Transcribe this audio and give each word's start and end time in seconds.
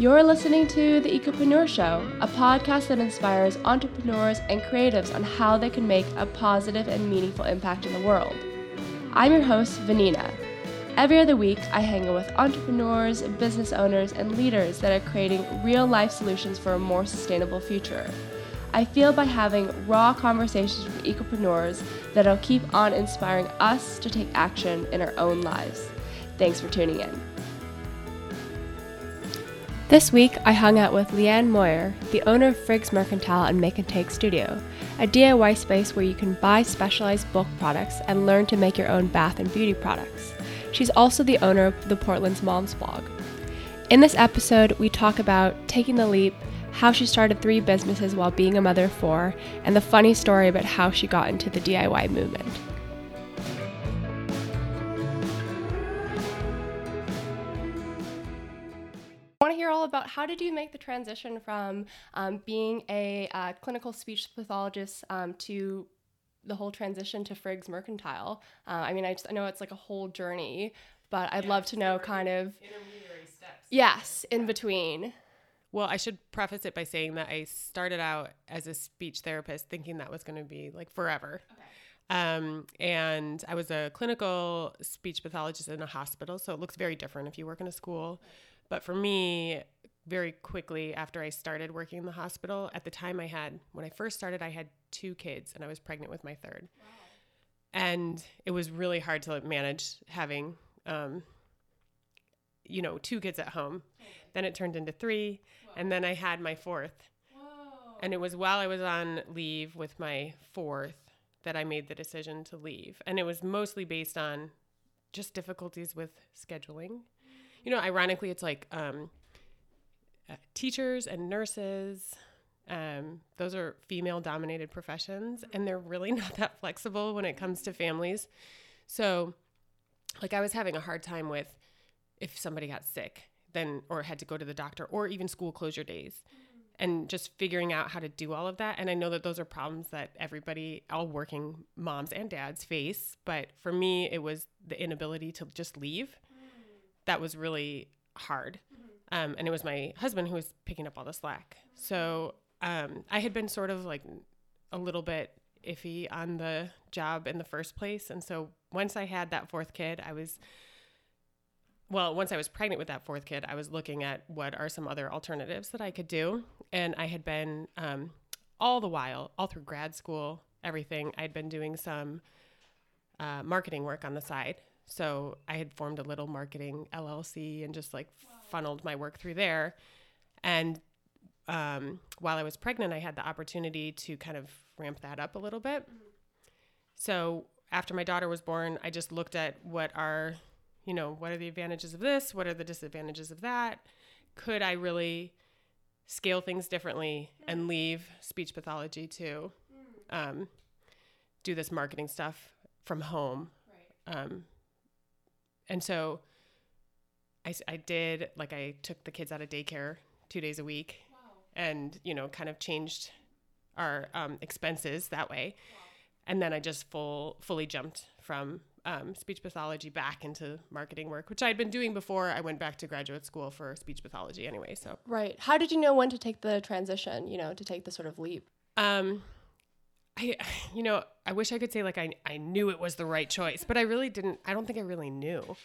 You're 0.00 0.22
listening 0.22 0.66
to 0.68 1.00
The 1.00 1.10
Ecopreneur 1.10 1.68
Show, 1.68 2.10
a 2.22 2.26
podcast 2.26 2.88
that 2.88 3.00
inspires 3.00 3.58
entrepreneurs 3.66 4.38
and 4.48 4.62
creatives 4.62 5.14
on 5.14 5.22
how 5.22 5.58
they 5.58 5.68
can 5.68 5.86
make 5.86 6.06
a 6.16 6.24
positive 6.24 6.88
and 6.88 7.10
meaningful 7.10 7.44
impact 7.44 7.84
in 7.84 7.92
the 7.92 8.08
world. 8.08 8.34
I'm 9.12 9.30
your 9.30 9.42
host, 9.42 9.78
Vanina. 9.80 10.32
Every 10.96 11.18
other 11.18 11.36
week, 11.36 11.58
I 11.70 11.80
hang 11.80 12.08
out 12.08 12.14
with 12.14 12.32
entrepreneurs, 12.38 13.20
business 13.20 13.74
owners, 13.74 14.12
and 14.12 14.38
leaders 14.38 14.78
that 14.78 14.90
are 14.90 15.06
creating 15.10 15.44
real 15.62 15.86
life 15.86 16.12
solutions 16.12 16.58
for 16.58 16.72
a 16.72 16.78
more 16.78 17.04
sustainable 17.04 17.60
future. 17.60 18.10
I 18.72 18.86
feel 18.86 19.12
by 19.12 19.24
having 19.24 19.86
raw 19.86 20.14
conversations 20.14 20.82
with 20.82 21.04
ecopreneurs 21.04 21.82
that 22.14 22.26
I'll 22.26 22.38
keep 22.38 22.62
on 22.72 22.94
inspiring 22.94 23.48
us 23.60 23.98
to 23.98 24.08
take 24.08 24.28
action 24.32 24.86
in 24.92 25.02
our 25.02 25.12
own 25.18 25.42
lives. 25.42 25.90
Thanks 26.38 26.58
for 26.58 26.70
tuning 26.70 27.00
in. 27.00 27.29
This 29.90 30.12
week, 30.12 30.36
I 30.44 30.52
hung 30.52 30.78
out 30.78 30.92
with 30.92 31.12
Lee 31.12 31.26
Ann 31.26 31.50
Moyer, 31.50 31.92
the 32.12 32.22
owner 32.22 32.46
of 32.46 32.56
Frigg's 32.56 32.92
Mercantile 32.92 33.46
and 33.46 33.60
Make 33.60 33.76
and 33.76 33.88
Take 33.88 34.12
Studio, 34.12 34.62
a 35.00 35.06
DIY 35.08 35.56
space 35.56 35.96
where 35.96 36.04
you 36.04 36.14
can 36.14 36.34
buy 36.34 36.62
specialized 36.62 37.32
bulk 37.32 37.48
products 37.58 37.96
and 38.06 38.24
learn 38.24 38.46
to 38.46 38.56
make 38.56 38.78
your 38.78 38.86
own 38.86 39.08
bath 39.08 39.40
and 39.40 39.52
beauty 39.52 39.74
products. 39.74 40.32
She's 40.70 40.90
also 40.90 41.24
the 41.24 41.38
owner 41.38 41.66
of 41.66 41.88
the 41.88 41.96
Portland's 41.96 42.40
Moms 42.40 42.74
blog. 42.74 43.02
In 43.90 43.98
this 43.98 44.14
episode, 44.14 44.78
we 44.78 44.88
talk 44.88 45.18
about 45.18 45.56
taking 45.66 45.96
the 45.96 46.06
leap, 46.06 46.36
how 46.70 46.92
she 46.92 47.04
started 47.04 47.42
three 47.42 47.58
businesses 47.58 48.14
while 48.14 48.30
being 48.30 48.56
a 48.56 48.62
mother 48.62 48.84
of 48.84 48.92
four, 48.92 49.34
and 49.64 49.74
the 49.74 49.80
funny 49.80 50.14
story 50.14 50.46
about 50.46 50.64
how 50.64 50.92
she 50.92 51.08
got 51.08 51.28
into 51.28 51.50
the 51.50 51.58
DIY 51.58 52.10
movement. 52.10 52.46
About 59.90 60.08
how 60.08 60.24
did 60.24 60.40
you 60.40 60.52
make 60.54 60.70
the 60.70 60.78
transition 60.78 61.40
from 61.40 61.86
um, 62.14 62.40
being 62.46 62.84
a 62.88 63.28
uh, 63.32 63.54
clinical 63.60 63.92
speech 63.92 64.28
pathologist 64.36 65.02
um, 65.10 65.34
to 65.34 65.84
the 66.44 66.54
whole 66.54 66.70
transition 66.70 67.24
to 67.24 67.34
Frigg's 67.34 67.68
Mercantile. 67.68 68.40
Uh, 68.68 68.70
I 68.70 68.92
mean, 68.92 69.04
I 69.04 69.12
just 69.12 69.26
I 69.28 69.32
know 69.32 69.46
it's 69.46 69.60
like 69.60 69.72
a 69.72 69.76
whole 69.76 70.06
journey, 70.06 70.74
but 71.10 71.28
I'd 71.32 71.42
yeah, 71.42 71.50
love 71.50 71.66
to 71.66 71.76
know 71.76 71.98
kind 71.98 72.28
of 72.28 72.52
intermediary 72.62 73.26
steps. 73.26 73.66
Yes, 73.70 74.24
in 74.30 74.46
between. 74.46 75.12
Well, 75.72 75.88
I 75.88 75.96
should 75.96 76.18
preface 76.30 76.64
it 76.64 76.74
by 76.74 76.84
saying 76.84 77.14
that 77.14 77.28
I 77.28 77.44
started 77.44 77.98
out 77.98 78.30
as 78.48 78.68
a 78.68 78.74
speech 78.74 79.20
therapist 79.20 79.68
thinking 79.68 79.98
that 79.98 80.10
was 80.10 80.22
going 80.22 80.38
to 80.38 80.44
be 80.44 80.70
like 80.72 80.90
forever. 80.90 81.42
Okay. 81.52 81.62
Um, 82.10 82.66
and 82.80 83.44
I 83.48 83.56
was 83.56 83.72
a 83.72 83.90
clinical 83.92 84.74
speech 84.82 85.22
pathologist 85.22 85.68
in 85.68 85.82
a 85.82 85.86
hospital, 85.86 86.38
so 86.38 86.52
it 86.52 86.60
looks 86.60 86.76
very 86.76 86.96
different 86.96 87.28
if 87.28 87.38
you 87.38 87.46
work 87.46 87.60
in 87.60 87.66
a 87.68 87.72
school. 87.72 88.20
But 88.68 88.82
for 88.82 88.94
me, 88.94 89.62
very 90.06 90.32
quickly 90.32 90.94
after 90.94 91.22
I 91.22 91.28
started 91.28 91.72
working 91.72 91.98
in 91.98 92.06
the 92.06 92.12
hospital, 92.12 92.70
at 92.74 92.84
the 92.84 92.90
time 92.90 93.20
I 93.20 93.26
had, 93.26 93.60
when 93.72 93.84
I 93.84 93.90
first 93.90 94.16
started, 94.16 94.42
I 94.42 94.50
had 94.50 94.68
two 94.90 95.14
kids 95.14 95.52
and 95.54 95.62
I 95.62 95.66
was 95.66 95.78
pregnant 95.78 96.10
with 96.10 96.24
my 96.24 96.34
third. 96.34 96.68
Wow. 96.78 96.84
And 97.72 98.24
it 98.44 98.50
was 98.50 98.70
really 98.70 98.98
hard 98.98 99.22
to 99.22 99.40
manage 99.42 99.96
having, 100.08 100.56
um, 100.86 101.22
you 102.66 102.82
know, 102.82 102.98
two 102.98 103.20
kids 103.20 103.38
at 103.38 103.50
home. 103.50 103.82
Then 104.32 104.44
it 104.44 104.54
turned 104.54 104.76
into 104.76 104.92
three. 104.92 105.40
And 105.76 105.90
then 105.90 106.04
I 106.04 106.14
had 106.14 106.40
my 106.40 106.54
fourth. 106.54 107.08
Whoa. 107.32 107.96
And 108.02 108.12
it 108.12 108.20
was 108.20 108.34
while 108.34 108.58
I 108.58 108.66
was 108.66 108.80
on 108.80 109.20
leave 109.32 109.76
with 109.76 109.98
my 110.00 110.34
fourth 110.52 110.96
that 111.44 111.56
I 111.56 111.64
made 111.64 111.88
the 111.88 111.94
decision 111.94 112.42
to 112.44 112.56
leave. 112.56 113.00
And 113.06 113.18
it 113.18 113.22
was 113.24 113.42
mostly 113.42 113.84
based 113.84 114.18
on 114.18 114.50
just 115.12 115.34
difficulties 115.34 115.94
with 115.94 116.10
scheduling. 116.36 117.00
You 117.62 117.70
know, 117.70 117.78
ironically, 117.78 118.30
it's 118.30 118.42
like 118.42 118.66
um, 118.72 119.10
uh, 120.30 120.36
teachers 120.54 121.06
and 121.06 121.28
nurses. 121.28 122.14
Um, 122.68 123.20
those 123.36 123.54
are 123.54 123.76
female 123.88 124.20
dominated 124.20 124.70
professions, 124.70 125.44
and 125.52 125.66
they're 125.66 125.78
really 125.78 126.12
not 126.22 126.34
that 126.36 126.60
flexible 126.60 127.14
when 127.14 127.24
it 127.24 127.36
comes 127.36 127.62
to 127.62 127.72
families. 127.72 128.28
So, 128.86 129.34
like, 130.22 130.34
I 130.34 130.40
was 130.40 130.52
having 130.52 130.76
a 130.76 130.80
hard 130.80 131.02
time 131.02 131.28
with 131.28 131.54
if 132.18 132.38
somebody 132.38 132.66
got 132.66 132.84
sick, 132.84 133.22
then, 133.52 133.82
or 133.88 134.02
had 134.02 134.18
to 134.20 134.24
go 134.24 134.36
to 134.36 134.44
the 134.44 134.54
doctor, 134.54 134.84
or 134.84 135.06
even 135.06 135.26
school 135.26 135.52
closure 135.52 135.84
days, 135.84 136.22
and 136.78 137.08
just 137.08 137.36
figuring 137.38 137.72
out 137.72 137.90
how 137.90 138.00
to 138.00 138.08
do 138.08 138.32
all 138.32 138.46
of 138.46 138.58
that. 138.58 138.76
And 138.78 138.88
I 138.88 138.94
know 138.94 139.10
that 139.10 139.22
those 139.22 139.38
are 139.38 139.44
problems 139.44 139.88
that 139.88 140.10
everybody, 140.18 140.84
all 140.90 141.06
working 141.06 141.64
moms 141.76 142.12
and 142.12 142.28
dads, 142.30 142.64
face. 142.64 143.16
But 143.24 143.48
for 143.60 143.72
me, 143.72 144.08
it 144.10 144.22
was 144.22 144.46
the 144.66 144.80
inability 144.80 145.32
to 145.32 145.46
just 145.54 145.76
leave 145.76 146.18
that 147.06 147.20
was 147.20 147.36
really 147.36 147.88
hard. 148.16 148.60
Um, 149.12 149.34
and 149.38 149.48
it 149.48 149.50
was 149.50 149.64
my 149.64 149.92
husband 149.96 150.28
who 150.28 150.34
was 150.34 150.54
picking 150.64 150.86
up 150.86 150.96
all 150.96 151.04
the 151.04 151.12
slack. 151.12 151.56
So 151.74 152.34
um, 152.62 153.04
I 153.10 153.20
had 153.20 153.32
been 153.32 153.48
sort 153.48 153.70
of 153.70 153.84
like 153.84 154.02
a 154.72 154.78
little 154.78 155.02
bit 155.02 155.32
iffy 155.66 156.06
on 156.10 156.36
the 156.36 156.70
job 156.90 157.26
in 157.26 157.38
the 157.38 157.44
first 157.44 157.76
place. 157.76 158.10
And 158.10 158.22
so 158.22 158.50
once 158.72 158.96
I 158.96 159.06
had 159.06 159.30
that 159.30 159.50
fourth 159.50 159.72
kid, 159.72 160.00
I 160.04 160.12
was, 160.12 160.38
well, 161.90 162.14
once 162.14 162.30
I 162.32 162.36
was 162.36 162.48
pregnant 162.48 162.78
with 162.78 162.88
that 162.88 163.04
fourth 163.04 163.24
kid, 163.24 163.44
I 163.48 163.56
was 163.56 163.70
looking 163.70 164.04
at 164.04 164.22
what 164.28 164.58
are 164.58 164.68
some 164.68 164.86
other 164.86 165.12
alternatives 165.12 165.70
that 165.70 165.80
I 165.80 165.90
could 165.90 166.08
do. 166.08 166.44
And 166.72 166.94
I 166.96 167.06
had 167.06 167.24
been, 167.24 167.66
um, 167.76 168.10
all 168.60 168.80
the 168.80 168.88
while, 168.88 169.32
all 169.38 169.46
through 169.46 169.62
grad 169.62 169.94
school, 169.94 170.42
everything, 170.62 171.12
I'd 171.16 171.32
been 171.32 171.48
doing 171.48 171.76
some 171.76 172.20
uh, 173.18 173.42
marketing 173.42 173.84
work 173.84 174.04
on 174.04 174.14
the 174.14 174.20
side. 174.20 174.56
So 174.90 175.38
I 175.48 175.56
had 175.56 175.72
formed 175.72 176.00
a 176.00 176.02
little 176.02 176.26
marketing 176.26 176.88
LLC 176.92 177.64
and 177.64 177.72
just 177.72 177.94
like 177.94 178.08
funneled 178.50 178.84
my 178.84 178.96
work 178.96 179.18
through 179.18 179.34
there. 179.34 179.76
And 180.42 180.80
um, 181.46 182.00
while 182.18 182.36
I 182.36 182.42
was 182.42 182.56
pregnant, 182.56 182.92
I 182.92 182.98
had 182.98 183.14
the 183.14 183.26
opportunity 183.26 183.92
to 183.92 184.16
kind 184.16 184.36
of 184.36 184.50
ramp 184.78 185.00
that 185.02 185.20
up 185.20 185.36
a 185.36 185.38
little 185.38 185.60
bit. 185.60 185.88
So 186.96 187.46
after 187.70 187.94
my 187.94 188.02
daughter 188.02 188.28
was 188.28 188.40
born, 188.40 188.80
I 188.82 188.90
just 188.90 189.12
looked 189.12 189.36
at 189.36 189.64
what 189.64 189.92
are, 189.94 190.34
you 190.84 190.92
know, 190.92 191.14
what 191.16 191.30
are 191.30 191.38
the 191.38 191.48
advantages 191.48 191.94
of 191.94 192.00
this? 192.00 192.34
What 192.34 192.48
are 192.48 192.54
the 192.54 192.64
disadvantages 192.64 193.30
of 193.30 193.42
that? 193.42 193.78
Could 194.34 194.60
I 194.60 194.72
really 194.72 195.32
scale 196.08 196.40
things 196.40 196.66
differently 196.66 197.30
and 197.46 197.68
leave 197.68 198.08
speech 198.20 198.54
pathology 198.54 199.06
to 199.06 199.52
um, 200.10 200.48
do 201.44 201.54
this 201.54 201.70
marketing 201.70 202.08
stuff 202.08 202.52
from 202.84 203.02
home? 203.02 203.50
Right. 204.06 204.16
Um, 204.16 204.44
and 205.70 205.82
so 205.82 206.20
I, 207.46 207.54
I 207.66 207.76
did, 207.76 208.30
like, 208.36 208.52
I 208.52 208.74
took 208.82 209.02
the 209.04 209.10
kids 209.10 209.32
out 209.32 209.40
of 209.40 209.48
daycare 209.48 209.96
two 210.28 210.40
days 210.40 210.58
a 210.58 210.64
week 210.64 210.96
wow. 211.10 211.18
and, 211.56 211.98
you 212.04 212.14
know, 212.14 212.28
kind 212.28 212.50
of 212.50 212.58
changed 212.58 213.10
our 213.78 214.08
um, 214.12 214.38
expenses 214.42 215.08
that 215.08 215.30
way. 215.30 215.54
Wow. 215.56 215.76
And 216.26 216.42
then 216.42 216.52
I 216.52 216.60
just 216.60 216.90
full, 216.90 217.36
fully 217.40 217.66
jumped 217.66 218.04
from 218.20 218.60
um, 218.84 219.14
speech 219.14 219.42
pathology 219.42 219.90
back 219.90 220.24
into 220.24 220.58
marketing 220.70 221.08
work, 221.08 221.30
which 221.30 221.42
I'd 221.42 221.56
been 221.56 221.70
doing 221.70 221.94
before 221.94 222.30
I 222.30 222.40
went 222.40 222.58
back 222.58 222.76
to 222.78 222.86
graduate 222.86 223.24
school 223.24 223.50
for 223.50 223.74
speech 223.76 224.02
pathology 224.02 224.46
anyway. 224.46 224.74
So 224.74 224.98
right, 225.06 225.36
how 225.38 225.58
did 225.58 225.70
you 225.70 225.80
know 225.80 225.94
when 225.94 226.10
to 226.10 226.18
take 226.18 226.40
the 226.40 226.60
transition? 226.60 227.28
You 227.28 227.38
know, 227.38 227.54
to 227.54 227.64
take 227.64 227.84
the 227.84 227.90
sort 227.90 228.08
of 228.08 228.18
leap. 228.18 228.44
Um, 228.76 229.22
I, 230.16 230.36
you 230.74 230.82
know, 230.82 231.04
I 231.30 231.32
wish 231.32 231.52
I 231.52 231.60
could 231.60 231.72
say 231.72 231.84
like 231.84 231.96
I, 231.96 232.10
I 232.26 232.38
knew 232.38 232.70
it 232.70 232.80
was 232.80 232.96
the 232.96 233.06
right 233.06 233.30
choice, 233.30 233.62
but 233.62 233.76
I 233.76 233.82
really 233.82 234.10
didn't. 234.10 234.40
I 234.44 234.52
don't 234.52 234.66
think 234.66 234.80
I 234.80 234.82
really 234.82 235.10
knew. 235.10 235.38
Right. 235.46 235.56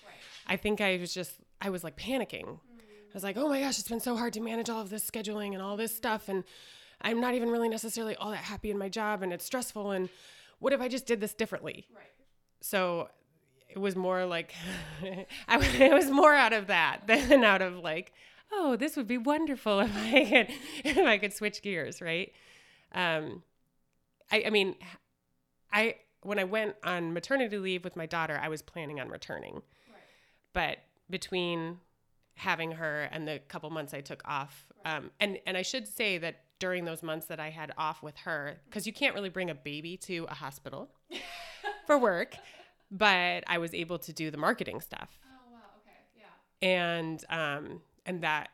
I 0.45 0.57
think 0.57 0.79
I 0.79 0.97
was 0.97 1.11
just, 1.11 1.37
I 1.59 1.71
was 1.71 1.83
like 1.83 1.97
panicking. 1.97 2.45
Mm. 2.45 2.59
I 2.59 3.15
was 3.15 3.23
like, 3.23 3.35
oh 3.35 3.49
my 3.49 3.61
gosh, 3.61 3.79
it's 3.79 3.89
been 3.89 3.99
so 3.99 4.15
hard 4.15 4.33
to 4.33 4.41
manage 4.41 4.69
all 4.69 4.79
of 4.79 4.91
this 4.91 5.09
scheduling 5.09 5.53
and 5.53 5.63
all 5.63 5.75
this 5.75 5.95
stuff. 5.95 6.29
And 6.29 6.43
I'm 7.01 7.19
not 7.19 7.33
even 7.33 7.49
really 7.49 7.67
necessarily 7.67 8.15
all 8.15 8.29
that 8.29 8.43
happy 8.43 8.69
in 8.69 8.77
my 8.77 8.89
job 8.89 9.23
and 9.23 9.33
it's 9.33 9.43
stressful. 9.43 9.89
And 9.89 10.09
what 10.59 10.71
if 10.71 10.81
I 10.81 10.87
just 10.87 11.07
did 11.07 11.19
this 11.19 11.33
differently? 11.33 11.87
Right. 11.95 12.03
So 12.61 13.09
it 13.67 13.79
was 13.79 13.95
more 13.95 14.23
like, 14.23 14.53
I, 15.47 15.65
it 15.65 15.93
was 15.93 16.11
more 16.11 16.35
out 16.35 16.53
of 16.53 16.67
that 16.67 17.01
than 17.07 17.43
out 17.43 17.63
of 17.63 17.77
like, 17.79 18.13
oh, 18.53 18.75
this 18.75 18.95
would 18.95 19.07
be 19.07 19.17
wonderful 19.17 19.79
if 19.79 19.97
I 19.97 20.25
could, 20.25 20.55
if 20.83 20.97
I 20.99 21.17
could 21.17 21.33
switch 21.33 21.63
gears. 21.63 22.01
Right. 22.01 22.33
Um, 22.93 23.41
I, 24.31 24.43
I 24.45 24.49
mean, 24.51 24.75
I 25.75 25.95
when 26.21 26.39
I 26.39 26.43
went 26.45 26.75
on 26.83 27.13
maternity 27.13 27.57
leave 27.57 27.83
with 27.83 27.95
my 27.95 28.07
daughter, 28.07 28.39
I 28.41 28.47
was 28.47 28.63
planning 28.63 28.99
on 28.99 29.09
returning, 29.09 29.55
right. 29.55 30.01
but 30.53 30.77
between 31.09 31.77
having 32.33 32.71
her 32.71 33.03
and 33.11 33.27
the 33.27 33.39
couple 33.47 33.69
months 33.69 33.93
I 33.93 34.01
took 34.01 34.23
off, 34.25 34.65
right. 34.83 34.95
um, 34.95 35.11
and 35.19 35.37
and 35.45 35.55
I 35.55 35.61
should 35.61 35.87
say 35.87 36.17
that 36.17 36.41
during 36.57 36.85
those 36.85 37.03
months 37.03 37.27
that 37.27 37.39
I 37.39 37.49
had 37.49 37.73
off 37.77 38.01
with 38.01 38.15
her, 38.19 38.61
because 38.65 38.87
you 38.87 38.93
can't 38.93 39.13
really 39.13 39.29
bring 39.29 39.49
a 39.49 39.55
baby 39.55 39.97
to 39.97 40.25
a 40.29 40.33
hospital 40.33 40.89
for 41.85 41.97
work, 41.97 42.35
but 42.89 43.43
I 43.45 43.57
was 43.57 43.73
able 43.73 43.99
to 43.99 44.13
do 44.13 44.31
the 44.31 44.37
marketing 44.37 44.81
stuff. 44.81 45.19
Oh 45.25 45.51
wow, 45.51 45.59
okay, 45.81 45.97
yeah. 46.17 46.67
And 46.67 47.23
um, 47.29 47.81
and 48.05 48.21
that 48.21 48.49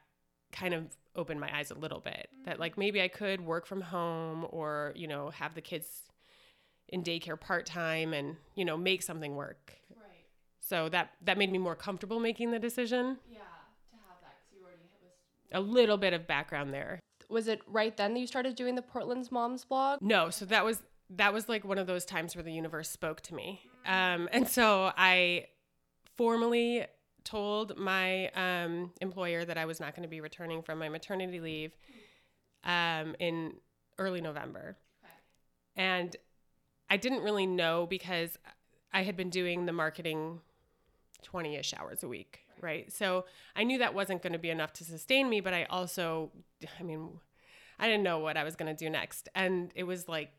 kind 0.52 0.74
of 0.74 0.86
opened 1.16 1.40
my 1.40 1.56
eyes 1.56 1.72
a 1.72 1.76
little 1.76 2.00
bit 2.00 2.30
mm-hmm. 2.34 2.50
that 2.50 2.60
like 2.60 2.78
maybe 2.78 3.02
I 3.02 3.08
could 3.08 3.42
work 3.42 3.66
from 3.66 3.82
home 3.82 4.48
or, 4.50 4.94
you 4.96 5.08
know, 5.08 5.30
have 5.30 5.56
the 5.56 5.62
kids 5.62 6.11
in 6.92 7.04
daycare 7.04 7.40
part 7.40 7.66
time 7.66 8.14
and, 8.14 8.36
you 8.56 8.66
know, 8.66 8.78
make 8.78 9.02
something 9.02 9.36
work. 9.36 9.74
Right. 9.96 10.26
So 10.60 10.90
that 10.90 11.12
that 11.24 11.38
made 11.38 11.52
me 11.52 11.58
more 11.58 11.76
comfortable 11.76 12.20
making 12.20 12.52
the 12.52 12.60
decision. 12.60 13.18
Yeah, 13.30 13.40
to 13.40 13.98
have 14.08 14.22
that 14.22 14.38
cuz 14.42 14.58
you 14.58 14.64
already 14.64 14.84
was 15.02 15.12
a 15.54 15.62
little 15.62 15.98
bit 15.98 16.14
of 16.14 16.28
background 16.28 16.74
there. 16.74 17.00
Was 17.30 17.48
it 17.48 17.62
right 17.66 17.96
then 17.96 18.14
that 18.14 18.20
you 18.20 18.28
started 18.28 18.56
doing 18.56 18.76
the 18.76 18.82
Portland's 18.82 19.32
Moms 19.32 19.64
blog? 19.64 20.02
No, 20.02 20.30
so 20.30 20.46
that 20.46 20.66
was 20.66 20.84
that 21.10 21.34
was 21.34 21.50
like 21.50 21.64
one 21.64 21.78
of 21.78 21.88
those 21.88 22.06
times 22.06 22.36
where 22.36 22.44
the 22.44 22.54
universe 22.54 22.90
spoke 22.90 23.22
to 23.22 23.36
me, 23.36 23.62
um, 23.86 24.30
and 24.32 24.48
so 24.48 24.92
I 24.96 25.48
formally 26.18 26.86
told 27.24 27.78
my 27.78 28.30
um, 28.30 28.92
employer 29.02 29.46
that 29.46 29.58
I 29.58 29.66
was 29.66 29.80
not 29.80 29.96
going 29.96 30.04
to 30.04 30.10
be 30.10 30.22
returning 30.22 30.62
from 30.62 30.80
my 30.80 30.90
maternity 30.90 31.40
leave 31.40 31.74
um, 32.64 33.16
in 33.20 33.54
early 33.98 34.22
November, 34.22 34.78
and 35.76 36.16
I 36.92 36.98
didn't 36.98 37.22
really 37.22 37.48
know 37.48 37.88
because 37.90 38.38
I 38.92 39.04
had 39.04 39.16
been 39.16 39.30
doing 39.30 39.66
the 39.66 39.72
marketing 39.72 40.42
20 41.24 41.56
ish 41.56 41.74
hours 41.74 42.04
a 42.04 42.08
week, 42.10 42.42
right? 42.60 42.92
So 42.92 43.24
I 43.56 43.64
knew 43.64 43.78
that 43.78 43.94
wasn't 43.94 44.22
going 44.22 44.34
to 44.34 44.40
be 44.40 44.50
enough 44.50 44.74
to 44.74 44.84
sustain 44.84 45.30
me, 45.30 45.40
but 45.40 45.54
I 45.54 45.64
also, 45.70 46.32
I 46.78 46.84
mean, 46.84 47.22
I 47.80 47.88
didn't 47.88 48.04
know 48.04 48.20
what 48.20 48.36
I 48.36 48.44
was 48.44 48.58
going 48.58 48.76
to 48.76 48.78
do 48.78 48.90
next. 48.90 49.30
And 49.34 49.72
it 49.74 49.84
was 49.84 50.10
like 50.10 50.32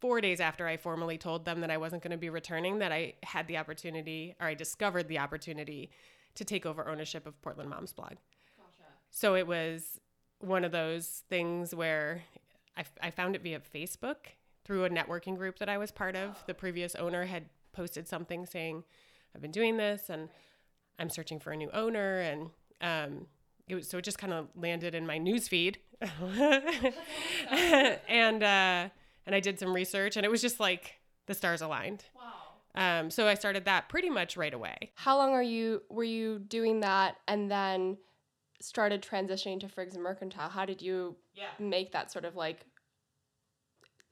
four 0.00 0.20
days 0.20 0.40
after 0.40 0.66
I 0.66 0.76
formally 0.76 1.18
told 1.18 1.44
them 1.44 1.60
that 1.60 1.70
I 1.70 1.76
wasn't 1.76 2.02
going 2.02 2.10
to 2.10 2.18
be 2.18 2.30
returning 2.30 2.80
that 2.80 2.90
I 2.90 3.14
had 3.22 3.46
the 3.46 3.56
opportunity, 3.56 4.34
or 4.40 4.48
I 4.48 4.54
discovered 4.54 5.06
the 5.06 5.20
opportunity 5.20 5.88
to 6.34 6.44
take 6.44 6.66
over 6.66 6.88
ownership 6.88 7.28
of 7.28 7.40
Portland 7.42 7.70
Moms 7.70 7.92
blog. 7.92 8.14
Gotcha. 8.58 8.90
So 9.12 9.36
it 9.36 9.46
was 9.46 10.00
one 10.40 10.64
of 10.64 10.72
those 10.72 11.22
things 11.30 11.72
where 11.72 12.24
I, 12.76 12.82
I 13.00 13.10
found 13.12 13.36
it 13.36 13.42
via 13.42 13.60
Facebook 13.60 14.16
through 14.64 14.84
a 14.84 14.90
networking 14.90 15.36
group 15.36 15.58
that 15.58 15.68
I 15.68 15.78
was 15.78 15.90
part 15.90 16.16
of. 16.16 16.42
The 16.46 16.54
previous 16.54 16.94
owner 16.94 17.26
had 17.26 17.46
posted 17.72 18.08
something 18.08 18.46
saying, 18.46 18.84
I've 19.34 19.42
been 19.42 19.50
doing 19.50 19.76
this 19.76 20.08
and 20.08 20.28
I'm 20.98 21.10
searching 21.10 21.40
for 21.40 21.50
a 21.50 21.56
new 21.56 21.70
owner. 21.72 22.20
And 22.20 22.50
um, 22.80 23.26
it 23.68 23.74
was, 23.74 23.88
so 23.88 23.98
it 23.98 24.04
just 24.04 24.18
kind 24.18 24.32
of 24.32 24.48
landed 24.56 24.94
in 24.94 25.06
my 25.06 25.18
news 25.18 25.48
feed. 25.48 25.78
and, 26.00 26.94
uh, 28.42 28.88
and 29.26 29.34
I 29.34 29.40
did 29.40 29.58
some 29.58 29.74
research 29.74 30.16
and 30.16 30.24
it 30.24 30.30
was 30.30 30.40
just 30.40 30.60
like 30.60 30.94
the 31.26 31.34
stars 31.34 31.60
aligned. 31.60 32.04
Wow. 32.14 32.22
Um, 32.76 33.10
so 33.10 33.28
I 33.28 33.34
started 33.34 33.66
that 33.66 33.88
pretty 33.88 34.10
much 34.10 34.36
right 34.36 34.52
away. 34.52 34.92
How 34.94 35.16
long 35.16 35.32
are 35.32 35.42
you, 35.42 35.82
were 35.90 36.04
you 36.04 36.38
doing 36.38 36.80
that 36.80 37.16
and 37.28 37.50
then 37.50 37.98
started 38.60 39.02
transitioning 39.02 39.60
to 39.60 39.68
Frigg's 39.68 39.94
and 39.94 40.02
Mercantile? 40.02 40.48
How 40.48 40.64
did 40.64 40.82
you 40.82 41.16
yeah. 41.34 41.48
make 41.58 41.92
that 41.92 42.10
sort 42.10 42.24
of 42.24 42.34
like 42.34 42.66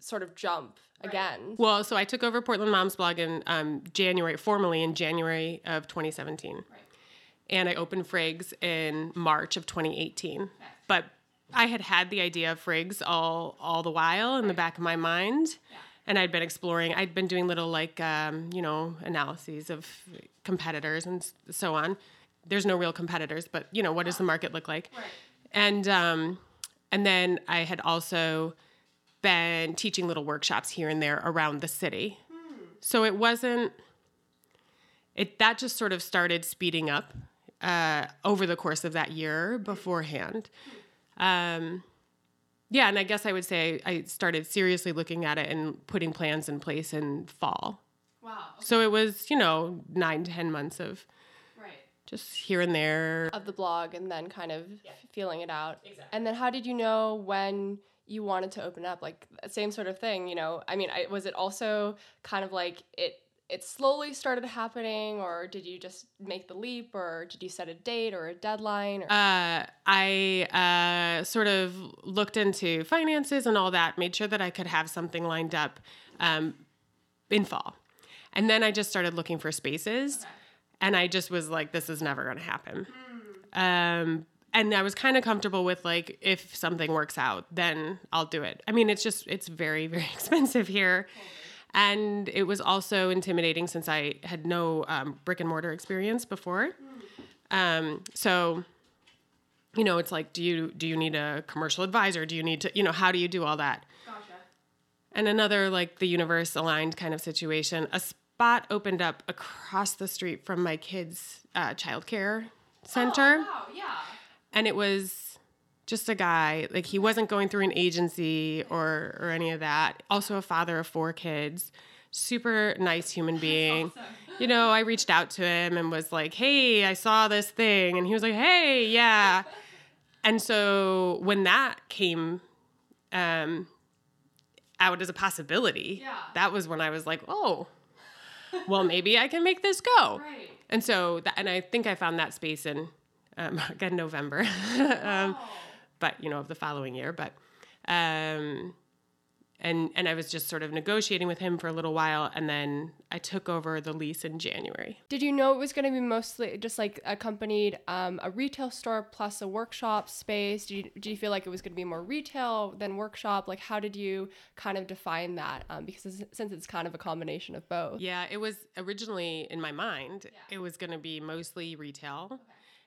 sort 0.02 0.22
of 0.22 0.34
jump 0.34 0.78
right. 1.02 1.08
again? 1.08 1.54
Well, 1.56 1.84
so 1.84 1.96
I 1.96 2.04
took 2.04 2.22
over 2.22 2.43
Portland 2.43 2.70
Moms 2.70 2.96
blog 2.96 3.19
in 3.19 3.43
um, 3.46 3.82
January, 3.93 4.37
formally 4.37 4.82
in 4.82 4.94
January 4.94 5.60
of 5.64 5.87
2017. 5.88 6.54
Right. 6.54 6.64
And 7.50 7.69
I 7.69 7.75
opened 7.75 8.06
Frigg's 8.06 8.54
in 8.60 9.12
March 9.14 9.56
of 9.56 9.66
2018. 9.66 10.43
Okay. 10.43 10.50
But 10.88 11.04
I 11.54 11.66
had 11.66 11.82
had 11.82 12.10
the 12.10 12.20
idea 12.20 12.52
of 12.52 12.60
Frigg's 12.60 13.02
all 13.02 13.56
all 13.60 13.82
the 13.82 13.90
while 13.90 14.37
in 14.37 14.43
right. 14.43 14.49
the 14.49 14.54
back 14.54 14.78
of 14.78 14.82
my 14.82 14.96
mind. 14.96 15.49
Yeah. 15.70 15.76
And 16.06 16.19
I'd 16.19 16.32
been 16.32 16.43
exploring, 16.43 16.94
I'd 16.94 17.14
been 17.14 17.28
doing 17.28 17.46
little 17.46 17.69
like, 17.69 18.00
um, 18.00 18.50
you 18.52 18.60
know, 18.60 18.96
analyses 19.02 19.70
of 19.70 19.87
competitors 20.43 21.06
and 21.06 21.25
so 21.50 21.76
on. 21.76 21.96
There's 22.44 22.66
no 22.66 22.76
real 22.76 22.93
competitors, 22.93 23.46
but, 23.46 23.69
you 23.70 23.84
know, 23.84 23.93
what 23.93 24.06
does 24.06 24.16
the 24.19 24.25
market 24.25 24.52
look 24.52 24.66
like? 24.66 24.90
Right. 24.96 25.05
And, 25.52 25.87
um, 25.87 26.38
and 26.90 27.06
then 27.06 27.38
I 27.46 27.60
had 27.60 27.81
also 27.82 28.55
been 29.22 29.74
teaching 29.74 30.06
little 30.06 30.24
workshops 30.24 30.70
here 30.70 30.88
and 30.88 31.02
there 31.02 31.22
around 31.24 31.60
the 31.60 31.69
city. 31.69 32.19
Hmm. 32.30 32.64
So 32.80 33.04
it 33.04 33.16
wasn't 33.16 33.72
it 35.14 35.38
that 35.38 35.58
just 35.58 35.76
sort 35.76 35.92
of 35.92 36.02
started 36.02 36.44
speeding 36.44 36.88
up 36.90 37.12
uh, 37.60 38.06
over 38.24 38.46
the 38.46 38.56
course 38.56 38.84
of 38.84 38.92
that 38.92 39.12
year 39.12 39.58
beforehand. 39.58 40.50
Um, 41.16 41.84
yeah, 42.70 42.88
and 42.88 42.98
I 42.98 43.02
guess 43.02 43.26
I 43.26 43.32
would 43.32 43.44
say 43.44 43.80
I 43.84 44.02
started 44.02 44.46
seriously 44.46 44.92
looking 44.92 45.24
at 45.24 45.38
it 45.38 45.50
and 45.50 45.86
putting 45.86 46.12
plans 46.12 46.48
in 46.48 46.58
place 46.58 46.94
in 46.94 47.26
fall. 47.26 47.82
Wow. 48.22 48.30
Okay. 48.56 48.64
So 48.64 48.80
it 48.80 48.90
was, 48.90 49.30
you 49.30 49.36
know, 49.36 49.84
nine, 49.92 50.24
ten 50.24 50.50
months 50.50 50.80
of 50.80 51.04
right. 51.60 51.72
just 52.06 52.34
here 52.34 52.62
and 52.62 52.74
there. 52.74 53.28
Of 53.32 53.44
the 53.44 53.52
blog 53.52 53.94
and 53.94 54.10
then 54.10 54.28
kind 54.28 54.50
of 54.50 54.64
yeah. 54.84 54.92
feeling 55.12 55.42
it 55.42 55.50
out. 55.50 55.80
Exactly. 55.84 56.08
And 56.12 56.26
then 56.26 56.34
how 56.34 56.48
did 56.48 56.64
you 56.64 56.72
know 56.72 57.16
when 57.16 57.78
you 58.06 58.22
wanted 58.22 58.50
to 58.52 58.62
open 58.62 58.84
up 58.84 59.02
like 59.02 59.26
same 59.49 59.70
sort 59.70 59.87
of 59.87 59.99
thing 59.99 60.28
you 60.28 60.34
know 60.34 60.62
i 60.69 60.76
mean 60.76 60.90
I, 60.90 61.06
was 61.10 61.26
it 61.26 61.34
also 61.34 61.96
kind 62.22 62.44
of 62.44 62.52
like 62.52 62.82
it 62.96 63.14
it 63.49 63.62
slowly 63.62 64.14
started 64.14 64.44
happening 64.44 65.20
or 65.20 65.46
did 65.46 65.66
you 65.66 65.78
just 65.78 66.06
make 66.19 66.49
the 66.49 66.54
leap 66.54 66.94
or 66.94 67.26
did 67.31 67.43
you 67.43 67.49
set 67.49 67.69
a 67.69 67.75
date 67.75 68.14
or 68.14 68.28
a 68.28 68.34
deadline 68.34 69.02
or? 69.02 69.12
uh, 69.12 69.66
i 69.87 71.19
uh, 71.20 71.25
sort 71.25 71.46
of 71.46 71.75
looked 72.02 72.37
into 72.37 72.84
finances 72.84 73.46
and 73.46 73.56
all 73.56 73.70
that 73.70 73.99
made 73.99 74.14
sure 74.14 74.26
that 74.26 74.40
i 74.40 74.50
could 74.50 74.66
have 74.66 74.88
something 74.88 75.25
lined 75.25 75.55
up 75.55 75.81
um, 76.20 76.55
in 77.31 77.44
fall 77.44 77.76
and 78.32 78.48
then 78.48 78.62
i 78.62 78.70
just 78.70 78.90
started 78.90 79.14
looking 79.14 79.38
for 79.38 79.52
spaces 79.52 80.26
and 80.81 80.96
i 80.96 81.06
just 81.06 81.31
was 81.31 81.48
like 81.48 81.72
this 81.72 81.88
is 81.88 82.02
never 82.02 82.25
going 82.25 82.38
to 82.38 82.43
happen 82.43 82.87
mm. 83.55 84.02
um, 84.02 84.26
and 84.54 84.75
I 84.75 84.82
was 84.82 84.94
kind 84.94 85.16
of 85.16 85.25
comfortable 85.25 85.64
with 85.64 85.84
like 85.84 86.19
if 86.20 86.54
something 86.54 86.93
works 86.93 87.16
out, 87.16 87.46
then 87.50 87.99
I'll 88.12 88.26
do 88.26 88.43
it. 88.43 88.62
I 88.69 88.72
mean, 88.72 88.90
it's 88.90 89.02
just 89.02 89.26
it's 89.26 89.49
very 89.49 89.87
very 89.88 90.08
expensive 90.12 90.69
here, 90.69 91.06
and 91.75 92.28
it 92.28 92.44
was 92.44 92.60
also 92.60 93.10
intimidating 93.10 93.66
since 93.66 93.88
I 93.88 94.14
had 94.25 94.46
no 94.46 94.84
um, 94.88 95.19
brick 95.25 95.40
and 95.40 95.49
mortar 95.49 95.72
experience 95.72 96.25
before. 96.25 96.70
Um, 97.50 98.02
so, 98.14 98.64
you 99.76 99.84
know, 99.84 99.99
it's 99.99 100.12
like, 100.12 100.32
do 100.32 100.43
you 100.43 100.72
do 100.76 100.87
you 100.87 100.96
need 100.96 101.14
a 101.14 101.44
commercial 101.46 101.84
advisor? 101.84 102.26
Do 102.26 102.37
you 102.37 102.43
need 102.43 102.60
to, 102.62 102.70
you 102.75 102.82
know, 102.82 102.93
how 102.93 103.12
do 103.12 103.19
you 103.19 103.28
do 103.28 103.44
all 103.44 103.56
that? 103.56 103.84
Gotcha. 104.06 104.19
And 105.12 105.28
another 105.28 105.70
like 105.70 105.98
the 105.98 106.08
universe 106.08 106.56
aligned 106.56 106.96
kind 106.96 107.14
of 107.14 107.20
situation. 107.20 107.88
A 107.93 108.00
spot 108.00 108.66
opened 108.70 109.00
up 109.02 109.22
across 109.28 109.94
the 109.94 110.08
street 110.08 110.44
from 110.44 110.62
my 110.62 110.76
kids' 110.76 111.40
uh, 111.55 111.75
childcare 111.75 112.46
center. 112.84 113.38
Oh, 113.38 113.43
wow, 113.43 113.66
yeah 113.75 113.98
and 114.52 114.66
it 114.66 114.76
was 114.76 115.38
just 115.87 116.08
a 116.08 116.14
guy 116.14 116.66
like 116.70 116.87
he 116.87 116.99
wasn't 116.99 117.28
going 117.28 117.49
through 117.49 117.64
an 117.64 117.72
agency 117.76 118.64
or 118.70 119.16
or 119.20 119.31
any 119.31 119.50
of 119.50 119.60
that 119.60 120.02
also 120.10 120.37
a 120.37 120.43
father 120.43 120.78
of 120.78 120.87
four 120.87 121.12
kids 121.12 121.72
super 122.10 122.75
nice 122.78 123.10
human 123.10 123.38
being 123.38 123.87
awesome. 123.96 124.02
you 124.38 124.46
know 124.46 124.70
i 124.70 124.81
reached 124.81 125.10
out 125.10 125.31
to 125.31 125.43
him 125.43 125.77
and 125.77 125.91
was 125.91 126.12
like 126.12 126.34
hey 126.34 126.84
i 126.84 126.93
saw 126.93 127.27
this 127.29 127.50
thing 127.50 127.98
and 127.98 128.06
he 128.06 128.12
was 128.12 128.22
like 128.22 128.34
hey 128.34 128.86
yeah 128.86 129.43
and 130.24 130.41
so 130.41 131.19
when 131.22 131.44
that 131.44 131.77
came 131.88 132.41
um, 133.12 133.67
out 134.81 135.03
as 135.03 135.08
a 135.08 135.12
possibility 135.12 136.00
yeah. 136.03 136.15
that 136.34 136.53
was 136.53 136.69
when 136.69 136.81
i 136.81 136.91
was 136.91 137.06
like 137.06 137.22
oh 137.29 137.67
well 138.69 138.84
maybe 138.84 139.19
i 139.19 139.27
can 139.27 139.43
make 139.43 139.62
this 139.62 139.81
go 139.81 140.19
right. 140.19 140.48
and 140.70 140.82
so 140.84 141.20
that, 141.20 141.34
and 141.36 141.48
i 141.48 141.60
think 141.60 141.86
i 141.86 141.94
found 141.94 142.19
that 142.19 142.32
space 142.32 142.65
in 142.67 142.88
um, 143.36 143.60
again 143.70 143.96
November, 143.96 144.46
um, 145.03 145.36
but 145.98 146.15
you 146.22 146.31
know 146.31 146.39
of 146.39 146.48
the 146.48 146.55
following 146.55 146.94
year. 146.94 147.12
But 147.12 147.32
um, 147.86 148.74
and 149.62 149.91
and 149.94 150.08
I 150.08 150.15
was 150.15 150.29
just 150.29 150.48
sort 150.48 150.62
of 150.62 150.72
negotiating 150.72 151.29
with 151.29 151.39
him 151.39 151.56
for 151.56 151.69
a 151.69 151.72
little 151.72 151.94
while, 151.94 152.31
and 152.34 152.48
then 152.48 152.91
I 153.12 153.19
took 153.19 153.48
over 153.48 153.81
the 153.81 153.93
lease 153.93 154.24
in 154.24 154.39
January. 154.41 154.98
Did 155.08 155.22
you 155.22 155.31
know 155.31 155.53
it 155.53 155.58
was 155.58 155.72
going 155.72 155.84
to 155.84 155.91
be 155.91 156.01
mostly 156.01 156.58
just 156.58 156.79
like 156.79 157.01
accompanied 157.06 157.79
um, 157.86 158.20
a 158.22 158.31
retail 158.31 158.70
store 158.70 159.05
plus 159.05 159.41
a 159.41 159.48
workshop 159.48 160.08
space? 160.08 160.67
Do 160.67 160.77
you, 160.77 160.91
do 160.98 161.10
you 161.10 161.17
feel 161.17 161.31
like 161.31 161.46
it 161.46 161.51
was 161.51 161.62
going 161.62 161.72
to 161.72 161.77
be 161.77 161.84
more 161.84 162.03
retail 162.03 162.74
than 162.77 162.96
workshop? 162.96 163.46
Like, 163.46 163.60
how 163.60 163.79
did 163.79 163.94
you 163.94 164.29
kind 164.56 164.77
of 164.77 164.89
define 164.89 165.36
that? 165.36 165.65
Um, 165.70 165.84
because 165.84 166.22
since 166.32 166.53
it's 166.53 166.67
kind 166.67 166.89
of 166.89 166.94
a 166.94 166.98
combination 166.98 167.55
of 167.55 167.67
both. 167.69 168.01
Yeah, 168.01 168.27
it 168.31 168.39
was 168.39 168.56
originally 168.77 169.46
in 169.48 169.60
my 169.60 169.72
mind. 169.72 170.24
Yeah. 170.24 170.56
It 170.56 170.58
was 170.58 170.77
going 170.77 170.91
to 170.91 170.98
be 170.98 171.20
mostly 171.20 171.77
retail. 171.77 172.29
Okay 172.32 172.43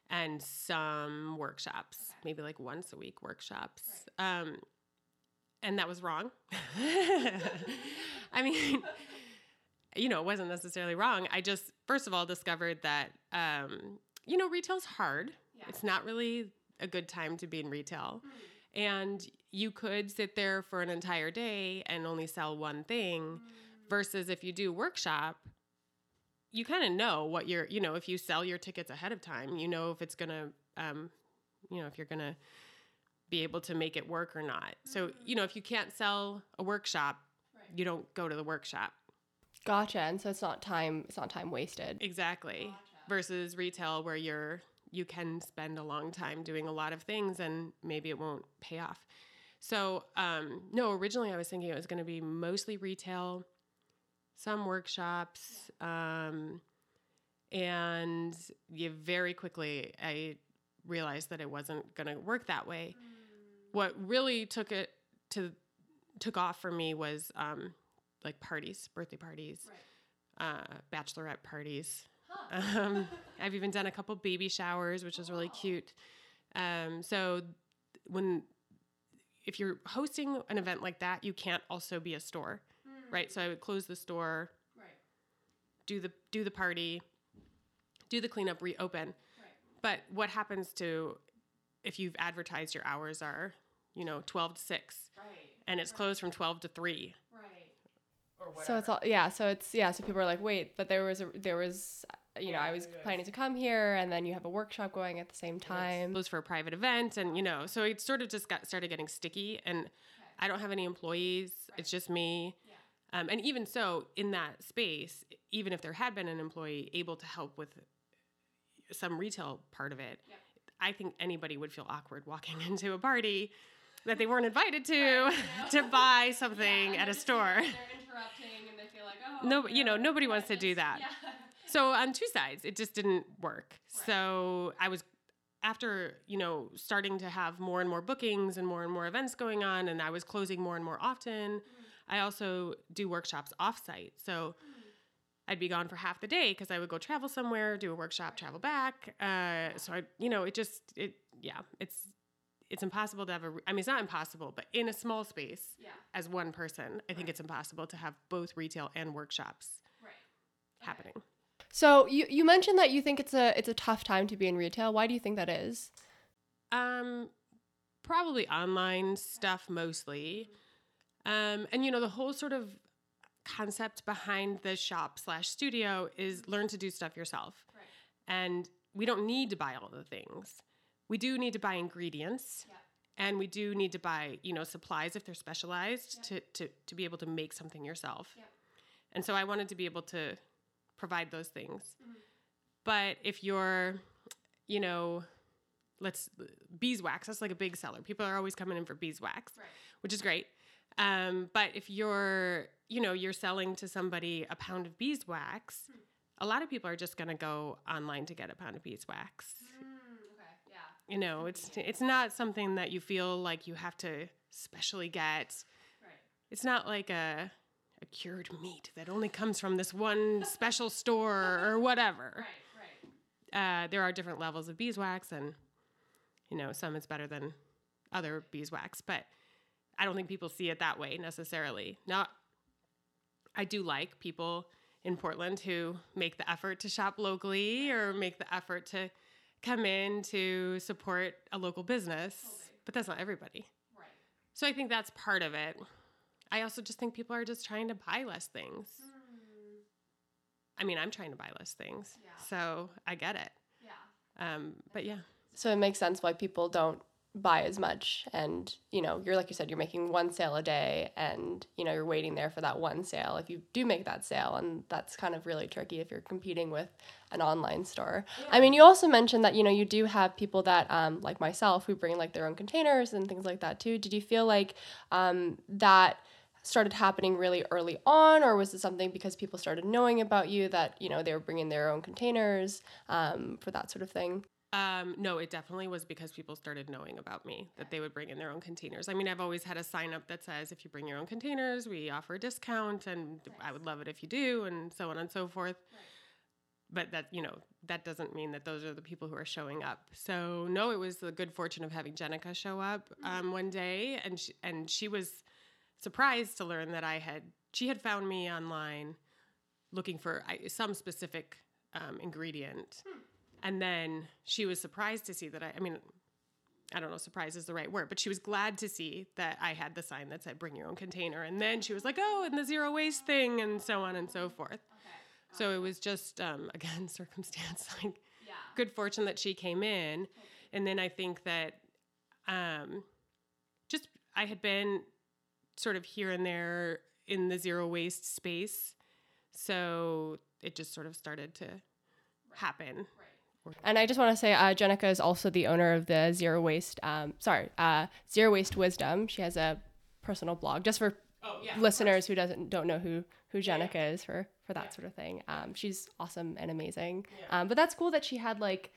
and 0.10 0.42
some 0.42 1.38
workshops, 1.38 1.98
maybe 2.24 2.42
like 2.42 2.60
once 2.60 2.94
a 2.94 2.98
week 2.98 3.22
workshops. 3.22 3.84
Right. 4.20 4.42
Um, 4.42 4.58
and 5.64 5.80
that 5.80 5.88
was 5.88 6.02
wrong. 6.02 6.32
I 8.34 8.42
mean, 8.44 8.84
you 9.96 10.10
know, 10.10 10.20
it 10.20 10.26
wasn't 10.26 10.50
necessarily 10.50 10.96
wrong. 10.96 11.28
I 11.32 11.42
just, 11.42 11.72
first 11.88 12.06
of 12.08 12.14
all, 12.14 12.26
discovered 12.26 12.80
that, 12.84 13.10
um, 13.32 14.00
you 14.28 14.38
know, 14.38 14.48
retail's 14.50 14.86
hard. 14.86 15.32
Yeah. 15.56 15.66
It's 15.70 15.84
not 15.84 16.06
really 16.06 16.52
a 16.80 16.88
good 16.88 17.08
time 17.08 17.38
to 17.38 17.48
be 17.48 17.60
in 17.60 17.70
retail. 17.70 18.22
Mm. 18.26 18.80
And 18.80 19.28
you 19.52 19.72
could 19.72 20.12
sit 20.12 20.36
there 20.36 20.62
for 20.62 20.82
an 20.82 20.90
entire 20.90 21.32
day 21.32 21.82
and 21.88 22.06
only 22.06 22.28
sell 22.28 22.58
one 22.58 22.84
thing, 22.84 23.22
mm. 23.22 23.90
versus 23.90 24.30
if 24.30 24.44
you 24.44 24.52
do 24.52 24.72
workshop, 24.74 25.38
you 26.56 26.64
kind 26.64 26.86
of 26.86 26.92
know 26.94 27.26
what 27.26 27.50
you're, 27.50 27.66
you 27.66 27.82
know, 27.82 27.96
if 27.96 28.08
you 28.08 28.18
sell 28.18 28.46
your 28.46 28.58
tickets 28.58 28.90
ahead 28.90 29.12
of 29.12 29.20
time, 29.20 29.58
you 29.58 29.68
know 29.68 29.92
if 29.92 30.02
it's 30.02 30.16
going 30.16 30.30
to, 30.30 30.48
um, 30.78 31.10
you 31.70 31.82
know, 31.82 31.88
if 31.88 31.98
you're 31.98 32.08
going 32.08 32.20
to 32.20 32.34
be 33.30 33.44
able 33.44 33.60
to 33.60 33.76
make 33.76 33.98
it 33.98 34.08
work 34.08 34.38
or 34.38 34.42
not. 34.42 34.76
So, 34.86 35.12
you 35.26 35.36
know, 35.36 35.44
if 35.44 35.58
you 35.58 35.62
can't 35.62 35.92
sell 35.92 36.42
a 36.58 36.64
workshop, 36.64 37.18
right. 37.54 37.78
you 37.78 37.84
don't 37.84 38.12
go 38.14 38.30
to 38.30 38.36
the 38.36 38.44
workshop. 38.44 38.94
Gotcha. 39.66 40.00
And 40.00 40.22
so 40.22 40.30
it's 40.30 40.42
not 40.42 40.62
time, 40.62 41.04
it's 41.10 41.18
not 41.18 41.30
time 41.30 41.52
wasted. 41.52 41.98
Exactly. 42.00 42.68
Gotcha. 42.68 43.10
Versus 43.10 43.58
retail 43.58 44.02
where 44.04 44.16
you're, 44.16 44.64
you 44.92 45.04
can 45.04 45.42
spend 45.42 45.78
a 45.78 45.84
long 45.84 46.10
time 46.10 46.42
doing 46.42 46.70
a 46.70 46.72
lot 46.72 46.94
of 46.94 47.02
things 47.02 47.42
and 47.42 47.74
maybe 47.84 48.10
it 48.10 48.18
won't 48.18 48.46
pay 48.62 48.80
off. 48.80 49.02
So, 49.60 50.06
um, 50.16 50.62
no, 50.72 50.92
originally 50.92 51.34
I 51.34 51.38
was 51.38 51.50
thinking 51.50 51.70
it 51.70 51.76
was 51.76 51.88
going 51.88 52.00
to 52.00 52.06
be 52.06 52.22
mostly 52.22 52.78
retail, 52.78 53.44
some 54.36 54.66
workshops, 54.66 55.72
um, 55.82 56.62
and 57.52 58.36
you 58.70 58.90
very 58.90 59.34
quickly 59.34 59.94
I 60.02 60.36
realized 60.88 61.30
that 61.30 61.42
it 61.42 61.50
wasn't 61.50 61.94
going 61.96 62.08
to 62.08 62.20
work 62.20 62.48
that 62.48 62.68
way. 62.68 62.96
What 63.72 63.94
really 64.08 64.46
took 64.46 64.72
it 64.72 64.92
to 65.32 65.52
took 66.20 66.38
off 66.38 66.62
for 66.62 66.72
me 66.72 66.94
was 66.94 67.32
um, 67.36 67.74
like 68.24 68.40
parties, 68.40 68.90
birthday 68.94 69.18
parties, 69.18 69.60
uh, 70.40 70.64
bachelorette 70.94 71.44
parties. 71.44 72.04
Um, 72.52 73.08
I've 73.42 73.56
even 73.56 73.72
done 73.72 73.86
a 73.86 73.92
couple 73.92 74.14
baby 74.16 74.50
showers, 74.50 75.06
which 75.06 75.20
is 75.20 75.32
really 75.32 75.48
cute. 75.50 75.94
Um, 76.54 77.02
so 77.02 77.42
when 78.08 78.44
if 79.46 79.60
you're 79.60 79.78
hosting 79.86 80.42
an 80.50 80.58
event 80.58 80.82
like 80.82 81.00
that, 81.00 81.24
you 81.24 81.34
can't 81.34 81.64
also 81.70 82.00
be 82.00 82.14
a 82.14 82.20
store, 82.20 82.62
right? 83.12 83.32
So 83.32 83.42
I 83.42 83.48
would 83.48 83.62
close 83.62 83.86
the 83.86 83.96
store, 83.96 84.52
Right. 84.78 84.88
do 85.88 86.00
the 86.00 86.12
do 86.32 86.44
the 86.44 86.52
party, 86.52 87.02
do 88.10 88.22
the 88.22 88.28
cleanup, 88.30 88.62
reopen. 88.62 89.10
Right. 89.10 89.48
But 89.82 90.00
what 90.14 90.30
happens 90.30 90.74
to 90.74 91.18
if 91.84 92.00
you've 92.00 92.16
advertised 92.18 92.74
your 92.74 92.86
hours 92.86 93.22
are, 93.22 93.54
you 93.94 94.04
know, 94.06 94.24
12 94.26 94.56
to 94.56 94.62
6 94.62 95.12
Right. 95.18 95.26
and 95.68 95.80
it's 95.80 95.92
closed 95.92 96.20
from 96.20 96.32
12 96.32 96.62
to 96.62 96.68
3 96.68 97.14
Right. 97.32 97.42
or 98.40 98.48
whatever. 98.48 98.66
So 98.66 98.78
it's 98.78 98.90
all 98.90 99.00
yeah. 99.04 99.30
So 99.30 99.48
it's 99.48 99.74
yeah. 99.74 99.92
So 99.92 100.04
people 100.04 100.22
are 100.22 100.26
like, 100.26 100.42
wait, 100.42 100.76
but 100.78 100.90
there 100.90 101.04
was 101.04 101.22
a 101.22 101.28
there 101.36 101.58
was 101.58 102.06
you 102.40 102.52
know 102.52 102.60
I 102.60 102.72
was 102.74 102.88
planning 103.04 103.26
to 103.26 103.32
come 103.32 103.56
here, 103.56 103.96
and 103.96 104.12
then 104.12 104.26
you 104.26 104.34
have 104.34 104.44
a 104.46 104.50
workshop 104.50 104.92
going 104.92 105.20
at 105.20 105.30
the 105.30 105.36
same 105.36 105.58
time. 105.60 106.12
closed 106.12 106.30
for 106.30 106.38
a 106.40 106.44
private 106.44 106.74
event 106.74 107.16
and 107.18 107.38
you 107.38 107.44
know 107.44 107.66
so 107.66 107.84
it 107.84 108.02
sort 108.02 108.22
of 108.22 108.28
just 108.30 108.50
got 108.50 108.68
started 108.68 108.90
getting 108.90 109.08
sticky 109.08 109.62
and 109.66 109.90
i 110.40 110.48
don't 110.50 110.60
have 110.60 110.72
any 110.72 110.84
employees 110.84 111.52
it's 111.78 111.90
just 111.90 112.10
me 112.10 112.54
um, 113.16 113.30
and 113.30 113.42
even 113.42 113.66
so 113.66 114.08
in 114.16 114.32
that 114.32 114.62
space 114.62 115.24
even 115.52 115.74
if 115.74 115.82
there 115.82 115.94
had 115.94 116.14
been 116.14 116.28
an 116.28 116.40
employee 116.40 116.90
able 116.94 117.16
to 117.16 117.26
help 117.26 117.58
with 117.58 117.70
some 118.92 119.18
retail 119.18 119.62
part 119.72 119.92
of 119.92 120.00
it 120.00 120.20
i 120.82 120.92
think 120.92 121.14
anybody 121.20 121.58
would 121.58 121.74
feel 121.74 121.86
awkward 121.90 122.24
walking 122.26 122.56
into 122.68 122.94
a 122.94 122.98
party 122.98 123.52
that 124.06 124.18
they 124.20 124.26
weren't 124.28 124.46
invited 124.46 124.86
to 124.86 125.32
to 125.72 125.84
buy 125.84 126.32
something 126.38 126.96
at 126.96 127.10
a 127.10 127.14
store. 127.14 127.56
They're 127.56 127.64
interrupting, 127.64 128.70
and 128.70 128.78
they 128.78 128.88
feel 128.96 129.04
like 129.06 129.16
oh 129.28 129.48
no 129.48 129.68
you 129.68 129.84
know 129.84 129.98
nobody 129.98 130.28
wants 130.28 130.48
to 130.50 130.56
do 130.56 130.76
that. 130.76 131.00
so 131.66 131.88
on 131.92 132.14
two 132.14 132.28
sides 132.32 132.64
it 132.66 132.76
just 132.76 132.94
didn't 132.94 133.26
work. 133.42 133.80
So 133.88 134.74
i 134.80 134.88
was 134.90 135.04
after 135.64 136.14
you 136.28 136.38
know 136.38 136.70
starting 136.76 137.18
to 137.20 137.30
have 137.30 137.60
more 137.60 137.82
and 137.82 137.90
more 137.90 138.02
bookings 138.02 138.58
and 138.58 138.68
more 138.68 138.84
and 138.84 138.92
more 138.92 139.08
events 139.08 139.34
going 139.34 139.64
on 139.64 139.88
and 139.88 140.00
i 140.00 140.12
was 140.12 140.24
closing 140.24 140.62
more 140.62 140.76
and 140.76 140.86
more 140.86 141.00
often 141.02 141.60
i 142.08 142.20
also 142.20 142.74
do 142.94 143.08
workshops 143.10 143.52
offsite 143.60 144.12
so 144.24 144.56
i'd 145.48 145.60
be 145.60 145.68
gone 145.68 145.88
for 145.88 145.96
half 145.96 146.20
the 146.22 146.28
day 146.28 146.52
because 146.52 146.72
i 146.72 146.80
would 146.80 146.90
go 146.90 146.98
travel 146.98 147.30
somewhere 147.30 147.78
do 147.78 147.92
a 147.92 147.96
workshop 147.96 148.36
travel 148.36 148.60
back 148.60 149.16
uh, 149.20 149.70
so 149.78 149.94
i 149.94 150.04
you 150.20 150.30
know 150.30 150.44
it 150.44 150.54
just 150.54 150.82
it 150.96 151.14
yeah 151.42 151.60
it's 151.80 152.12
it's 152.70 152.82
impossible 152.84 153.26
to 153.26 153.32
have 153.32 153.44
a 153.44 153.52
i 153.68 153.72
mean 153.72 153.80
it's 153.80 153.88
not 153.88 154.02
impossible 154.02 154.52
but 154.56 154.66
in 154.74 154.90
a 154.90 154.94
small 154.94 155.24
space 155.24 155.76
Yeah. 155.80 155.90
as 156.14 156.28
one 156.28 156.52
person 156.52 157.02
i 157.10 157.14
think 157.14 157.30
it's 157.30 157.40
impossible 157.40 157.86
to 157.88 157.98
have 157.98 158.16
both 158.30 158.56
retail 158.58 158.90
and 158.96 159.14
workshops 159.14 159.68
Right. 160.02 160.12
happening 160.80 161.14
So 161.72 162.08
you, 162.08 162.26
you 162.30 162.46
mentioned 162.46 162.80
that 162.80 162.92
you 162.92 163.02
think 163.02 163.20
it's 163.20 163.34
a 163.34 163.58
it's 163.58 163.68
a 163.70 163.74
tough 163.74 164.04
time 164.04 164.28
to 164.28 164.38
be 164.38 164.48
in 164.48 164.56
retail. 164.56 164.94
Why 164.94 165.08
do 165.08 165.14
you 165.14 165.20
think 165.20 165.36
that 165.36 165.50
is? 165.50 165.92
Um, 166.72 167.30
probably 168.04 168.48
online 168.48 169.18
stuff 169.18 169.66
mostly. 169.70 170.50
Um, 171.26 171.68
and 171.72 171.84
you 171.84 171.92
know, 171.92 172.00
the 172.00 172.10
whole 172.10 172.34
sort 172.34 172.54
of 172.54 172.70
concept 173.46 174.06
behind 174.06 174.60
the 174.64 174.76
shop 174.76 175.20
slash 175.20 175.48
studio 175.50 176.10
is 176.18 176.48
learn 176.48 176.68
to 176.70 176.78
do 176.78 176.90
stuff 176.90 177.16
yourself. 177.16 177.54
Right. 177.74 177.84
And 178.28 178.70
we 178.94 179.06
don't 179.06 179.26
need 179.26 179.50
to 179.52 179.56
buy 179.56 179.76
all 179.80 179.90
the 179.90 180.04
things. 180.04 180.62
We 181.10 181.18
do 181.18 181.38
need 181.38 181.54
to 181.54 181.60
buy 181.60 181.76
ingredients. 181.76 182.66
Yeah. 182.68 182.76
And 183.18 183.38
we 183.38 183.48
do 183.48 183.74
need 183.76 183.92
to 183.94 184.00
buy, 184.00 184.40
you 184.44 184.52
know, 184.54 184.64
supplies 184.64 185.16
if 185.16 185.26
they're 185.26 185.36
specialized 185.36 186.24
to, 186.26 186.42
to, 186.54 186.68
to 186.88 186.96
be 186.96 187.06
able 187.06 187.18
to 187.20 187.26
make 187.26 187.54
something 187.54 187.86
yourself. 187.86 188.34
Yeah. 188.36 188.44
And 189.14 189.24
so 189.24 189.34
I 189.34 189.46
wanted 189.46 189.70
to 189.70 189.76
be 189.76 189.86
able 189.86 190.02
to 190.04 190.38
provide 190.98 191.32
those 191.32 191.48
things. 191.48 191.82
Mm-hmm. 192.02 192.12
But 192.84 193.18
if 193.24 193.44
you're, 193.44 193.96
you 194.68 194.80
know, 194.82 195.24
let's 196.02 196.30
beeswax, 196.78 197.28
that's 197.28 197.42
like 197.42 197.52
a 197.52 197.56
big 197.56 197.78
seller. 197.78 198.02
People 198.02 198.26
are 198.26 198.36
always 198.36 198.54
coming 198.56 198.78
in 198.78 198.86
for 198.86 198.94
beeswax, 198.96 199.54
Right. 199.58 199.66
which 200.02 200.12
is 200.12 200.22
great. 200.22 200.48
Um, 200.98 201.50
but 201.54 201.70
if 201.74 201.90
you're, 201.90 202.68
you 202.88 203.02
know, 203.02 203.14
you're 203.14 203.34
selling 203.34 203.76
to 203.78 203.88
somebody 203.88 204.46
a 204.50 204.56
pound 204.56 204.86
of 204.86 204.98
beeswax, 204.98 205.82
a 206.40 206.46
lot 206.46 206.62
of 206.62 206.70
people 206.70 206.90
are 206.90 206.96
just 206.96 207.18
going 207.18 207.28
to 207.28 207.36
go 207.36 207.78
online 207.90 208.26
to 208.28 208.34
get 208.34 208.50
a 208.50 208.56
pound 208.56 208.76
of 208.76 208.84
beeswax. 208.84 209.56
okay. 209.62 210.46
Yeah. 210.72 211.14
You 211.14 211.20
know, 211.20 211.46
it's 211.46 211.70
it's 211.76 212.02
not 212.02 212.32
something 212.32 212.76
that 212.76 212.92
you 212.92 213.00
feel 213.00 213.42
like 213.42 213.68
you 213.68 213.74
have 213.76 213.98
to 213.98 214.28
specially 214.50 215.10
get. 215.10 215.64
Right. 216.02 216.12
It's 216.52 216.64
not 216.64 216.88
like 216.88 217.10
a 217.10 217.52
a 218.02 218.06
cured 218.06 218.50
meat 218.62 218.92
that 218.96 219.08
only 219.10 219.30
comes 219.30 219.60
from 219.60 219.78
this 219.78 219.94
one 219.94 220.44
special 220.46 220.90
store 220.90 221.60
or 221.64 221.80
whatever. 221.88 222.46
Right. 223.54 223.86
Uh, 223.86 223.88
there 223.88 224.02
are 224.02 224.12
different 224.12 224.40
levels 224.40 224.68
of 224.68 224.78
beeswax, 224.78 225.32
and 225.32 225.54
you 226.50 226.58
know, 226.58 226.72
some 226.74 226.96
is 226.96 227.06
better 227.06 227.28
than 227.28 227.54
other 228.12 228.44
beeswax, 228.52 229.02
but 229.02 229.26
I 229.98 230.06
don't 230.06 230.16
think 230.16 230.28
people 230.28 230.50
see 230.50 230.70
it 230.70 230.80
that 230.80 231.00
way 231.00 231.18
necessarily. 231.18 231.98
Now, 232.06 232.28
I 233.56 233.64
do 233.66 233.82
like 233.84 234.20
people 234.20 234.68
in 235.04 235.16
Portland 235.18 235.60
who 235.60 235.96
make 236.16 236.38
the 236.38 236.50
effort 236.50 236.80
to 236.82 236.90
shop 236.90 237.16
locally 237.18 237.92
or 237.92 238.12
make 238.14 238.38
the 238.40 238.54
effort 238.54 238.88
to 238.88 239.10
come 239.62 239.86
in 239.86 240.22
to 240.24 240.80
support 240.80 241.36
a 241.52 241.58
local 241.58 241.84
business, 241.84 242.44
but 242.86 242.94
that's 242.94 243.08
not 243.08 243.20
everybody. 243.20 243.66
Right. 243.98 244.08
So 244.54 244.68
I 244.68 244.74
think 244.74 244.90
that's 244.90 245.12
part 245.16 245.42
of 245.42 245.54
it. 245.54 245.80
I 246.52 246.62
also 246.62 246.82
just 246.82 247.00
think 247.00 247.14
people 247.14 247.36
are 247.36 247.46
just 247.46 247.66
trying 247.66 247.88
to 247.88 247.96
buy 247.96 248.24
less 248.26 248.48
things. 248.48 248.88
I 250.78 250.84
mean, 250.84 250.98
I'm 250.98 251.10
trying 251.12 251.32
to 251.32 251.38
buy 251.38 251.50
less 251.58 251.74
things, 251.74 252.14
Yeah. 252.24 252.30
so 252.50 252.90
I 253.08 253.16
get 253.16 253.36
it. 253.36 253.50
Yeah. 253.82 253.92
Um, 254.56 254.74
but 254.94 255.06
yeah, 255.06 255.20
So 255.54 255.72
it 255.72 255.78
makes 255.78 255.98
sense 256.00 256.22
why 256.22 256.34
people 256.34 256.68
don't 256.68 257.02
buy 257.36 257.64
as 257.64 257.78
much 257.78 258.26
and 258.32 258.76
you 258.92 259.02
know 259.02 259.22
you're 259.26 259.36
like 259.36 259.50
you 259.50 259.56
said 259.56 259.70
you're 259.70 259.78
making 259.78 260.10
one 260.10 260.32
sale 260.32 260.56
a 260.56 260.64
day 260.64 261.12
and 261.18 261.68
you 261.76 261.84
know 261.84 261.92
you're 261.92 262.06
waiting 262.06 262.34
there 262.34 262.50
for 262.50 262.62
that 262.62 262.80
one 262.80 263.04
sale. 263.04 263.36
If 263.38 263.50
you 263.50 263.62
do 263.74 263.86
make 263.86 264.06
that 264.06 264.26
sale 264.26 264.56
and 264.56 264.84
that's 264.88 265.18
kind 265.18 265.36
of 265.36 265.46
really 265.46 265.68
tricky 265.68 266.00
if 266.00 266.10
you're 266.10 266.22
competing 266.22 266.72
with 266.72 266.88
an 267.32 267.42
online 267.42 267.84
store. 267.84 268.26
I 268.50 268.62
mean 268.62 268.72
you 268.72 268.82
also 268.82 269.08
mentioned 269.08 269.44
that 269.44 269.54
you 269.54 269.64
know 269.64 269.70
you 269.70 269.84
do 269.84 270.06
have 270.06 270.38
people 270.38 270.64
that 270.64 270.88
um, 270.90 271.20
like 271.22 271.42
myself 271.42 271.86
who 271.86 271.96
bring 271.96 272.18
like 272.18 272.32
their 272.32 272.48
own 272.48 272.56
containers 272.56 273.12
and 273.12 273.28
things 273.28 273.46
like 273.46 273.60
that 273.60 273.82
too. 273.82 273.98
Did 273.98 274.14
you 274.14 274.22
feel 274.22 274.46
like 274.46 274.76
um, 275.12 275.58
that 275.68 276.18
started 276.64 276.94
happening 276.94 277.38
really 277.38 277.64
early 277.70 277.98
on 278.08 278.44
or 278.44 278.56
was 278.56 278.74
it 278.74 278.80
something 278.80 279.12
because 279.12 279.36
people 279.36 279.60
started 279.60 279.86
knowing 279.86 280.22
about 280.22 280.50
you 280.50 280.68
that 280.70 281.00
you 281.00 281.10
know 281.10 281.22
they 281.22 281.34
were 281.34 281.40
bringing 281.40 281.70
their 281.70 281.92
own 281.92 282.02
containers 282.02 282.82
um, 283.10 283.58
for 283.62 283.72
that 283.72 283.92
sort 283.92 284.02
of 284.02 284.10
thing 284.10 284.44
Um, 284.76 285.16
no, 285.18 285.38
it 285.38 285.50
definitely 285.50 285.88
was 285.88 286.04
because 286.04 286.34
people 286.34 286.56
started 286.56 286.90
knowing 286.90 287.18
about 287.18 287.46
me 287.46 287.70
that 287.78 287.92
they 287.92 288.02
would 288.02 288.14
bring 288.14 288.30
in 288.30 288.38
their 288.38 288.52
own 288.52 288.60
containers. 288.60 289.08
I 289.08 289.14
mean, 289.14 289.28
I've 289.28 289.40
always 289.40 289.64
had 289.64 289.78
a 289.78 289.84
sign 289.84 290.14
up 290.14 290.28
that 290.28 290.44
says 290.44 290.72
if 290.74 290.84
you 290.84 290.90
bring 290.90 291.08
your 291.08 291.18
own 291.18 291.28
containers, 291.28 291.88
we 291.88 292.10
offer 292.10 292.34
a 292.34 292.40
discount, 292.40 293.08
and 293.08 293.40
I 293.62 293.72
would 293.72 293.86
love 293.86 294.02
it 294.02 294.10
if 294.10 294.22
you 294.22 294.28
do, 294.28 294.66
and 294.66 294.92
so 294.94 295.10
on 295.10 295.18
and 295.18 295.32
so 295.32 295.48
forth. 295.48 295.78
But 296.92 297.12
that 297.12 297.28
you 297.32 297.42
know 297.42 297.58
that 297.88 298.04
doesn't 298.04 298.36
mean 298.36 298.52
that 298.52 298.66
those 298.66 298.84
are 298.84 298.94
the 298.94 299.02
people 299.02 299.28
who 299.30 299.36
are 299.36 299.46
showing 299.46 299.82
up. 299.82 300.02
So 300.14 300.68
no, 300.70 300.92
it 300.92 301.00
was 301.00 301.18
the 301.18 301.32
good 301.32 301.54
fortune 301.54 301.84
of 301.86 301.92
having 301.94 302.14
Jenica 302.14 302.54
show 302.54 302.82
up 302.82 303.08
um, 303.24 303.52
one 303.54 303.70
day, 303.70 304.20
and 304.26 304.38
she, 304.38 304.54
and 304.62 304.90
she 304.90 305.08
was 305.08 305.44
surprised 306.00 306.58
to 306.58 306.66
learn 306.66 306.92
that 306.92 307.04
I 307.04 307.20
had 307.20 307.44
she 307.74 307.88
had 307.88 308.02
found 308.02 308.28
me 308.28 308.52
online 308.52 309.16
looking 309.92 310.18
for 310.18 310.44
some 310.68 310.94
specific 310.94 311.58
um, 311.94 312.20
ingredient. 312.22 313.04
And 313.66 313.82
then 313.82 314.28
she 314.44 314.66
was 314.66 314.80
surprised 314.80 315.26
to 315.26 315.34
see 315.34 315.50
that 315.50 315.64
I, 315.64 315.74
I 315.76 315.80
mean, 315.80 315.98
I 316.94 317.00
don't 317.00 317.10
know, 317.10 317.18
surprise 317.18 317.56
is 317.56 317.66
the 317.66 317.74
right 317.74 317.92
word, 317.92 318.10
but 318.10 318.20
she 318.20 318.30
was 318.30 318.40
glad 318.40 318.78
to 318.78 318.88
see 318.88 319.28
that 319.36 319.58
I 319.60 319.74
had 319.74 319.96
the 319.96 320.04
sign 320.04 320.30
that 320.30 320.44
said 320.44 320.60
bring 320.60 320.76
your 320.76 320.88
own 320.88 320.96
container. 320.96 321.44
And 321.44 321.60
then 321.60 321.82
she 321.82 321.94
was 321.94 322.06
like, 322.06 322.18
oh, 322.20 322.44
and 322.46 322.58
the 322.58 322.64
zero 322.64 322.92
waste 322.92 323.26
thing, 323.26 323.60
and 323.62 323.82
so 323.82 324.02
on 324.04 324.16
and 324.16 324.30
so 324.30 324.50
forth. 324.50 324.80
So 325.52 325.72
it 325.72 325.80
was 325.80 326.00
just, 326.00 326.40
um, 326.40 326.70
again, 326.76 327.08
circumstance, 327.08 327.88
like 328.04 328.22
yeah 328.46 328.54
good 328.76 328.92
fortune 328.92 329.26
that 329.26 329.40
she 329.40 329.54
came 329.54 329.82
in. 329.82 330.28
And 330.74 330.86
then 330.86 331.00
I 331.00 331.10
think 331.10 331.44
that 331.44 331.80
um, 332.48 333.04
just 333.90 334.10
I 334.36 334.46
had 334.46 334.62
been 334.62 335.02
sort 335.78 335.96
of 335.96 336.04
here 336.04 336.32
and 336.32 336.46
there 336.46 337.00
in 337.28 337.48
the 337.48 337.58
zero 337.58 337.88
waste 337.88 338.36
space. 338.36 338.96
So 339.52 340.38
it 340.62 340.76
just 340.76 340.94
sort 340.94 341.08
of 341.08 341.16
started 341.16 341.56
to 341.56 341.68
happen 342.54 343.08
And 343.84 343.98
I 343.98 344.06
just 344.06 344.20
want 344.20 344.32
to 344.32 344.38
say, 344.38 344.54
uh, 344.54 344.74
Jenica 344.74 345.06
is 345.10 345.20
also 345.20 345.50
the 345.50 345.68
owner 345.68 345.94
of 345.94 346.06
the 346.06 346.32
Zero 346.34 346.62
Waste, 346.62 347.00
um, 347.04 347.34
sorry, 347.40 347.70
uh, 347.78 348.08
Zero 348.32 348.52
Waste 348.52 348.76
Wisdom. 348.78 349.28
She 349.28 349.42
has 349.42 349.58
a 349.58 349.82
personal 350.22 350.56
blog 350.56 350.84
just 350.84 351.00
for 351.00 351.16
Oh, 351.44 351.60
yeah, 351.64 351.78
listeners 351.80 352.26
who 352.26 352.34
doesn't 352.34 352.72
don't 352.72 352.88
know 352.88 352.98
who 352.98 353.24
who 353.50 353.60
Jenica 353.62 354.14
is 354.14 354.24
for 354.24 354.48
for 354.66 354.74
that 354.74 354.94
sort 354.94 355.06
of 355.06 355.14
thing. 355.14 355.44
Um, 355.48 355.76
she's 355.76 356.10
awesome 356.20 356.56
and 356.60 356.72
amazing. 356.72 357.28
Um, 357.52 357.68
but 357.68 357.78
that's 357.78 357.94
cool 357.94 358.10
that 358.12 358.26
she 358.26 358.38
had 358.38 358.60
like 358.60 358.92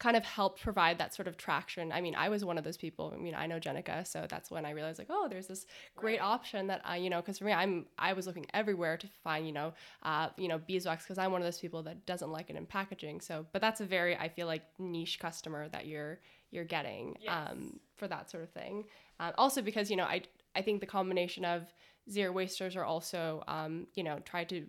kind 0.00 0.16
of 0.16 0.24
helped 0.24 0.62
provide 0.62 0.96
that 0.98 1.14
sort 1.14 1.28
of 1.28 1.36
traction. 1.36 1.92
I 1.92 2.00
mean, 2.00 2.14
I 2.16 2.30
was 2.30 2.42
one 2.42 2.56
of 2.56 2.64
those 2.64 2.78
people. 2.78 3.12
I 3.14 3.20
mean, 3.20 3.34
I 3.34 3.46
know 3.46 3.60
Jenica, 3.60 4.06
so 4.06 4.26
that's 4.28 4.50
when 4.50 4.64
I 4.64 4.70
realized 4.70 4.98
like, 4.98 5.10
oh, 5.10 5.28
there's 5.28 5.46
this 5.46 5.66
great 5.94 6.20
option 6.20 6.66
that 6.68 6.80
I, 6.84 6.96
you 6.96 7.10
know, 7.10 7.20
because 7.20 7.38
for 7.38 7.44
me, 7.44 7.52
I'm 7.52 7.84
I 7.98 8.14
was 8.14 8.26
looking 8.26 8.46
everywhere 8.54 8.96
to 8.96 9.06
find, 9.22 9.46
you 9.46 9.52
know, 9.52 9.74
uh, 10.02 10.30
you 10.38 10.48
know, 10.48 10.58
beeswax 10.58 11.04
because 11.04 11.18
I'm 11.18 11.32
one 11.32 11.42
of 11.42 11.46
those 11.46 11.60
people 11.60 11.82
that 11.82 12.06
doesn't 12.06 12.32
like 12.32 12.48
it 12.48 12.56
in 12.56 12.64
packaging. 12.64 13.20
So, 13.20 13.46
but 13.52 13.60
that's 13.60 13.82
a 13.82 13.84
very 13.84 14.16
I 14.16 14.28
feel 14.28 14.46
like 14.46 14.62
niche 14.78 15.18
customer 15.20 15.68
that 15.68 15.86
you're 15.86 16.18
you're 16.50 16.64
getting 16.64 17.16
um, 17.28 17.78
for 17.94 18.08
that 18.08 18.30
sort 18.30 18.42
of 18.42 18.50
thing. 18.50 18.84
Uh, 19.20 19.32
also 19.36 19.60
because 19.60 19.90
you 19.90 19.96
know 19.96 20.04
I 20.04 20.22
I 20.56 20.62
think 20.62 20.80
the 20.80 20.86
combination 20.86 21.44
of 21.44 21.72
zero 22.10 22.32
wasters 22.32 22.74
are 22.74 22.84
also 22.84 23.44
um, 23.48 23.86
you 23.94 24.02
know 24.02 24.18
try 24.24 24.44
to 24.44 24.66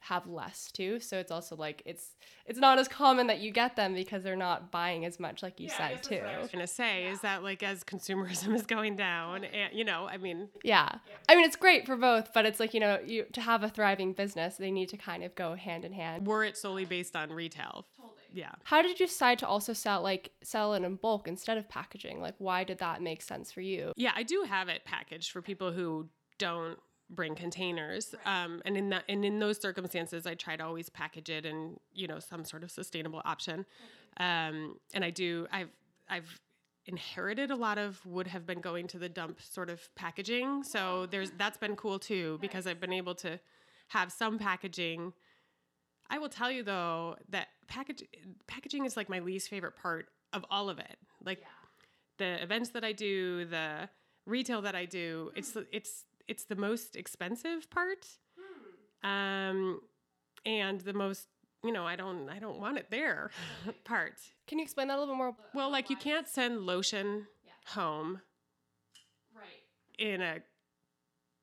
have 0.00 0.26
less 0.26 0.70
too 0.72 1.00
so 1.00 1.18
it's 1.18 1.30
also 1.30 1.56
like 1.56 1.82
it's 1.84 2.14
it's 2.46 2.58
not 2.58 2.78
as 2.78 2.88
common 2.88 3.26
that 3.26 3.40
you 3.40 3.50
get 3.50 3.76
them 3.76 3.94
because 3.94 4.22
they're 4.22 4.36
not 4.36 4.70
buying 4.70 5.04
as 5.04 5.18
much 5.18 5.42
like 5.42 5.58
you 5.58 5.68
said 5.68 6.02
too 6.02 6.16
I 6.16 6.40
was 6.40 6.50
gonna 6.50 6.66
say 6.66 7.06
is 7.06 7.20
that 7.20 7.42
like 7.42 7.62
as 7.62 7.84
consumerism 7.84 8.54
is 8.56 8.66
going 8.66 8.96
down, 8.96 9.44
and 9.44 9.76
you 9.76 9.84
know, 9.84 10.08
I 10.08 10.16
mean, 10.16 10.48
yeah. 10.62 10.88
i 11.28 11.34
mean 11.34 11.44
it's 11.44 11.56
great 11.56 11.86
for 11.86 11.96
both 11.96 12.32
but 12.32 12.46
it's 12.46 12.60
like 12.60 12.74
you 12.74 12.80
know 12.80 12.98
you 13.04 13.24
to 13.32 13.40
have 13.40 13.62
a 13.62 13.68
thriving 13.68 14.12
business 14.12 14.56
they 14.56 14.70
need 14.70 14.88
to 14.90 14.96
kind 14.96 15.24
of 15.24 15.34
go 15.34 15.54
hand 15.54 15.84
in 15.84 15.92
hand. 15.92 16.26
Were 16.26 16.44
it 16.44 16.56
solely 16.56 16.84
based 16.84 17.16
on 17.16 17.30
retail, 17.30 17.86
yeah. 18.32 18.52
how 18.64 18.82
did 18.82 18.98
you 19.00 19.06
decide 19.06 19.38
to 19.40 19.46
also 19.46 19.72
sell 19.72 20.02
like 20.02 20.30
sell 20.42 20.74
it 20.74 20.82
in 20.82 20.96
bulk 20.96 21.28
instead 21.28 21.58
of 21.58 21.68
packaging? 21.68 22.20
Like 22.20 22.34
why 22.38 22.64
did 22.64 22.78
that 22.78 23.02
make 23.02 23.22
sense 23.22 23.52
for 23.52 23.60
you? 23.60 23.92
Yeah, 23.96 24.12
I 24.14 24.22
do 24.22 24.44
have 24.48 24.68
it 24.68 24.84
packaged 24.84 25.32
for 25.32 25.42
people 25.42 25.72
who 25.72 26.08
don't 26.38 26.78
bring 27.10 27.34
containers. 27.34 28.14
Um, 28.24 28.62
and 28.64 28.76
in 28.76 28.90
that 28.90 29.04
and 29.08 29.24
in 29.24 29.38
those 29.38 29.60
circumstances, 29.60 30.26
I 30.26 30.34
try 30.34 30.56
to 30.56 30.64
always 30.64 30.88
package 30.88 31.30
it 31.30 31.46
in 31.46 31.78
you 31.92 32.06
know 32.06 32.18
some 32.18 32.44
sort 32.44 32.62
of 32.62 32.70
sustainable 32.70 33.22
option. 33.24 33.64
Um, 34.18 34.78
and 34.94 35.04
I 35.04 35.10
do. 35.10 35.46
I've 35.52 35.70
I've 36.08 36.40
inherited 36.86 37.50
a 37.50 37.56
lot 37.56 37.76
of 37.76 38.04
would 38.06 38.26
have 38.26 38.46
been 38.46 38.60
going 38.60 38.86
to 38.88 38.98
the 38.98 39.08
dump 39.08 39.40
sort 39.42 39.70
of 39.70 39.94
packaging. 39.94 40.64
So 40.64 41.06
there's 41.06 41.30
that's 41.36 41.58
been 41.58 41.76
cool 41.76 41.98
too 41.98 42.38
because 42.40 42.66
I've 42.66 42.80
been 42.80 42.92
able 42.92 43.14
to 43.16 43.38
have 43.88 44.10
some 44.10 44.38
packaging. 44.38 45.12
I 46.10 46.18
will 46.18 46.30
tell 46.30 46.50
you 46.50 46.62
though 46.62 47.16
that 47.28 47.48
package 47.68 48.04
packaging 48.46 48.86
is 48.86 48.96
like 48.96 49.08
my 49.08 49.18
least 49.18 49.50
favorite 49.50 49.76
part 49.76 50.08
of 50.32 50.44
all 50.50 50.70
of 50.70 50.78
it. 50.78 50.96
Like 51.24 51.42
the 52.16 52.42
events 52.42 52.70
that 52.70 52.84
I 52.84 52.92
do, 52.92 53.44
the 53.44 53.88
retail 54.26 54.62
that 54.62 54.74
I 54.74 54.86
do, 54.86 55.30
it's 55.36 55.56
it's 55.70 56.04
it's 56.28 56.44
the 56.44 56.56
most 56.56 56.94
expensive 56.94 57.68
part, 57.70 58.06
um, 59.02 59.80
and 60.44 60.80
the 60.82 60.92
most 60.92 61.26
you 61.64 61.72
know 61.72 61.86
I 61.86 61.96
don't 61.96 62.28
I 62.28 62.38
don't 62.38 62.60
want 62.60 62.78
it 62.78 62.86
there 62.90 63.30
part. 63.84 64.20
can 64.46 64.58
you 64.58 64.62
explain 64.64 64.88
that 64.88 64.98
a 64.98 65.00
little 65.00 65.14
bit 65.14 65.18
more? 65.18 65.34
Well, 65.54 65.70
like 65.70 65.90
you 65.90 65.96
can't 65.96 66.28
send 66.28 66.60
lotion 66.60 67.26
home 67.66 68.20
right. 69.34 69.44
in 69.98 70.22
a 70.22 70.38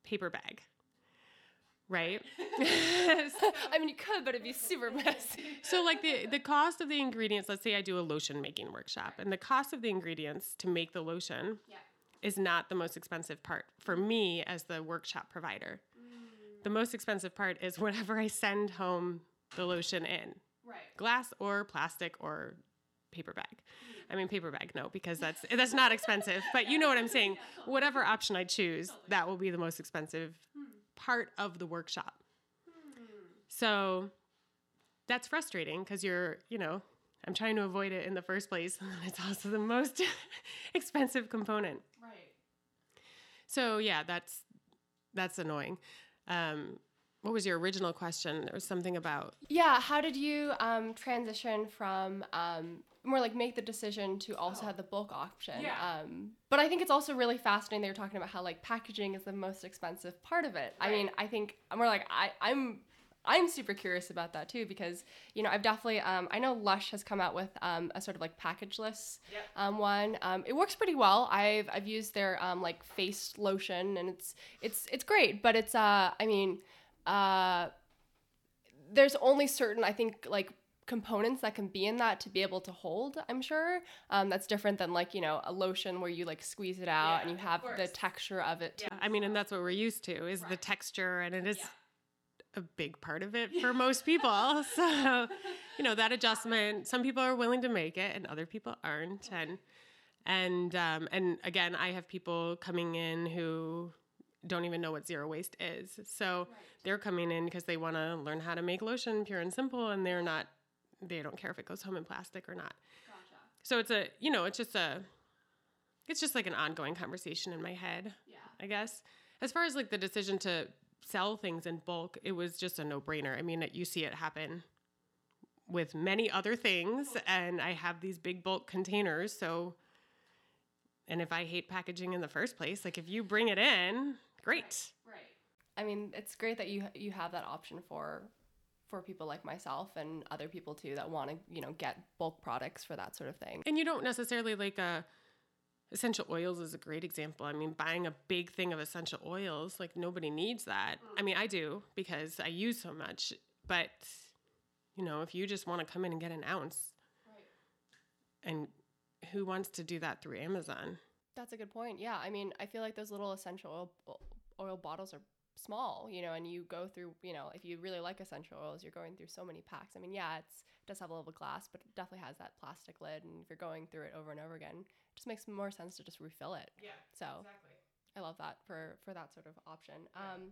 paper 0.06 0.30
bag, 0.30 0.62
right? 1.90 2.22
i 2.60 3.78
mean 3.80 3.90
you 3.90 3.96
could 3.96 4.24
but 4.24 4.34
it'd 4.36 4.44
be 4.44 4.54
super 4.54 4.92
messy. 4.92 5.44
So 5.64 5.84
like 5.84 6.02
the 6.02 6.28
the 6.28 6.40
cost 6.40 6.80
of 6.82 6.90
the 6.90 7.00
ingredients, 7.00 7.50
let's 7.50 7.64
say 7.64 7.76
I 7.76 7.82
do 7.82 8.00
a 8.00 8.02
lotion 8.02 8.42
making 8.42 8.72
workshop 8.72 9.14
and 9.18 9.32
the 9.32 9.38
cost 9.38 9.74
of 9.74 9.82
the 9.82 9.90
ingredients 9.90 10.56
to 10.60 10.68
make 10.68 10.94
the 10.94 11.02
lotion 11.02 11.58
is 12.26 12.38
not 12.38 12.70
the 12.70 12.76
most 12.76 12.98
expensive 12.98 13.44
part 13.44 13.66
for 13.78 13.96
me 13.96 14.44
as 14.48 14.64
the 14.64 14.82
workshop 14.82 15.30
provider. 15.32 15.80
The 16.64 16.72
most 16.72 16.96
expensive 16.96 17.36
part 17.36 17.58
is 17.62 17.78
whatever 17.78 18.18
I 18.18 18.26
send 18.26 18.72
home 18.72 19.22
the 19.56 19.66
lotion 19.66 20.04
in. 20.06 20.34
right 20.66 20.80
Glass 20.98 21.32
or 21.38 21.64
plastic 21.64 22.16
or 22.20 22.56
paper 23.12 23.32
bag. 23.32 23.62
I 24.10 24.16
mean 24.16 24.28
paper 24.28 24.50
bag 24.50 24.72
no 24.74 24.90
because 24.92 25.20
that's 25.20 25.46
that's 25.56 25.74
not 25.74 25.92
expensive, 25.92 26.42
but 26.52 26.68
you 26.68 26.80
know 26.80 26.88
what 26.88 26.98
I'm 26.98 27.08
saying. 27.08 27.38
Whatever 27.66 28.04
option 28.04 28.36
I 28.36 28.44
choose, 28.44 28.92
that 29.10 29.28
will 29.28 29.38
be 29.38 29.52
the 29.52 29.60
most 29.60 29.80
expensive 29.80 30.34
part 30.96 31.30
of 31.38 31.60
the 31.60 31.68
workshop. 31.68 32.16
So 33.48 34.10
that's 35.08 35.28
frustrating 35.28 35.84
because 35.84 36.04
you're, 36.04 36.38
you 36.50 36.58
know, 36.58 36.82
I'm 37.28 37.34
trying 37.34 37.56
to 37.56 37.64
avoid 37.64 37.92
it 37.92 38.06
in 38.06 38.14
the 38.14 38.22
first 38.22 38.50
place. 38.50 38.78
And 38.80 38.90
it's 39.06 39.20
also 39.26 39.50
the 39.50 39.60
most 39.60 40.02
expensive 40.74 41.30
component. 41.30 41.82
Right 43.58 43.64
So 43.64 43.78
yeah, 43.78 44.04
that's 44.04 44.42
that's 45.14 45.40
annoying. 45.40 45.78
Um, 46.28 46.80
what 47.22 47.34
was 47.34 47.46
your 47.46 47.58
original 47.58 47.92
question? 47.92 48.42
There 48.42 48.54
was 48.54 48.64
something 48.64 48.98
about 48.98 49.36
Yeah, 49.50 49.80
how 49.80 50.02
did 50.02 50.16
you 50.16 50.52
um, 50.60 50.94
transition 50.94 51.68
from 51.68 52.24
um, 52.34 52.84
more 53.04 53.20
like 53.20 53.36
make 53.36 53.56
the 53.56 53.62
decision 53.62 54.20
to 54.20 54.36
also 54.38 54.66
have 54.66 54.78
the 54.78 54.84
bulk 54.84 55.12
option? 55.12 55.62
Yeah. 55.62 56.02
Um, 56.02 56.32
but 56.50 56.60
I 56.60 56.68
think 56.68 56.82
it's 56.82 56.92
also 56.92 57.16
really 57.16 57.38
fascinating. 57.38 57.82
They 57.82 57.88
were 57.88 57.96
talking 57.96 58.18
about 58.18 58.30
how 58.30 58.44
like 58.44 58.62
packaging 58.62 59.16
is 59.16 59.24
the 59.24 59.34
most 59.34 59.64
expensive 59.64 60.22
part 60.24 60.46
of 60.46 60.56
it. 60.56 60.76
I 60.80 60.92
mean, 60.92 61.10
I 61.18 61.28
think 61.28 61.56
I'm 61.72 61.80
more 61.80 61.88
like 61.88 62.06
I 62.10 62.32
I'm. 62.42 62.82
I'm 63.28 63.48
super 63.48 63.74
curious 63.74 64.10
about 64.10 64.34
that 64.34 64.50
too 64.50 64.66
because 64.66 65.04
you 65.34 65.44
know 65.44 65.50
I've 65.50 65.62
definitely 65.62 66.00
um, 66.02 66.28
I 66.32 66.40
know 66.40 66.54
Lush 66.54 66.92
has 66.92 67.04
come 67.04 67.20
out 67.22 67.34
with 67.36 67.50
um, 67.62 67.92
a 67.96 68.02
sort 68.02 68.16
of 68.16 68.22
like 68.22 68.38
packageless 68.40 69.20
um, 69.56 69.78
one. 69.78 70.18
Um, 70.22 70.44
it 70.46 70.54
works 70.54 70.76
pretty 70.76 70.96
well. 70.96 71.28
I've 71.32 71.70
I've 71.72 71.88
used 71.88 72.14
their 72.14 72.42
um, 72.44 72.62
like 72.62 72.84
face 72.84 73.34
lotion 73.38 73.98
and 73.98 74.10
it's 74.10 74.36
it's 74.62 74.88
it's 74.92 75.04
great, 75.04 75.42
but 75.42 75.56
it's 75.56 75.76
uh 75.76 76.12
I 76.20 76.26
mean 76.26 76.60
uh 77.06 77.68
there's 78.94 79.16
only 79.16 79.48
certain 79.48 79.84
i 79.84 79.92
think 79.92 80.26
like 80.30 80.52
components 80.86 81.42
that 81.42 81.56
can 81.56 81.68
be 81.68 81.86
in 81.88 81.98
that 81.98 82.20
to 82.20 82.30
be 82.30 82.44
able 82.44 82.62
to 82.62 82.72
hold 82.72 83.18
i'm 83.28 83.42
sure 83.42 83.80
um, 84.12 84.30
that's 84.30 84.46
different 84.46 84.78
than 84.78 84.94
like 84.94 85.14
you 85.16 85.22
know 85.22 85.42
a 85.46 85.52
lotion 85.52 86.00
where 86.00 86.10
you 86.10 86.26
like 86.26 86.44
squeeze 86.44 86.80
it 86.80 86.88
out 86.88 87.22
and 87.24 87.32
you 87.32 87.38
have 87.38 87.62
the 87.78 87.88
texture 87.88 88.42
of 88.42 88.62
it 88.62 88.78
too. 88.78 88.88
yeah, 88.92 88.98
I 89.02 89.08
mean, 89.08 89.24
and 89.24 89.36
that's 89.36 89.52
what 89.52 89.62
we're 89.62 89.72
used 89.72 90.04
to 90.06 90.28
is 90.28 90.42
the 90.42 90.58
texture, 90.58 91.22
and 91.22 91.34
it 91.34 91.48
is 91.48 91.58
a 92.56 92.62
big 92.62 93.00
part 93.02 93.24
of 93.24 93.36
it 93.36 93.52
for 93.62 93.74
most 93.86 94.06
people. 94.06 94.64
So, 94.76 95.28
you 95.78 95.84
know, 95.84 95.96
that 95.96 96.12
adjustment. 96.12 96.88
Some 96.88 97.04
people 97.04 97.22
are 97.24 97.36
willing 97.36 97.62
to 97.62 97.70
make 97.70 97.98
it, 97.98 98.16
and 98.16 98.26
other 98.28 98.46
people 98.46 98.76
aren't. 98.84 99.30
And 99.32 99.58
and 100.26 100.76
um, 100.76 101.08
and 101.12 101.38
again, 101.44 101.76
I 101.76 101.92
have 101.92 102.08
people 102.08 102.58
coming 102.58 102.96
in 102.96 103.26
who 103.26 103.92
don't 104.48 104.66
even 104.66 104.82
know 104.82 104.92
what 104.92 105.08
zero 105.08 105.28
waste 105.28 105.56
is. 105.60 106.00
So 106.06 106.48
they're 106.84 106.98
coming 106.98 107.32
in 107.32 107.46
because 107.46 107.64
they 107.64 107.78
want 107.78 107.96
to 107.96 108.16
learn 108.16 108.40
how 108.40 108.56
to 108.56 108.62
make 108.62 108.82
lotion 108.82 109.26
pure 109.26 109.40
and 109.40 109.54
simple, 109.54 109.90
and 109.92 110.06
they're 110.06 110.22
not. 110.22 110.48
They 111.02 111.22
don't 111.22 111.38
care 111.38 111.52
if 111.52 111.60
it 111.60 111.66
goes 111.66 111.82
home 111.82 111.98
in 111.98 112.06
plastic 112.06 112.48
or 112.48 112.56
not. 112.56 112.74
So 113.64 113.80
it's 113.80 113.92
a 113.92 114.08
you 114.20 114.32
know 114.32 114.46
it's 114.46 114.58
just 114.58 114.76
a 114.76 115.02
it's 116.08 116.20
just 116.20 116.36
like 116.36 116.48
an 116.48 116.54
ongoing 116.54 116.96
conversation 116.96 117.52
in 117.52 117.62
my 117.62 117.74
head. 117.74 118.14
Yeah. 118.28 118.38
I 118.60 118.68
guess. 118.68 119.02
As 119.42 119.52
far 119.52 119.66
as 119.66 119.76
like 119.76 119.90
the 119.90 119.98
decision 119.98 120.38
to 120.40 120.68
sell 121.06 121.38
things 121.38 121.66
in 121.66 121.82
bulk, 121.86 122.18
it 122.24 122.34
was 122.34 122.58
just 122.58 122.80
a 122.80 122.84
no-brainer. 122.84 123.38
I 123.38 123.42
mean, 123.42 123.68
you 123.74 123.86
see 123.86 124.04
it 124.04 124.16
happen 124.16 124.64
with 125.68 125.96
many 125.96 126.30
other 126.30 126.56
things 126.56 127.10
and 127.28 127.62
I 127.62 127.74
have 127.74 128.02
these 128.02 128.18
big 128.18 128.44
bulk 128.44 128.68
containers, 128.68 129.38
so 129.38 129.76
and 131.08 131.22
if 131.22 131.32
I 131.32 131.44
hate 131.44 131.70
packaging 131.70 132.14
in 132.14 132.22
the 132.22 132.28
first 132.28 132.58
place, 132.58 132.84
like 132.84 132.98
if 132.98 133.08
you 133.08 133.24
bring 133.24 133.50
it 133.50 133.60
in, 133.60 134.16
great. 134.44 134.92
Right. 135.06 135.22
I 135.78 135.84
mean, 135.84 136.12
it's 136.16 136.36
great 136.36 136.58
that 136.58 136.68
you 136.68 136.84
you 136.96 137.12
have 137.12 137.32
that 137.34 137.46
option 137.46 137.80
for 137.88 138.24
for 138.90 139.02
people 139.02 139.28
like 139.28 139.44
myself 139.44 139.90
and 139.96 140.24
other 140.32 140.48
people 140.48 140.74
too 140.74 140.96
that 140.96 141.10
want 141.10 141.30
to 141.30 141.38
you 141.48 141.62
know 141.62 141.74
get 141.78 141.98
bulk 142.18 142.42
products 142.42 142.84
for 142.84 142.96
that 142.96 143.16
sort 143.16 143.30
of 143.30 143.36
thing. 143.36 143.62
And 143.68 143.78
you 143.78 143.86
don't 143.86 144.04
necessarily 144.04 144.56
like 144.56 144.80
a 144.80 145.06
essential 145.92 146.26
oils 146.30 146.60
is 146.60 146.74
a 146.74 146.78
great 146.78 147.04
example. 147.04 147.46
I 147.46 147.54
mean, 147.54 147.72
buying 147.72 148.08
a 148.08 148.14
big 148.28 148.52
thing 148.52 148.74
of 148.74 148.80
essential 148.80 149.20
oils, 149.26 149.80
like 149.80 149.96
nobody 149.96 150.30
needs 150.30 150.66
that. 150.66 150.98
I 151.18 151.22
mean, 151.22 151.38
I 151.38 151.48
do 151.48 151.84
because 151.96 152.40
I 152.40 152.48
use 152.48 152.82
so 152.82 152.94
much, 152.94 153.34
but 153.68 153.90
you 154.96 155.04
know, 155.04 155.22
if 155.22 155.36
you 155.36 155.46
just 155.46 155.68
want 155.68 155.86
to 155.86 155.92
come 155.92 156.06
in 156.06 156.12
and 156.12 156.22
get 156.22 156.32
an 156.32 156.44
ounce, 156.44 156.78
and 158.44 158.68
who 159.32 159.44
wants 159.46 159.70
to 159.70 159.84
do 159.84 160.00
that 160.00 160.22
through 160.22 160.38
Amazon? 160.38 161.00
That's 161.36 161.52
a 161.52 161.58
good 161.58 161.72
point. 161.72 162.00
Yeah, 162.00 162.18
I 162.24 162.30
mean, 162.30 162.54
I 162.60 162.66
feel 162.66 162.82
like 162.82 162.96
those 162.96 163.12
little 163.12 163.34
essential 163.34 163.90
oil, 164.08 164.20
oil 164.60 164.78
bottles 164.78 165.14
are 165.14 165.22
small, 165.56 166.08
you 166.12 166.22
know, 166.22 166.34
and 166.34 166.48
you 166.48 166.64
go 166.70 166.88
through, 166.88 167.14
you 167.22 167.34
know, 167.34 167.50
if 167.54 167.66
you 167.66 167.78
really 167.80 168.00
like 168.00 168.20
essential 168.20 168.58
oils, 168.64 168.84
you're 168.84 168.92
going 168.92 169.16
through 169.16 169.28
so 169.28 169.44
many 169.44 169.62
packs. 169.62 169.96
I 169.96 170.00
mean, 170.00 170.14
yeah, 170.14 170.38
it's 170.38 170.64
it 170.64 170.75
does 170.88 171.00
have 171.00 171.10
a 171.10 171.14
little 171.16 171.32
glass, 171.32 171.68
but 171.72 171.82
it 171.82 171.88
definitely 171.96 172.26
has 172.26 172.38
that 172.38 172.52
plastic 172.60 173.02
lid, 173.02 173.24
and 173.24 173.42
if 173.42 173.50
you're 173.50 173.58
going 173.58 173.88
through 173.88 174.04
it 174.04 174.14
over 174.18 174.32
and 174.32 174.40
over 174.40 174.56
again, 174.56 174.76
it 174.82 175.16
just 175.16 175.28
makes 175.28 175.48
more 175.48 175.72
sense 175.72 175.96
to 175.98 176.04
just 176.04 176.20
refill 176.20 176.56
it. 176.56 176.72
Yeah, 176.82 176.90
So 177.14 177.26
I 178.16 178.20
love 178.22 178.36
that 178.40 178.58
for 178.66 178.98
for 179.04 179.14
that 179.14 179.34
sort 179.34 179.46
of 179.46 179.54
option. 179.68 179.96
Um, 180.16 180.52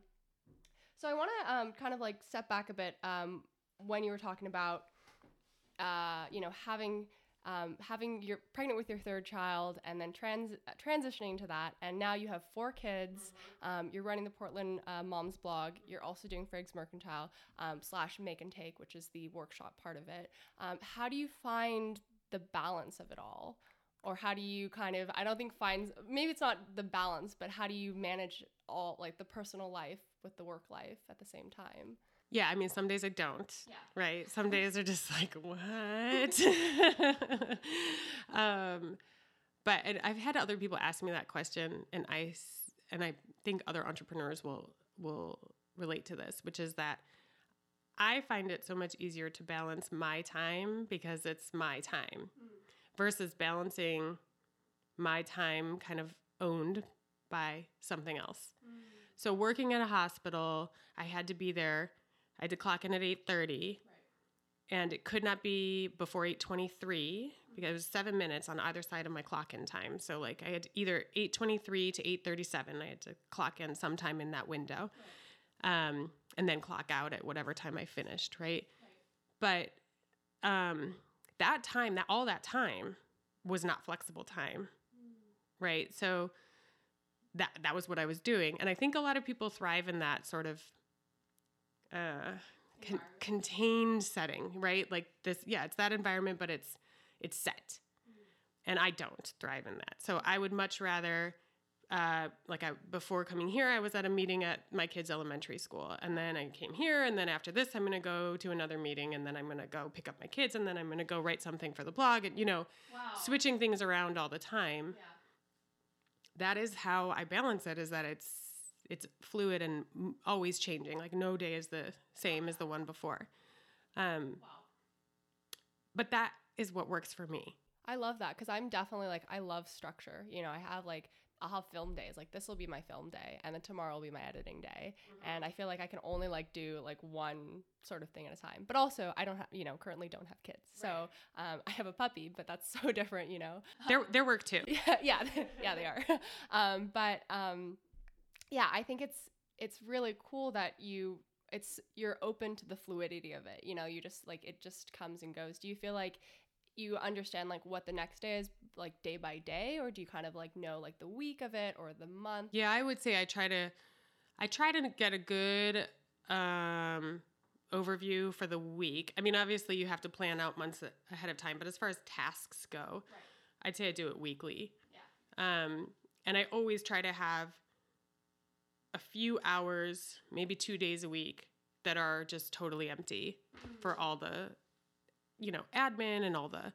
so 0.98 1.08
I 1.08 1.14
want 1.14 1.30
to 1.40 1.54
um, 1.54 1.74
kind 1.74 1.94
of 1.94 2.00
like 2.00 2.18
step 2.22 2.48
back 2.50 2.70
a 2.70 2.74
bit 2.74 2.96
um, 3.04 3.44
when 3.78 4.04
you 4.04 4.12
were 4.12 4.18
talking 4.18 4.48
about 4.48 4.84
uh, 5.80 6.26
you 6.30 6.40
know, 6.40 6.52
having 6.66 7.06
um, 7.46 7.76
having 7.80 8.22
you're 8.22 8.40
pregnant 8.54 8.78
with 8.78 8.90
your 8.90 8.98
third 8.98 9.26
child 9.26 9.80
and 9.84 10.00
then 10.00 10.14
trans 10.14 10.52
transitioning 10.84 11.38
to 11.40 11.48
that. 11.48 11.74
And 11.82 12.00
now 12.00 12.14
you 12.14 12.28
have 12.28 12.44
four 12.54 12.72
kids. 12.72 13.34
Um, 13.62 13.90
you're 13.92 14.04
running 14.04 14.24
the 14.24 14.30
portland 14.30 14.82
uh, 14.88 15.04
moms 15.04 15.38
blog. 15.38 15.74
You're 15.88 16.04
also 16.04 16.28
doing 16.28 16.46
Frigg's 16.46 16.74
mercantile 16.76 17.32
um, 17.60 17.80
slash 17.82 18.20
make 18.20 18.42
and 18.42 18.52
take 18.52 18.80
which 18.80 18.96
is 18.96 19.10
the 19.14 19.30
workshop 19.30 19.74
part 19.82 19.98
of 19.98 20.08
it. 20.08 20.32
Um, 20.60 20.78
how 20.82 21.10
do 21.10 21.16
you 21.16 21.28
find 21.42 22.00
the 22.32 22.40
balance 22.40 23.00
of 23.00 23.12
it 23.12 23.20
all? 23.20 23.58
Or 24.04 24.16
how 24.16 24.34
do 24.34 24.42
you 24.42 24.68
kind 24.68 24.98
of 24.98 25.10
i 25.16 25.24
don't 25.24 25.38
think 25.38 25.54
finds 25.58 25.90
maybe 26.10 26.30
it's 26.30 26.42
not 26.42 26.58
the 26.76 26.84
balance 26.84 27.38
but 27.40 27.50
how 27.50 27.70
do 27.70 27.74
you 27.74 27.94
manage 27.94 28.44
all 28.68 28.98
like 29.00 29.18
the 29.18 29.24
personal 29.24 29.72
life 29.72 30.02
with 30.26 30.36
the 30.36 30.44
work 30.44 30.64
life 30.70 30.98
at 31.10 31.20
the 31.20 31.26
same 31.26 31.50
time 31.50 31.96
yeah, 32.34 32.50
I 32.50 32.56
mean, 32.56 32.68
some 32.68 32.88
days 32.88 33.04
I 33.04 33.10
don't. 33.10 33.54
Yeah. 33.70 33.76
Right. 33.96 34.30
Some 34.30 34.50
days 34.50 34.76
are 34.78 34.84
just 34.84 35.10
like, 35.12 35.36
what? 35.42 36.42
um, 38.34 38.98
but 39.64 39.82
and 39.86 40.00
I've 40.04 40.18
had 40.18 40.36
other 40.36 40.58
people 40.58 40.78
ask 40.82 41.04
me 41.04 41.12
that 41.12 41.28
question, 41.28 41.86
and 41.94 42.06
I 42.10 42.34
and 42.92 43.04
I 43.04 43.14
think 43.46 43.62
other 43.68 43.86
entrepreneurs 43.86 44.44
will 44.44 44.72
will 45.00 45.40
relate 45.78 46.06
to 46.06 46.16
this, 46.16 46.40
which 46.44 46.60
is 46.60 46.74
that 46.74 47.00
I 47.98 48.22
find 48.22 48.50
it 48.50 48.66
so 48.66 48.74
much 48.74 48.96
easier 48.98 49.30
to 49.30 49.44
balance 49.44 49.92
my 49.92 50.22
time 50.22 50.88
because 50.90 51.26
it's 51.26 51.54
my 51.54 51.80
time 51.82 52.32
versus 52.98 53.34
balancing 53.34 54.18
my 54.98 55.22
time 55.22 55.78
kind 55.78 56.00
of 56.00 56.14
owned 56.42 56.84
by 57.30 57.66
something 57.80 58.18
else. 58.18 58.54
So 59.16 59.34
working 59.34 59.74
at 59.74 59.82
a 59.82 59.86
hospital, 59.86 60.72
I 60.98 61.04
had 61.04 61.28
to 61.28 61.34
be 61.34 61.52
there. 61.52 61.92
I 62.40 62.44
had 62.44 62.50
to 62.50 62.56
clock 62.56 62.86
in 62.86 62.94
at 62.94 63.02
8:30 63.02 63.80
and 64.70 64.94
it 64.94 65.04
could 65.04 65.24
not 65.24 65.44
be 65.44 65.88
before 65.88 66.26
8:23 66.26 67.34
because 67.56 67.70
it 67.70 67.74
was 67.74 67.86
7 67.86 68.18
minutes 68.18 68.50
on 68.50 68.60
either 68.60 68.82
side 68.82 69.06
of 69.06 69.12
my 69.12 69.22
clock 69.22 69.54
in 69.54 69.66
time. 69.66 70.00
So 70.00 70.20
like 70.20 70.42
I 70.46 70.50
had 70.50 70.68
either 70.76 71.06
8:23 71.16 71.94
to 71.94 72.04
8:37 72.04 72.82
I 72.82 72.86
had 72.88 73.02
to 73.02 73.16
clock 73.30 73.60
in 73.60 73.76
sometime 73.76 74.20
in 74.22 74.32
that 74.32 74.48
window. 74.48 74.90
Um, 75.64 76.12
and 76.38 76.50
then 76.50 76.62
clock 76.62 76.90
out 76.90 77.14
at 77.14 77.24
whatever 77.24 77.54
time 77.54 77.78
I 77.78 77.86
finished, 77.86 78.40
right? 78.40 78.66
But 79.40 79.70
um, 80.42 80.96
that 81.40 81.64
time, 81.64 81.96
that 81.96 82.06
all 82.10 82.26
that 82.26 82.44
time 82.44 82.98
was 83.46 83.64
not 83.64 83.84
flexible 83.84 84.24
time. 84.24 84.70
Right? 85.60 85.94
So 85.94 86.32
that 87.36 87.50
that 87.62 87.74
was 87.74 87.88
what 87.88 88.00
I 88.00 88.06
was 88.06 88.20
doing. 88.20 88.58
And 88.60 88.70
I 88.70 88.74
think 88.74 88.96
a 88.96 89.00
lot 89.00 89.18
of 89.18 89.26
people 89.26 89.50
thrive 89.50 89.88
in 89.88 90.00
that 90.00 90.26
sort 90.26 90.46
of 90.46 90.62
uh, 91.94 92.32
con- 92.88 93.02
contained 93.20 94.04
setting, 94.04 94.52
right? 94.56 94.90
Like 94.92 95.08
this, 95.24 95.38
yeah, 95.46 95.64
it's 95.66 95.76
that 95.76 95.92
environment, 95.92 96.40
but 96.40 96.50
it's 96.50 96.78
it's 97.20 97.38
set, 97.38 97.80
and 98.66 98.80
I 98.80 98.90
don't 98.90 99.34
thrive 99.40 99.66
in 99.68 99.76
that. 99.76 99.96
So 100.00 100.22
I 100.26 100.38
would 100.38 100.52
much 100.52 100.82
rather, 100.82 101.36
uh, 101.92 102.28
like 102.48 102.64
I 102.64 102.72
before 102.92 103.24
coming 103.24 103.48
here, 103.48 103.68
I 103.68 103.80
was 103.80 103.96
at 103.96 104.06
a 104.06 104.10
meeting 104.10 104.44
at 104.44 104.62
my 104.72 104.88
kids' 104.88 105.10
elementary 105.10 105.58
school, 105.58 105.96
and 106.02 106.18
then 106.18 106.36
I 106.36 106.50
came 106.50 106.74
here, 106.74 107.04
and 107.04 107.18
then 107.18 107.30
after 107.30 107.52
this, 107.52 107.70
I'm 107.76 107.84
gonna 107.84 108.00
go 108.00 108.36
to 108.38 108.52
another 108.52 108.78
meeting, 108.78 109.14
and 109.16 109.26
then 109.26 109.38
I'm 109.38 109.48
gonna 109.48 109.68
go 109.68 109.92
pick 109.94 110.08
up 110.10 110.16
my 110.20 110.28
kids, 110.28 110.56
and 110.56 110.68
then 110.68 110.78
I'm 110.78 110.90
gonna 110.90 111.04
go 111.04 111.20
write 111.22 111.42
something 111.42 111.74
for 111.74 111.84
the 111.84 111.92
blog, 111.92 112.26
and 112.26 112.38
you 112.38 112.46
know, 112.46 112.68
switching 113.24 113.60
things 113.60 113.82
around 113.82 114.18
all 114.18 114.30
the 114.30 114.40
time. 114.40 114.96
That 116.38 116.58
is 116.58 116.74
how 116.74 117.12
I 117.12 117.26
balance 117.26 117.68
it. 117.68 117.78
Is 117.78 117.92
that 117.92 118.06
it's 118.06 118.43
it's 118.94 119.06
fluid 119.22 119.62
and 119.62 119.86
always 120.26 120.60
changing. 120.60 120.98
Like 121.00 121.14
no 121.14 121.36
day 121.36 121.54
is 121.56 121.68
the 121.68 121.86
same 122.14 122.48
as 122.48 122.58
the 122.58 122.66
one 122.66 122.86
before. 122.86 123.28
Um, 123.98 124.38
But 125.96 126.12
that 126.12 126.32
is 126.58 126.72
what 126.72 126.88
works 126.90 127.14
for 127.14 127.28
me. 127.28 127.58
I 127.86 127.96
love 127.96 128.20
that 128.20 128.36
because 128.36 128.50
I'm 128.50 128.70
definitely 128.70 129.08
like 129.08 129.24
I 129.30 129.40
love 129.40 129.68
structure. 129.68 130.26
You 130.30 130.42
know, 130.44 130.50
I 130.50 130.60
have 130.60 130.86
like 130.86 131.10
I'll 131.42 131.50
have 131.50 131.66
film 131.74 131.94
days. 131.94 132.14
Like 132.16 132.32
this 132.32 132.48
will 132.48 132.56
be 132.56 132.68
my 132.68 132.82
film 132.82 133.10
day, 133.10 133.40
and 133.44 133.54
then 133.54 133.62
tomorrow 133.62 133.94
will 133.96 134.02
be 134.02 134.10
my 134.12 134.22
editing 134.22 134.62
day. 134.62 134.96
And 135.26 135.44
I 135.44 135.52
feel 135.52 135.68
like 135.68 135.82
I 135.82 135.88
can 135.88 136.00
only 136.04 136.30
like 136.30 136.54
do 136.54 136.80
like 136.86 137.00
one 137.02 137.64
sort 137.82 138.02
of 138.02 138.10
thing 138.10 138.26
at 138.28 138.34
a 138.34 138.42
time. 138.42 138.64
But 138.66 138.78
also, 138.78 139.12
I 139.18 139.26
don't 139.26 139.38
have 139.38 139.48
you 139.52 139.66
know 139.66 139.76
currently 139.78 140.08
don't 140.08 140.28
have 140.28 140.42
kids, 140.44 140.64
so 140.74 141.10
um, 141.38 141.60
I 141.68 141.72
have 141.72 141.88
a 141.88 141.92
puppy, 141.92 142.32
but 142.36 142.48
that's 142.48 142.68
so 142.82 142.92
different. 143.00 143.30
You 143.30 143.40
know, 143.40 143.56
Their 143.90 144.04
their 144.12 144.24
work 144.26 144.44
too. 144.44 144.62
yeah, 144.68 144.96
yeah, 145.02 145.24
yeah, 145.62 145.76
they 145.76 145.86
are. 145.86 146.04
Um, 146.52 146.90
but 146.94 147.24
um, 147.30 147.78
yeah, 148.54 148.68
I 148.72 148.84
think 148.84 149.02
it's 149.02 149.18
it's 149.58 149.82
really 149.82 150.16
cool 150.24 150.52
that 150.52 150.74
you 150.78 151.18
it's 151.52 151.80
you're 151.96 152.18
open 152.22 152.56
to 152.58 152.66
the 152.66 152.76
fluidity 152.76 153.34
of 153.34 153.48
it. 153.48 153.64
You 153.64 153.74
know, 153.74 153.86
you 153.86 154.00
just 154.00 154.28
like 154.28 154.44
it 154.46 154.62
just 154.62 154.94
comes 154.94 155.24
and 155.24 155.34
goes. 155.34 155.58
Do 155.58 155.68
you 155.68 155.76
feel 155.76 155.94
like 155.94 156.20
you 156.76 156.98
understand 156.98 157.50
like 157.50 157.66
what 157.66 157.86
the 157.88 157.92
next 157.92 158.22
day 158.22 158.38
is 158.38 158.50
like 158.76 158.94
day 159.04 159.18
by 159.18 159.40
day 159.40 159.80
or 159.80 159.90
do 159.90 160.02
you 160.02 160.08
kind 160.08 160.26
of 160.26 160.36
like 160.36 160.56
know 160.56 160.80
like 160.80 161.00
the 161.00 161.08
week 161.08 161.42
of 161.42 161.56
it 161.56 161.76
or 161.80 161.94
the 162.00 162.06
month? 162.06 162.50
Yeah, 162.52 162.72
I 162.72 162.84
would 162.84 163.02
say 163.02 163.20
I 163.20 163.26
try 163.26 163.48
to 163.48 163.72
I 164.38 164.46
try 164.46 164.72
to 164.72 164.90
get 164.98 165.14
a 165.14 165.18
good 165.18 165.88
um 166.30 167.24
overview 167.74 168.32
for 168.36 168.46
the 168.46 168.60
week. 168.60 169.14
I 169.18 169.22
mean, 169.22 169.36
obviously 169.36 169.78
you 169.78 169.88
have 169.88 170.02
to 170.02 170.10
plan 170.10 170.40
out 170.40 170.60
months 170.60 170.84
ahead 171.12 171.32
of 171.32 171.38
time, 171.38 171.58
but 171.58 171.68
as 171.68 171.76
far 171.76 171.90
as 171.90 171.98
tasks 172.06 172.68
go, 172.70 173.02
I'd 173.64 173.76
say 173.76 173.88
I 173.88 173.92
do 173.92 174.10
it 174.10 174.20
weekly. 174.20 174.74
Yeah. 174.94 175.64
Um 175.64 175.88
and 176.26 176.38
I 176.38 176.46
always 176.52 176.84
try 176.84 177.02
to 177.02 177.12
have 177.12 177.50
a 178.94 179.00
few 179.00 179.40
hours, 179.44 180.20
maybe 180.32 180.56
2 180.56 180.78
days 180.78 181.04
a 181.04 181.10
week 181.10 181.48
that 181.84 181.98
are 181.98 182.24
just 182.24 182.54
totally 182.54 182.90
empty 182.90 183.38
for 183.80 184.00
all 184.00 184.16
the 184.16 184.50
you 185.40 185.52
know, 185.52 185.64
admin 185.76 186.24
and 186.24 186.38
all 186.38 186.48
the 186.48 186.72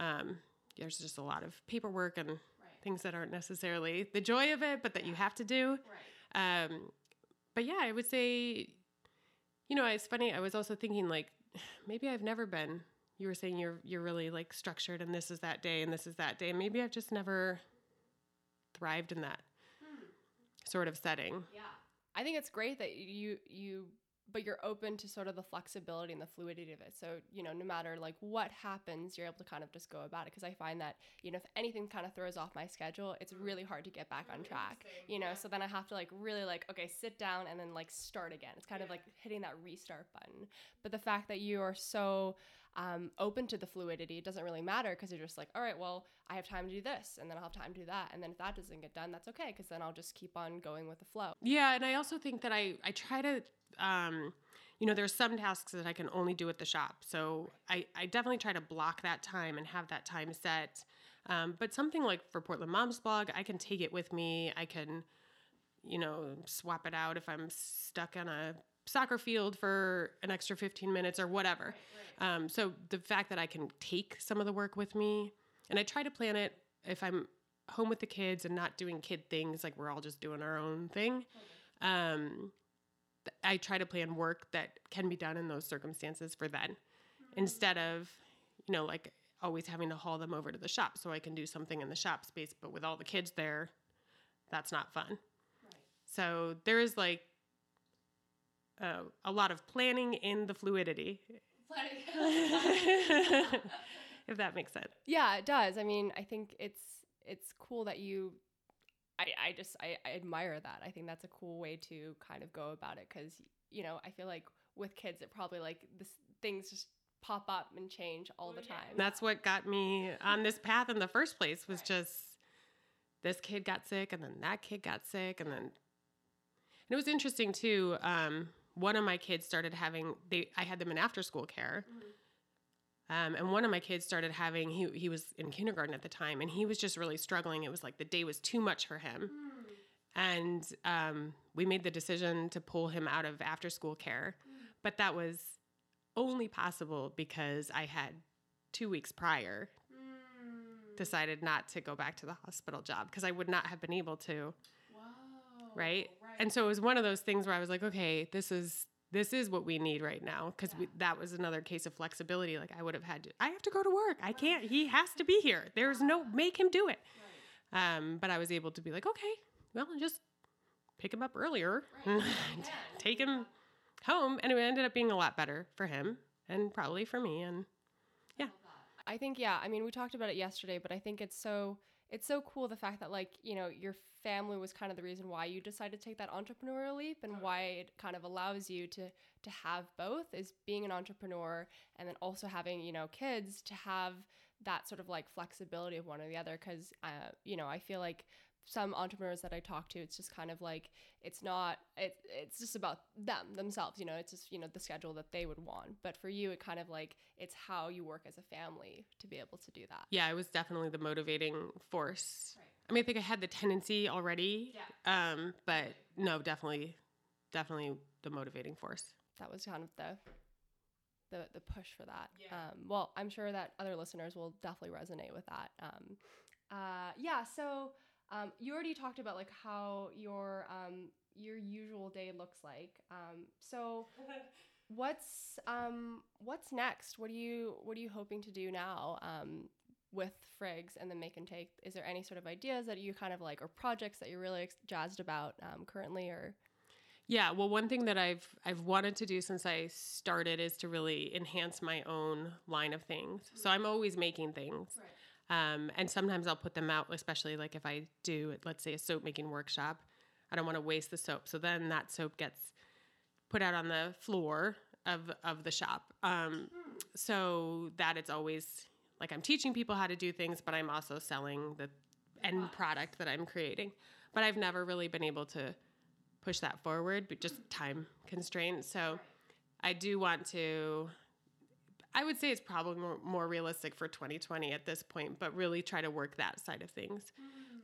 um 0.00 0.38
there's 0.76 0.98
just 0.98 1.18
a 1.18 1.22
lot 1.22 1.42
of 1.42 1.54
paperwork 1.68 2.18
and 2.18 2.38
things 2.82 3.02
that 3.02 3.14
aren't 3.14 3.30
necessarily 3.32 4.06
the 4.12 4.20
joy 4.20 4.52
of 4.52 4.62
it, 4.62 4.82
but 4.82 4.94
that 4.94 5.06
you 5.06 5.14
have 5.14 5.34
to 5.36 5.44
do. 5.44 5.78
Right. 6.34 6.64
Um, 6.64 6.90
but 7.54 7.64
yeah, 7.64 7.78
I 7.80 7.92
would 7.92 8.08
say, 8.08 8.68
you 9.68 9.76
know, 9.76 9.86
it's 9.86 10.06
funny. 10.06 10.32
I 10.32 10.40
was 10.40 10.54
also 10.54 10.74
thinking 10.74 11.08
like, 11.08 11.28
maybe 11.88 12.08
I've 12.08 12.22
never 12.22 12.46
been. 12.46 12.82
You 13.18 13.28
were 13.28 13.34
saying 13.34 13.56
you're 13.56 13.78
you're 13.84 14.02
really 14.02 14.30
like 14.30 14.52
structured, 14.52 15.00
and 15.00 15.14
this 15.14 15.30
is 15.30 15.38
that 15.40 15.62
day, 15.62 15.82
and 15.82 15.92
this 15.92 16.06
is 16.06 16.16
that 16.16 16.38
day. 16.38 16.52
Maybe 16.52 16.82
I've 16.82 16.90
just 16.90 17.12
never 17.12 17.60
thrived 18.74 19.12
in 19.12 19.20
that 19.20 19.38
sort 20.74 20.88
of 20.88 20.96
setting. 20.96 21.44
Yeah. 21.54 21.60
I 22.16 22.24
think 22.24 22.36
it's 22.36 22.50
great 22.50 22.78
that 22.80 22.96
you 22.96 23.38
you 23.48 23.86
but 24.32 24.42
you're 24.42 24.58
open 24.64 24.96
to 24.96 25.06
sort 25.06 25.28
of 25.28 25.36
the 25.36 25.42
flexibility 25.42 26.12
and 26.12 26.20
the 26.20 26.26
fluidity 26.26 26.72
of 26.72 26.80
it. 26.80 26.94
So, 26.98 27.18
you 27.30 27.42
know, 27.42 27.52
no 27.52 27.64
matter 27.64 27.96
like 28.00 28.16
what 28.20 28.50
happens, 28.50 29.16
you're 29.16 29.26
able 29.26 29.36
to 29.36 29.44
kind 29.44 29.62
of 29.62 29.70
just 29.70 29.90
go 29.90 30.00
about 30.00 30.26
it 30.26 30.32
because 30.32 30.42
I 30.42 30.54
find 30.54 30.80
that, 30.80 30.96
you 31.22 31.30
know, 31.30 31.36
if 31.36 31.44
anything 31.54 31.86
kind 31.86 32.06
of 32.06 32.14
throws 32.14 32.36
off 32.36 32.50
my 32.54 32.66
schedule, 32.66 33.14
it's 33.20 33.32
really 33.32 33.62
hard 33.62 33.84
to 33.84 33.90
get 33.90 34.08
back 34.08 34.26
on 34.32 34.42
track. 34.42 34.86
You 35.06 35.18
know, 35.20 35.34
so 35.40 35.46
then 35.46 35.62
I 35.62 35.68
have 35.68 35.86
to 35.88 35.94
like 35.94 36.08
really 36.10 36.44
like 36.44 36.64
okay, 36.70 36.88
sit 36.88 37.18
down 37.18 37.46
and 37.48 37.60
then 37.60 37.74
like 37.74 37.90
start 37.90 38.32
again. 38.32 38.54
It's 38.56 38.66
kind 38.66 38.82
of 38.82 38.90
like 38.90 39.02
hitting 39.22 39.42
that 39.42 39.54
restart 39.62 40.06
button. 40.14 40.48
But 40.82 40.90
the 40.90 40.98
fact 40.98 41.28
that 41.28 41.40
you 41.40 41.60
are 41.60 41.74
so 41.74 42.36
um, 42.76 43.10
open 43.18 43.46
to 43.48 43.56
the 43.56 43.66
fluidity, 43.66 44.18
it 44.18 44.24
doesn't 44.24 44.42
really 44.44 44.62
matter 44.62 44.90
because 44.90 45.10
you're 45.10 45.24
just 45.24 45.38
like, 45.38 45.48
all 45.54 45.62
right, 45.62 45.78
well, 45.78 46.06
I 46.28 46.34
have 46.34 46.48
time 46.48 46.68
to 46.68 46.74
do 46.74 46.80
this 46.80 47.18
and 47.20 47.30
then 47.30 47.36
I'll 47.36 47.44
have 47.44 47.52
time 47.52 47.72
to 47.74 47.80
do 47.80 47.86
that. 47.86 48.10
And 48.12 48.22
then 48.22 48.32
if 48.32 48.38
that 48.38 48.56
doesn't 48.56 48.80
get 48.80 48.94
done, 48.94 49.12
that's 49.12 49.28
okay 49.28 49.48
because 49.48 49.68
then 49.68 49.82
I'll 49.82 49.92
just 49.92 50.14
keep 50.14 50.36
on 50.36 50.60
going 50.60 50.88
with 50.88 50.98
the 50.98 51.04
flow. 51.04 51.32
Yeah, 51.42 51.74
and 51.74 51.84
I 51.84 51.94
also 51.94 52.18
think 52.18 52.42
that 52.42 52.52
I 52.52 52.74
I 52.84 52.90
try 52.90 53.22
to 53.22 53.42
um 53.78 54.32
you 54.78 54.86
know 54.86 54.94
there's 54.94 55.14
some 55.14 55.36
tasks 55.36 55.72
that 55.72 55.86
I 55.86 55.92
can 55.92 56.08
only 56.12 56.34
do 56.34 56.48
at 56.48 56.58
the 56.58 56.64
shop. 56.64 56.96
So 57.06 57.52
I 57.68 57.86
I 57.96 58.06
definitely 58.06 58.38
try 58.38 58.52
to 58.52 58.60
block 58.60 59.02
that 59.02 59.22
time 59.22 59.58
and 59.58 59.66
have 59.68 59.88
that 59.88 60.04
time 60.04 60.32
set. 60.32 60.84
Um, 61.26 61.54
but 61.58 61.72
something 61.72 62.02
like 62.02 62.20
for 62.30 62.40
Portland 62.40 62.70
Moms 62.70 62.98
blog, 63.00 63.30
I 63.34 63.42
can 63.42 63.56
take 63.56 63.80
it 63.80 63.92
with 63.92 64.12
me. 64.12 64.52
I 64.56 64.64
can 64.64 65.04
you 65.86 65.98
know 65.98 66.36
swap 66.46 66.86
it 66.86 66.94
out 66.94 67.16
if 67.16 67.28
I'm 67.28 67.48
stuck 67.50 68.16
on 68.16 68.28
a 68.28 68.54
soccer 68.86 69.18
field 69.18 69.58
for 69.58 70.10
an 70.22 70.30
extra 70.30 70.56
15 70.56 70.92
minutes 70.92 71.18
or 71.18 71.26
whatever. 71.26 71.74
Um, 72.18 72.48
so 72.48 72.72
the 72.90 72.98
fact 72.98 73.28
that 73.30 73.38
I 73.38 73.46
can 73.46 73.68
take 73.80 74.16
some 74.18 74.40
of 74.40 74.46
the 74.46 74.52
work 74.52 74.76
with 74.76 74.94
me 74.94 75.32
and 75.70 75.78
I 75.78 75.82
try 75.82 76.02
to 76.02 76.10
plan 76.10 76.36
it 76.36 76.52
if 76.84 77.02
I'm 77.02 77.26
home 77.70 77.88
with 77.88 78.00
the 78.00 78.06
kids 78.06 78.44
and 78.44 78.54
not 78.54 78.76
doing 78.76 79.00
kid 79.00 79.28
things 79.30 79.64
like 79.64 79.76
we're 79.76 79.90
all 79.90 80.00
just 80.00 80.20
doing 80.20 80.42
our 80.42 80.58
own 80.58 80.88
thing. 80.88 81.24
Um, 81.80 82.52
I 83.42 83.56
try 83.56 83.78
to 83.78 83.86
plan 83.86 84.14
work 84.14 84.50
that 84.52 84.70
can 84.90 85.08
be 85.08 85.16
done 85.16 85.36
in 85.36 85.48
those 85.48 85.64
circumstances 85.64 86.34
for 86.34 86.46
then 86.46 86.76
instead 87.36 87.78
of, 87.78 88.10
you 88.66 88.72
know, 88.72 88.84
like 88.84 89.12
always 89.42 89.66
having 89.66 89.88
to 89.90 89.96
haul 89.96 90.18
them 90.18 90.34
over 90.34 90.52
to 90.52 90.58
the 90.58 90.68
shop 90.68 90.98
so 90.98 91.10
I 91.10 91.18
can 91.18 91.34
do 91.34 91.46
something 91.46 91.80
in 91.80 91.88
the 91.88 91.96
shop 91.96 92.24
space. 92.24 92.54
But 92.60 92.72
with 92.72 92.84
all 92.84 92.96
the 92.96 93.04
kids 93.04 93.32
there, 93.36 93.70
that's 94.50 94.72
not 94.72 94.92
fun. 94.92 95.18
So 96.04 96.54
there 96.64 96.80
is 96.80 96.96
like 96.96 97.22
uh, 98.80 99.02
a 99.24 99.32
lot 99.32 99.50
of 99.50 99.66
planning 99.66 100.14
in 100.14 100.46
the 100.46 100.54
fluidity, 100.54 101.20
if 104.28 104.36
that 104.36 104.54
makes 104.54 104.72
sense. 104.72 104.92
Yeah, 105.06 105.36
it 105.36 105.46
does. 105.46 105.78
I 105.78 105.84
mean, 105.84 106.12
I 106.16 106.22
think 106.22 106.54
it's 106.58 106.80
it's 107.26 107.54
cool 107.58 107.84
that 107.84 107.98
you 107.98 108.32
I, 109.18 109.26
I 109.48 109.52
just 109.52 109.76
I, 109.80 109.96
I 110.04 110.14
admire 110.14 110.58
that. 110.60 110.82
I 110.84 110.90
think 110.90 111.06
that's 111.06 111.24
a 111.24 111.28
cool 111.28 111.58
way 111.58 111.76
to 111.88 112.16
kind 112.26 112.42
of 112.42 112.52
go 112.52 112.70
about 112.70 112.98
it 112.98 113.06
because 113.08 113.32
you 113.70 113.82
know 113.82 114.00
I 114.04 114.10
feel 114.10 114.26
like 114.26 114.44
with 114.76 114.96
kids 114.96 115.22
it 115.22 115.30
probably 115.34 115.60
like 115.60 115.78
this 115.98 116.08
things 116.42 116.70
just 116.70 116.88
pop 117.22 117.44
up 117.48 117.68
and 117.76 117.88
change 117.88 118.30
all 118.38 118.52
the 118.52 118.60
time. 118.60 118.96
That's 118.96 119.22
what 119.22 119.42
got 119.42 119.66
me 119.66 120.10
on 120.20 120.42
this 120.42 120.58
path 120.58 120.90
in 120.90 120.98
the 120.98 121.08
first 121.08 121.38
place 121.38 121.66
was 121.66 121.80
just 121.80 122.10
this 123.22 123.38
kid 123.40 123.64
got 123.64 123.86
sick 123.86 124.12
and 124.12 124.22
then 124.22 124.34
that 124.42 124.60
kid 124.60 124.82
got 124.82 125.06
sick 125.06 125.40
and 125.40 125.50
then 125.50 125.58
and 125.62 126.90
it 126.90 126.96
was 126.96 127.08
interesting 127.08 127.52
too. 127.52 127.96
Um, 128.02 128.48
one 128.74 128.96
of 128.96 129.04
my 129.04 129.16
kids 129.16 129.46
started 129.46 129.74
having 129.74 130.14
they 130.30 130.48
I 130.56 130.64
had 130.64 130.78
them 130.78 130.90
in 130.90 130.98
after 130.98 131.22
school 131.22 131.46
care. 131.46 131.84
Um, 133.10 133.34
and 133.34 133.52
one 133.52 133.64
of 133.66 133.70
my 133.70 133.80
kids 133.80 134.04
started 134.04 134.32
having 134.32 134.70
he 134.70 134.88
he 134.94 135.08
was 135.08 135.26
in 135.36 135.50
kindergarten 135.50 135.94
at 135.94 136.02
the 136.02 136.08
time 136.08 136.40
and 136.40 136.50
he 136.50 136.66
was 136.66 136.78
just 136.78 136.96
really 136.96 137.16
struggling. 137.16 137.64
It 137.64 137.70
was 137.70 137.82
like 137.82 137.98
the 137.98 138.04
day 138.04 138.24
was 138.24 138.38
too 138.40 138.60
much 138.60 138.86
for 138.86 138.98
him. 138.98 139.30
And 140.16 140.64
um, 140.84 141.34
we 141.54 141.66
made 141.66 141.82
the 141.82 141.90
decision 141.90 142.48
to 142.50 142.60
pull 142.60 142.88
him 142.88 143.08
out 143.08 143.24
of 143.24 143.40
after 143.42 143.68
school 143.68 143.94
care. 143.94 144.36
But 144.82 144.98
that 144.98 145.14
was 145.14 145.38
only 146.16 146.46
possible 146.48 147.12
because 147.16 147.70
I 147.74 147.86
had 147.86 148.10
two 148.72 148.88
weeks 148.88 149.10
prior 149.12 149.68
decided 150.96 151.42
not 151.42 151.68
to 151.68 151.80
go 151.80 151.94
back 151.96 152.16
to 152.18 152.26
the 152.26 152.34
hospital 152.44 152.80
job 152.80 153.10
because 153.10 153.24
I 153.24 153.30
would 153.32 153.48
not 153.48 153.66
have 153.66 153.80
been 153.80 153.92
able 153.92 154.16
to. 154.18 154.54
Right? 155.74 156.08
And 156.38 156.52
so 156.52 156.64
it 156.64 156.68
was 156.68 156.80
one 156.80 156.96
of 156.96 157.04
those 157.04 157.20
things 157.20 157.46
where 157.46 157.54
I 157.54 157.60
was 157.60 157.68
like, 157.68 157.82
okay, 157.82 158.28
this 158.32 158.50
is 158.50 158.86
this 159.14 159.32
is 159.32 159.48
what 159.48 159.64
we 159.64 159.78
need 159.78 160.02
right 160.02 160.22
now 160.24 160.52
because 160.56 160.74
that 160.98 161.16
was 161.16 161.32
another 161.32 161.60
case 161.60 161.86
of 161.86 161.94
flexibility. 161.94 162.58
Like 162.58 162.72
I 162.76 162.82
would 162.82 162.94
have 162.94 163.04
had 163.04 163.22
to, 163.24 163.30
I 163.38 163.48
have 163.48 163.62
to 163.62 163.70
go 163.70 163.82
to 163.82 163.88
work. 163.88 164.18
I 164.20 164.32
can't. 164.32 164.64
He 164.64 164.88
has 164.88 165.10
to 165.18 165.24
be 165.24 165.40
here. 165.40 165.68
There's 165.76 166.00
no 166.00 166.24
make 166.24 166.58
him 166.58 166.68
do 166.68 166.88
it. 166.88 166.98
Um, 167.72 168.18
but 168.20 168.30
I 168.30 168.38
was 168.38 168.50
able 168.50 168.72
to 168.72 168.80
be 168.80 168.90
like, 168.90 169.06
okay, 169.06 169.32
well, 169.72 169.86
just 170.00 170.20
pick 170.98 171.14
him 171.14 171.22
up 171.22 171.32
earlier, 171.36 171.84
take 172.98 173.18
him 173.18 173.46
home, 174.04 174.38
and 174.42 174.52
it 174.52 174.58
ended 174.58 174.84
up 174.84 174.94
being 174.94 175.10
a 175.10 175.16
lot 175.16 175.36
better 175.36 175.66
for 175.76 175.86
him 175.86 176.18
and 176.48 176.74
probably 176.74 177.04
for 177.04 177.20
me. 177.20 177.42
And 177.42 177.64
yeah, 178.36 178.48
I 179.06 179.16
think 179.16 179.38
yeah. 179.38 179.58
I 179.62 179.68
mean, 179.68 179.84
we 179.84 179.90
talked 179.92 180.14
about 180.14 180.28
it 180.28 180.36
yesterday, 180.36 180.78
but 180.78 180.90
I 180.90 180.98
think 180.98 181.20
it's 181.20 181.36
so 181.40 181.78
it's 182.10 182.26
so 182.26 182.40
cool 182.40 182.68
the 182.68 182.76
fact 182.76 183.00
that 183.00 183.10
like 183.10 183.30
you 183.42 183.54
know 183.54 183.68
your 183.68 183.96
family 184.24 184.56
was 184.56 184.72
kind 184.72 184.90
of 184.90 184.96
the 184.96 185.02
reason 185.02 185.28
why 185.28 185.44
you 185.44 185.60
decided 185.60 186.00
to 186.00 186.04
take 186.04 186.18
that 186.18 186.30
entrepreneurial 186.32 186.96
leap 186.96 187.18
and 187.22 187.40
why 187.40 187.60
it 187.60 187.92
kind 187.98 188.16
of 188.16 188.24
allows 188.24 188.68
you 188.68 188.88
to 188.88 189.10
to 189.42 189.50
have 189.50 189.84
both 189.98 190.32
is 190.32 190.54
being 190.66 190.84
an 190.84 190.90
entrepreneur 190.90 191.66
and 191.96 192.08
then 192.08 192.16
also 192.20 192.46
having 192.46 192.80
you 192.80 192.92
know 192.92 193.06
kids 193.12 193.62
to 193.62 193.74
have 193.74 194.14
that 194.64 194.88
sort 194.88 195.00
of 195.00 195.08
like 195.08 195.26
flexibility 195.32 195.98
of 195.98 196.06
one 196.06 196.20
or 196.20 196.28
the 196.28 196.36
other 196.36 196.58
because 196.58 196.92
uh, 197.04 197.28
you 197.44 197.56
know 197.56 197.66
I 197.66 197.78
feel 197.78 198.00
like 198.00 198.24
some 198.66 198.94
entrepreneurs 198.94 199.42
that 199.42 199.52
I 199.52 199.60
talk 199.60 199.88
to, 199.90 199.98
it's 199.98 200.16
just 200.16 200.34
kind 200.34 200.50
of 200.50 200.62
like 200.62 200.90
it's 201.20 201.42
not 201.42 201.78
it, 201.96 202.16
it's 202.24 202.58
just 202.58 202.76
about 202.76 203.00
them 203.16 203.56
themselves, 203.56 203.98
you 203.98 204.06
know, 204.06 204.14
it's 204.14 204.30
just, 204.30 204.50
you 204.50 204.58
know, 204.58 204.68
the 204.72 204.80
schedule 204.80 205.12
that 205.14 205.32
they 205.32 205.46
would 205.46 205.58
want. 205.58 205.96
But 206.02 206.16
for 206.16 206.28
you 206.28 206.50
it 206.50 206.60
kind 206.60 206.80
of 206.80 206.88
like 206.88 207.16
it's 207.36 207.54
how 207.68 207.88
you 207.88 208.04
work 208.04 208.22
as 208.26 208.38
a 208.38 208.42
family 208.42 209.06
to 209.20 209.26
be 209.26 209.38
able 209.38 209.58
to 209.58 209.70
do 209.70 209.82
that. 209.90 210.06
yeah, 210.10 210.30
it 210.30 210.34
was 210.34 210.48
definitely 210.48 210.88
the 210.88 210.98
motivating 210.98 211.70
force. 211.90 212.56
I 212.88 212.92
mean, 212.92 213.02
I 213.02 213.06
think 213.06 213.18
I 213.18 213.22
had 213.22 213.40
the 213.40 213.46
tendency 213.46 214.08
already, 214.08 214.72
um, 215.06 215.54
but 215.66 215.94
no, 216.16 216.38
definitely, 216.38 216.96
definitely 217.52 217.92
the 218.22 218.30
motivating 218.30 218.74
force. 218.76 219.04
That 219.38 219.50
was 219.50 219.64
kind 219.64 219.82
of 219.82 219.88
the 219.96 220.16
the 221.30 221.46
the 221.54 221.60
push 221.60 221.88
for 221.96 222.04
that. 222.04 222.30
Um, 222.52 222.78
well, 222.86 223.12
I'm 223.16 223.28
sure 223.30 223.50
that 223.50 223.72
other 223.80 223.96
listeners 223.96 224.36
will 224.36 224.54
definitely 224.62 224.96
resonate 224.96 225.32
with 225.34 225.46
that. 225.46 225.70
Um, 225.82 226.16
uh, 226.70 227.12
yeah, 227.16 227.44
so 227.56 227.92
um, 228.30 228.52
you 228.58 228.74
already 228.74 228.94
talked 228.94 229.18
about 229.18 229.36
like 229.36 229.50
how 229.62 230.10
your 230.14 230.66
um, 230.70 231.08
your 231.34 231.56
usual 231.56 232.10
day 232.10 232.32
looks 232.36 232.58
like. 232.62 233.00
Um, 233.10 233.46
so 233.58 234.08
what's 234.88 235.58
um, 235.66 236.22
what's 236.38 236.72
next? 236.72 237.18
What 237.18 237.30
are 237.30 237.34
you 237.34 237.74
what 237.82 237.96
are 237.96 238.00
you 238.00 238.10
hoping 238.10 238.42
to 238.42 238.50
do 238.50 238.70
now 238.70 239.18
um, 239.22 239.68
with 240.14 240.32
Frigg's 240.58 240.96
and 241.00 241.10
the 241.10 241.14
Make 241.14 241.36
and 241.36 241.46
Take? 241.46 241.70
Is 241.82 241.94
there 241.94 242.04
any 242.06 242.22
sort 242.22 242.38
of 242.38 242.46
ideas 242.46 242.86
that 242.86 242.98
you 242.98 243.12
kind 243.12 243.32
of 243.32 243.40
like 243.40 243.60
or 243.60 243.68
projects 243.68 244.18
that 244.20 244.30
you're 244.30 244.40
really 244.40 244.68
jazzed 244.86 245.20
about 245.20 245.54
um, 245.62 245.84
currently 245.84 246.28
or? 246.28 246.54
Yeah, 247.26 247.52
well, 247.52 247.70
one 247.70 247.88
thing 247.88 248.04
that 248.04 248.18
I've 248.18 248.46
I've 248.66 248.80
wanted 248.80 249.16
to 249.16 249.26
do 249.26 249.40
since 249.40 249.64
I 249.64 249.88
started 249.88 250.60
is 250.60 250.76
to 250.78 250.88
really 250.88 251.34
enhance 251.34 251.80
my 251.80 252.02
own 252.02 252.52
line 252.66 252.92
of 252.92 253.02
things. 253.02 253.50
So 253.54 253.70
I'm 253.70 253.86
always 253.86 254.16
making 254.16 254.52
things, 254.52 254.90
um, 255.48 255.90
and 255.96 256.08
sometimes 256.10 256.46
I'll 256.46 256.54
put 256.54 256.74
them 256.74 256.90
out, 256.90 257.06
especially 257.10 257.56
like 257.56 257.74
if 257.74 257.86
I 257.86 258.08
do, 258.24 258.56
let's 258.66 258.84
say, 258.84 258.92
a 258.92 258.98
soap 258.98 259.24
making 259.24 259.50
workshop. 259.50 260.00
I 260.52 260.56
don't 260.56 260.66
want 260.66 260.76
to 260.76 260.82
waste 260.82 261.10
the 261.10 261.16
soap, 261.16 261.42
so 261.48 261.56
then 261.56 261.88
that 261.88 262.12
soap 262.12 262.36
gets 262.36 262.58
put 263.48 263.62
out 263.62 263.72
on 263.72 263.88
the 263.88 264.14
floor 264.20 264.76
of 265.06 265.30
of 265.42 265.64
the 265.64 265.70
shop. 265.70 266.12
Um, 266.22 266.68
so 267.16 267.90
that 267.96 268.18
it's 268.18 268.28
always 268.30 268.66
like 269.20 269.32
I'm 269.32 269.42
teaching 269.42 269.72
people 269.72 269.94
how 269.94 270.06
to 270.06 270.16
do 270.16 270.32
things, 270.32 270.60
but 270.60 270.74
I'm 270.74 270.90
also 270.90 271.18
selling 271.18 271.74
the 271.76 271.88
end 272.42 272.70
product 272.72 273.18
that 273.18 273.28
I'm 273.28 273.46
creating. 273.46 273.92
But 274.32 274.44
I've 274.44 274.56
never 274.56 274.84
really 274.84 275.08
been 275.08 275.22
able 275.22 275.46
to 275.46 275.74
push 276.44 276.60
that 276.60 276.78
forward, 276.82 277.26
but 277.28 277.40
just 277.40 277.54
time 277.70 278.06
constraints. 278.26 278.90
So 278.90 279.18
I 279.82 279.92
do 279.92 280.18
want 280.18 280.46
to. 280.46 281.08
I 282.16 282.24
would 282.24 282.38
say 282.38 282.50
it's 282.50 282.60
probably 282.60 283.00
more, 283.00 283.18
more 283.24 283.48
realistic 283.48 283.96
for 283.96 284.06
2020 284.06 284.72
at 284.72 284.86
this 284.86 285.02
point, 285.02 285.40
but 285.40 285.52
really 285.56 285.82
try 285.82 286.00
to 286.00 286.10
work 286.10 286.36
that 286.36 286.64
side 286.64 286.80
of 286.80 286.90
things. 286.90 287.32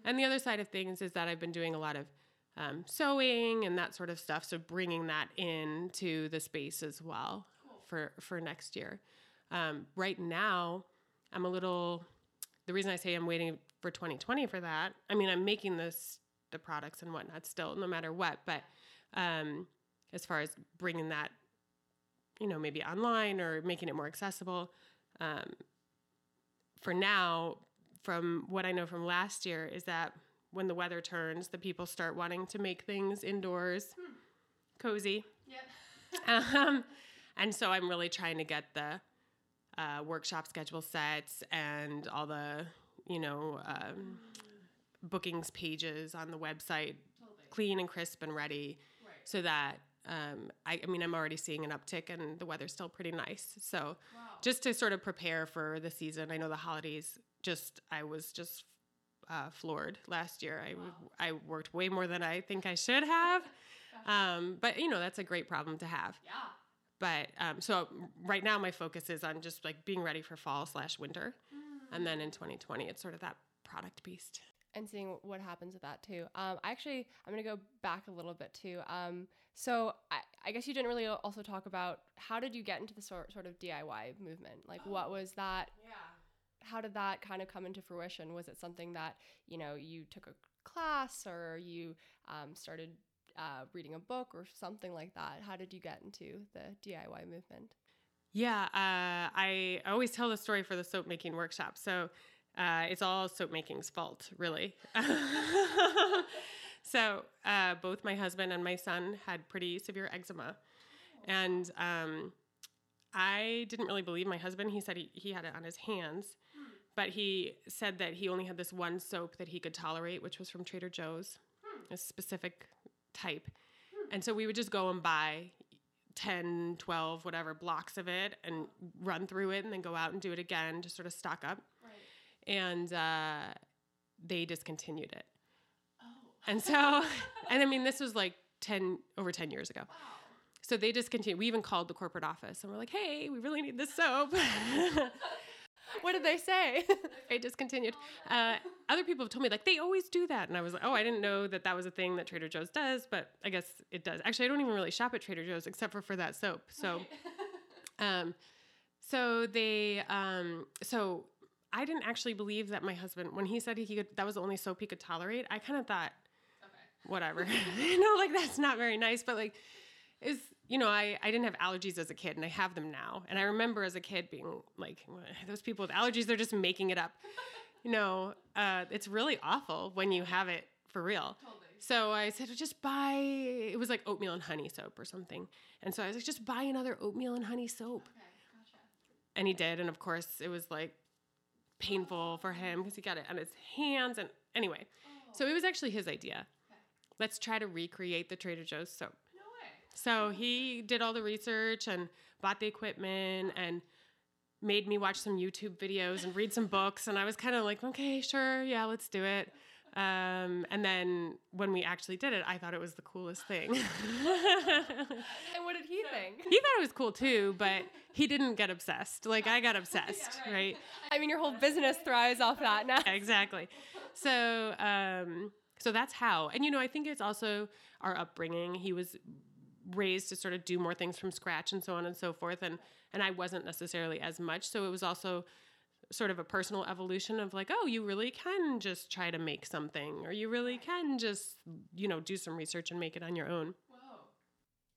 And 0.04 0.16
the 0.16 0.24
other 0.24 0.38
side 0.38 0.60
of 0.60 0.68
things 0.68 1.02
is 1.02 1.12
that 1.12 1.26
I've 1.26 1.40
been 1.40 1.50
doing 1.50 1.74
a 1.74 1.78
lot 1.78 1.96
of 1.96 2.06
um, 2.56 2.84
sewing 2.86 3.64
and 3.64 3.76
that 3.76 3.94
sort 3.94 4.08
of 4.08 4.20
stuff. 4.20 4.44
So 4.44 4.58
bringing 4.58 5.08
that 5.08 5.28
into 5.36 6.28
the 6.28 6.38
space 6.38 6.82
as 6.82 7.02
well 7.02 7.46
for 7.88 8.12
for 8.20 8.40
next 8.40 8.76
year. 8.76 9.00
Um, 9.50 9.86
right 9.96 10.18
now, 10.18 10.84
I'm 11.32 11.44
a 11.44 11.48
little. 11.48 12.04
The 12.66 12.72
reason 12.72 12.90
I 12.90 12.96
say 12.96 13.14
I'm 13.14 13.26
waiting 13.26 13.58
for 13.80 13.90
2020 13.90 14.46
for 14.46 14.60
that, 14.60 14.92
I 15.08 15.14
mean, 15.14 15.28
I'm 15.28 15.44
making 15.44 15.76
this 15.76 16.18
the 16.52 16.58
products 16.58 17.02
and 17.02 17.12
whatnot 17.12 17.46
still, 17.46 17.76
no 17.76 17.86
matter 17.86 18.12
what. 18.12 18.38
But 18.46 18.62
um, 19.14 19.66
as 20.12 20.26
far 20.26 20.40
as 20.40 20.50
bringing 20.78 21.08
that, 21.08 21.30
you 22.40 22.48
know, 22.48 22.58
maybe 22.58 22.82
online 22.82 23.40
or 23.40 23.62
making 23.62 23.88
it 23.88 23.94
more 23.94 24.06
accessible, 24.06 24.72
um, 25.20 25.52
for 26.80 26.94
now, 26.94 27.58
from 28.02 28.46
what 28.48 28.64
I 28.64 28.72
know 28.72 28.86
from 28.86 29.04
last 29.04 29.44
year, 29.44 29.66
is 29.66 29.84
that 29.84 30.12
when 30.52 30.66
the 30.66 30.74
weather 30.74 31.00
turns, 31.00 31.48
the 31.48 31.58
people 31.58 31.86
start 31.86 32.16
wanting 32.16 32.46
to 32.48 32.58
make 32.58 32.82
things 32.82 33.22
indoors, 33.22 33.94
cozy. 34.78 35.24
Yeah. 35.46 35.56
Um, 36.26 36.82
and 37.36 37.54
so 37.54 37.70
I'm 37.70 37.88
really 37.88 38.08
trying 38.08 38.38
to 38.38 38.44
get 38.44 38.64
the 38.74 39.00
uh, 39.80 40.02
workshop 40.04 40.46
schedule 40.46 40.82
sets 40.82 41.44
and 41.52 42.08
all 42.08 42.26
the, 42.26 42.66
you 43.08 43.20
know, 43.20 43.60
um, 43.66 44.20
bookings 45.02 45.50
pages 45.50 46.14
on 46.14 46.30
the 46.30 46.38
website 46.38 46.94
clean 47.50 47.80
and 47.80 47.88
crisp 47.88 48.22
and 48.22 48.34
ready 48.34 48.78
so 49.24 49.42
that 49.42 49.76
um, 50.08 50.50
I, 50.66 50.80
I 50.82 50.86
mean 50.86 51.02
i'm 51.02 51.14
already 51.14 51.36
seeing 51.36 51.64
an 51.64 51.70
uptick 51.72 52.10
and 52.10 52.38
the 52.38 52.46
weather's 52.46 52.72
still 52.72 52.88
pretty 52.88 53.12
nice. 53.12 53.54
So 53.60 53.96
just 54.42 54.62
to 54.64 54.74
sort 54.74 54.92
of 54.92 55.02
prepare 55.02 55.46
for 55.46 55.78
the 55.80 55.90
season 55.90 56.30
i 56.30 56.36
know 56.36 56.48
the 56.48 56.56
holidays 56.56 57.18
just 57.42 57.80
i 57.90 58.02
was 58.02 58.32
just 58.32 58.64
uh, 59.30 59.50
floored 59.50 59.98
last 60.08 60.42
year. 60.42 60.62
I, 60.66 61.28
I 61.28 61.32
worked 61.46 61.72
way 61.74 61.88
more 61.88 62.06
than 62.06 62.22
i 62.22 62.40
think 62.40 62.66
i 62.66 62.74
should 62.74 63.04
have. 63.04 63.42
Um, 64.06 64.56
but 64.60 64.78
you 64.80 64.88
know 64.88 64.98
that's 64.98 65.18
a 65.18 65.24
great 65.24 65.48
problem 65.48 65.78
to 65.78 65.86
have. 65.86 66.18
Yeah. 66.24 66.32
But 67.00 67.28
um, 67.38 67.60
so 67.60 67.88
right 68.24 68.44
now 68.44 68.58
my 68.58 68.70
focus 68.70 69.10
is 69.10 69.24
on 69.24 69.40
just 69.40 69.64
like 69.64 69.84
being 69.84 70.00
ready 70.00 70.22
for 70.22 70.36
fall 70.36 70.66
slash 70.66 70.98
winter 70.98 71.34
and 71.92 72.06
then 72.06 72.20
in 72.20 72.30
2020 72.30 72.86
it's 72.88 73.02
sort 73.02 73.14
of 73.14 73.20
that 73.20 73.36
product 73.64 74.02
beast 74.04 74.40
and 74.74 74.88
seeing 74.88 75.16
what 75.22 75.40
happens 75.40 75.72
with 75.72 75.82
that 75.82 76.02
too. 76.02 76.26
Um, 76.34 76.58
I 76.62 76.70
actually, 76.70 77.06
I'm 77.26 77.32
gonna 77.32 77.42
go 77.42 77.58
back 77.82 78.04
a 78.08 78.12
little 78.12 78.34
bit 78.34 78.54
too. 78.54 78.80
Um, 78.86 79.26
so 79.54 79.92
I, 80.10 80.18
I 80.46 80.52
guess 80.52 80.66
you 80.68 80.74
didn't 80.74 80.88
really 80.88 81.06
also 81.08 81.42
talk 81.42 81.66
about 81.66 82.00
how 82.16 82.38
did 82.38 82.54
you 82.54 82.62
get 82.62 82.80
into 82.80 82.94
the 82.94 83.02
sort 83.02 83.32
sort 83.32 83.46
of 83.46 83.58
DIY 83.58 84.20
movement? 84.20 84.60
Like, 84.68 84.86
what 84.86 85.10
was 85.10 85.32
that? 85.32 85.70
yeah 85.82 85.90
How 86.62 86.80
did 86.80 86.94
that 86.94 87.20
kind 87.20 87.42
of 87.42 87.48
come 87.48 87.66
into 87.66 87.82
fruition? 87.82 88.32
Was 88.32 88.46
it 88.48 88.58
something 88.58 88.92
that 88.92 89.16
you 89.48 89.58
know 89.58 89.74
you 89.74 90.04
took 90.08 90.28
a 90.28 90.34
class 90.62 91.26
or 91.26 91.58
you 91.58 91.96
um, 92.28 92.54
started 92.54 92.90
uh, 93.36 93.64
reading 93.72 93.94
a 93.94 93.98
book 93.98 94.28
or 94.34 94.44
something 94.58 94.92
like 94.92 95.14
that? 95.14 95.40
How 95.46 95.56
did 95.56 95.72
you 95.72 95.80
get 95.80 96.00
into 96.04 96.40
the 96.52 96.74
DIY 96.88 97.28
movement? 97.28 97.74
Yeah, 98.32 98.64
uh, 98.64 99.30
I 99.34 99.80
always 99.86 100.12
tell 100.12 100.28
the 100.28 100.36
story 100.36 100.62
for 100.62 100.76
the 100.76 100.84
soap 100.84 101.06
making 101.06 101.34
workshop. 101.34 101.76
So 101.76 102.10
uh, 102.56 102.86
it's 102.88 103.02
all 103.02 103.28
soap 103.28 103.50
making's 103.50 103.90
fault, 103.90 104.30
really. 104.38 104.74
so 106.82 107.22
uh, 107.44 107.74
both 107.82 108.04
my 108.04 108.14
husband 108.14 108.52
and 108.52 108.62
my 108.62 108.76
son 108.76 109.18
had 109.26 109.48
pretty 109.48 109.78
severe 109.78 110.08
eczema, 110.12 110.56
and 111.26 111.70
um, 111.76 112.32
I 113.14 113.66
didn't 113.68 113.86
really 113.86 114.02
believe 114.02 114.26
my 114.26 114.38
husband. 114.38 114.70
He 114.70 114.80
said 114.80 114.96
he, 114.96 115.10
he 115.12 115.32
had 115.32 115.44
it 115.44 115.52
on 115.56 115.64
his 115.64 115.76
hands, 115.76 116.36
but 116.96 117.10
he 117.10 117.54
said 117.68 117.98
that 117.98 118.14
he 118.14 118.28
only 118.28 118.44
had 118.44 118.56
this 118.56 118.72
one 118.72 119.00
soap 119.00 119.36
that 119.36 119.48
he 119.48 119.58
could 119.58 119.74
tolerate, 119.74 120.22
which 120.22 120.38
was 120.38 120.50
from 120.50 120.64
Trader 120.64 120.88
Joe's, 120.88 121.38
a 121.90 121.96
specific 121.96 122.68
type. 123.12 123.48
And 124.10 124.22
so 124.22 124.34
we 124.34 124.46
would 124.46 124.56
just 124.56 124.70
go 124.70 124.90
and 124.90 125.02
buy 125.02 125.52
10, 126.16 126.76
12, 126.78 127.24
whatever 127.24 127.54
blocks 127.54 127.96
of 127.96 128.08
it 128.08 128.36
and 128.44 128.66
run 129.00 129.26
through 129.26 129.50
it 129.50 129.64
and 129.64 129.72
then 129.72 129.80
go 129.80 129.94
out 129.94 130.12
and 130.12 130.20
do 130.20 130.32
it 130.32 130.38
again 130.38 130.82
to 130.82 130.90
sort 130.90 131.06
of 131.06 131.12
stock 131.12 131.44
up. 131.44 131.62
Right. 131.82 132.54
And 132.54 132.92
uh, 132.92 133.54
they 134.26 134.44
discontinued 134.44 135.12
it. 135.12 135.24
Oh. 136.02 136.06
And 136.46 136.62
so, 136.62 136.74
and 137.50 137.62
I 137.62 137.66
mean, 137.66 137.84
this 137.84 138.00
was 138.00 138.14
like 138.14 138.34
10, 138.60 138.98
over 139.16 139.32
10 139.32 139.50
years 139.50 139.70
ago. 139.70 139.82
Wow. 139.88 139.94
So 140.62 140.76
they 140.76 140.92
discontinued. 140.92 141.38
We 141.38 141.46
even 141.46 141.62
called 141.62 141.88
the 141.88 141.94
corporate 141.94 142.24
office 142.24 142.62
and 142.62 142.72
we're 142.72 142.78
like, 142.78 142.90
hey, 142.90 143.28
we 143.28 143.38
really 143.38 143.62
need 143.62 143.78
this 143.78 143.94
soap. 143.94 144.34
what 146.02 146.12
did 146.12 146.24
they 146.24 146.36
say? 146.36 146.84
they 147.28 147.38
discontinued. 147.38 147.94
Uh, 148.28 148.56
other 148.88 149.04
people 149.04 149.24
have 149.24 149.30
told 149.30 149.42
me 149.42 149.48
like 149.48 149.64
they 149.64 149.78
always 149.78 150.08
do 150.08 150.26
that, 150.26 150.48
and 150.48 150.56
I 150.56 150.60
was 150.60 150.72
like, 150.72 150.82
oh, 150.84 150.92
I 150.92 151.02
didn't 151.02 151.20
know 151.20 151.46
that 151.46 151.64
that 151.64 151.76
was 151.76 151.86
a 151.86 151.90
thing 151.90 152.16
that 152.16 152.26
Trader 152.26 152.48
Joe's 152.48 152.70
does, 152.70 153.06
but 153.10 153.30
I 153.44 153.50
guess 153.50 153.66
it 153.90 154.04
does. 154.04 154.20
Actually, 154.24 154.46
I 154.46 154.48
don't 154.48 154.60
even 154.60 154.74
really 154.74 154.90
shop 154.90 155.14
at 155.14 155.22
Trader 155.22 155.44
Joe's 155.44 155.66
except 155.66 155.92
for 155.92 156.02
for 156.02 156.16
that 156.16 156.36
soap. 156.36 156.62
So, 156.68 157.00
um, 157.98 158.34
so 159.00 159.46
they, 159.46 160.02
um, 160.08 160.66
so 160.82 161.24
I 161.72 161.84
didn't 161.84 162.04
actually 162.06 162.34
believe 162.34 162.68
that 162.70 162.82
my 162.82 162.94
husband 162.94 163.30
when 163.32 163.46
he 163.46 163.60
said 163.60 163.78
he 163.78 163.96
could 163.96 164.06
that 164.16 164.26
was 164.26 164.34
the 164.34 164.42
only 164.42 164.56
soap 164.56 164.80
he 164.80 164.86
could 164.86 165.00
tolerate. 165.00 165.46
I 165.50 165.58
kind 165.58 165.78
of 165.78 165.86
thought, 165.86 166.12
okay. 166.62 166.72
whatever, 167.06 167.46
you 167.78 168.00
know, 168.00 168.18
like 168.18 168.32
that's 168.32 168.58
not 168.58 168.76
very 168.76 168.96
nice, 168.96 169.22
but 169.22 169.36
like 169.36 169.54
is 170.20 170.38
you 170.70 170.78
know 170.78 170.88
I, 170.88 171.18
I 171.22 171.30
didn't 171.30 171.44
have 171.44 171.58
allergies 171.58 171.98
as 171.98 172.08
a 172.10 172.14
kid 172.14 172.36
and 172.36 172.44
i 172.44 172.48
have 172.48 172.74
them 172.74 172.90
now 172.90 173.24
and 173.28 173.38
i 173.38 173.42
remember 173.42 173.82
as 173.84 173.96
a 173.96 174.00
kid 174.00 174.30
being 174.30 174.62
like 174.78 174.98
those 175.46 175.60
people 175.60 175.82
with 175.82 175.90
allergies 175.90 176.24
they're 176.26 176.36
just 176.46 176.52
making 176.54 176.88
it 176.90 176.96
up 176.98 177.12
you 177.84 177.90
know 177.90 178.34
uh, 178.56 178.84
it's 178.90 179.08
really 179.08 179.38
awful 179.42 179.90
when 179.94 180.12
you 180.12 180.22
have 180.24 180.48
it 180.48 180.64
for 180.92 181.02
real 181.02 181.36
Totally. 181.42 181.58
so 181.80 182.12
i 182.12 182.30
said 182.30 182.48
just 182.56 182.80
buy 182.80 183.12
it 183.72 183.78
was 183.78 183.88
like 183.90 184.00
oatmeal 184.06 184.32
and 184.32 184.42
honey 184.42 184.68
soap 184.68 184.98
or 184.98 185.04
something 185.04 185.46
and 185.82 185.94
so 185.94 186.02
i 186.02 186.06
was 186.06 186.16
like 186.16 186.24
just 186.24 186.44
buy 186.44 186.62
another 186.62 186.96
oatmeal 187.00 187.34
and 187.34 187.44
honey 187.44 187.68
soap 187.68 188.02
Okay, 188.08 188.20
gotcha. 188.64 188.78
and 189.36 189.46
he 189.48 189.52
did 189.54 189.80
and 189.80 189.88
of 189.88 189.98
course 189.98 190.28
it 190.40 190.48
was 190.48 190.70
like 190.70 190.94
painful 191.80 192.38
for 192.38 192.52
him 192.52 192.80
because 192.80 192.94
he 192.94 193.02
got 193.02 193.16
it 193.16 193.24
on 193.30 193.36
his 193.38 193.48
hands 193.76 194.18
and 194.18 194.28
anyway 194.54 194.86
so 195.32 195.46
it 195.46 195.52
was 195.54 195.64
actually 195.64 195.90
his 195.90 196.06
idea 196.06 196.46
Okay. 196.70 196.78
let's 197.18 197.38
try 197.38 197.58
to 197.58 197.66
recreate 197.66 198.28
the 198.28 198.36
trader 198.36 198.64
joe's 198.64 198.90
soap. 198.90 199.14
So 199.94 200.30
he 200.30 200.82
did 200.82 201.02
all 201.02 201.12
the 201.12 201.22
research 201.22 201.88
and 201.88 202.08
bought 202.40 202.60
the 202.60 202.66
equipment 202.66 203.52
and 203.56 203.82
made 204.62 204.86
me 204.86 204.98
watch 204.98 205.16
some 205.16 205.36
YouTube 205.36 205.78
videos 205.78 206.24
and 206.24 206.34
read 206.34 206.52
some 206.52 206.66
books. 206.66 207.08
And 207.08 207.18
I 207.18 207.24
was 207.24 207.36
kind 207.36 207.54
of 207.54 207.64
like, 207.64 207.82
okay, 207.82 208.20
sure, 208.20 208.62
yeah, 208.62 208.84
let's 208.84 209.08
do 209.08 209.24
it. 209.24 209.52
Um, 209.96 210.66
and 210.70 210.84
then 210.84 211.38
when 211.50 211.72
we 211.72 211.82
actually 211.82 212.16
did 212.16 212.32
it, 212.32 212.44
I 212.46 212.58
thought 212.58 212.74
it 212.74 212.80
was 212.80 212.94
the 212.94 213.02
coolest 213.02 213.46
thing. 213.46 213.70
And 215.56 215.64
what 215.64 215.74
did 215.74 215.86
he 215.86 216.02
think? 216.12 216.42
He 216.48 216.56
thought 216.56 216.78
it 216.78 216.80
was 216.80 216.92
cool 216.92 217.12
too, 217.12 217.54
but 217.58 217.82
he 218.12 218.26
didn't 218.26 218.54
get 218.54 218.70
obsessed. 218.70 219.26
Like 219.26 219.46
I 219.46 219.60
got 219.60 219.76
obsessed, 219.76 220.40
Yeah, 220.46 220.52
right? 220.52 220.76
I 221.10 221.18
mean, 221.18 221.28
your 221.28 221.38
whole 221.38 221.52
business 221.52 221.96
thrives 222.04 222.40
off 222.40 222.60
that 222.60 222.86
now. 222.86 223.00
exactly. 223.06 223.68
So, 224.14 224.74
um, 224.78 225.50
so 225.78 225.90
that's 225.92 226.12
how. 226.12 226.48
And 226.48 226.64
you 226.64 226.70
know, 226.70 226.78
I 226.78 226.86
think 226.86 227.06
it's 227.06 227.20
also 227.20 227.68
our 228.00 228.16
upbringing. 228.16 228.74
He 228.74 228.92
was 228.92 229.16
raised 229.94 230.28
to 230.30 230.36
sort 230.36 230.54
of 230.54 230.64
do 230.64 230.78
more 230.78 230.94
things 230.94 231.18
from 231.18 231.30
scratch 231.30 231.72
and 231.72 231.82
so 231.82 231.94
on 231.94 232.06
and 232.06 232.16
so 232.16 232.32
forth, 232.32 232.62
and 232.62 232.78
and 233.12 233.22
I 233.22 233.30
wasn't 233.30 233.64
necessarily 233.64 234.20
as 234.20 234.38
much. 234.40 234.68
So 234.68 234.84
it 234.86 234.90
was 234.90 235.02
also 235.02 235.44
sort 236.12 236.30
of 236.30 236.38
a 236.38 236.44
personal 236.44 236.84
evolution 236.86 237.38
of 237.38 237.54
like, 237.54 237.70
oh, 237.70 237.86
you 237.86 238.04
really 238.04 238.30
can 238.30 238.80
just 238.80 239.12
try 239.12 239.30
to 239.30 239.38
make 239.38 239.64
something, 239.66 240.26
or 240.26 240.32
you 240.32 240.48
really 240.48 240.78
can 240.78 241.18
just 241.18 241.56
you 241.94 242.08
know 242.08 242.20
do 242.20 242.36
some 242.36 242.56
research 242.56 242.90
and 242.90 242.98
make 243.00 243.16
it 243.16 243.22
on 243.22 243.36
your 243.36 243.48
own. 243.48 243.74
Whoa. 243.88 243.96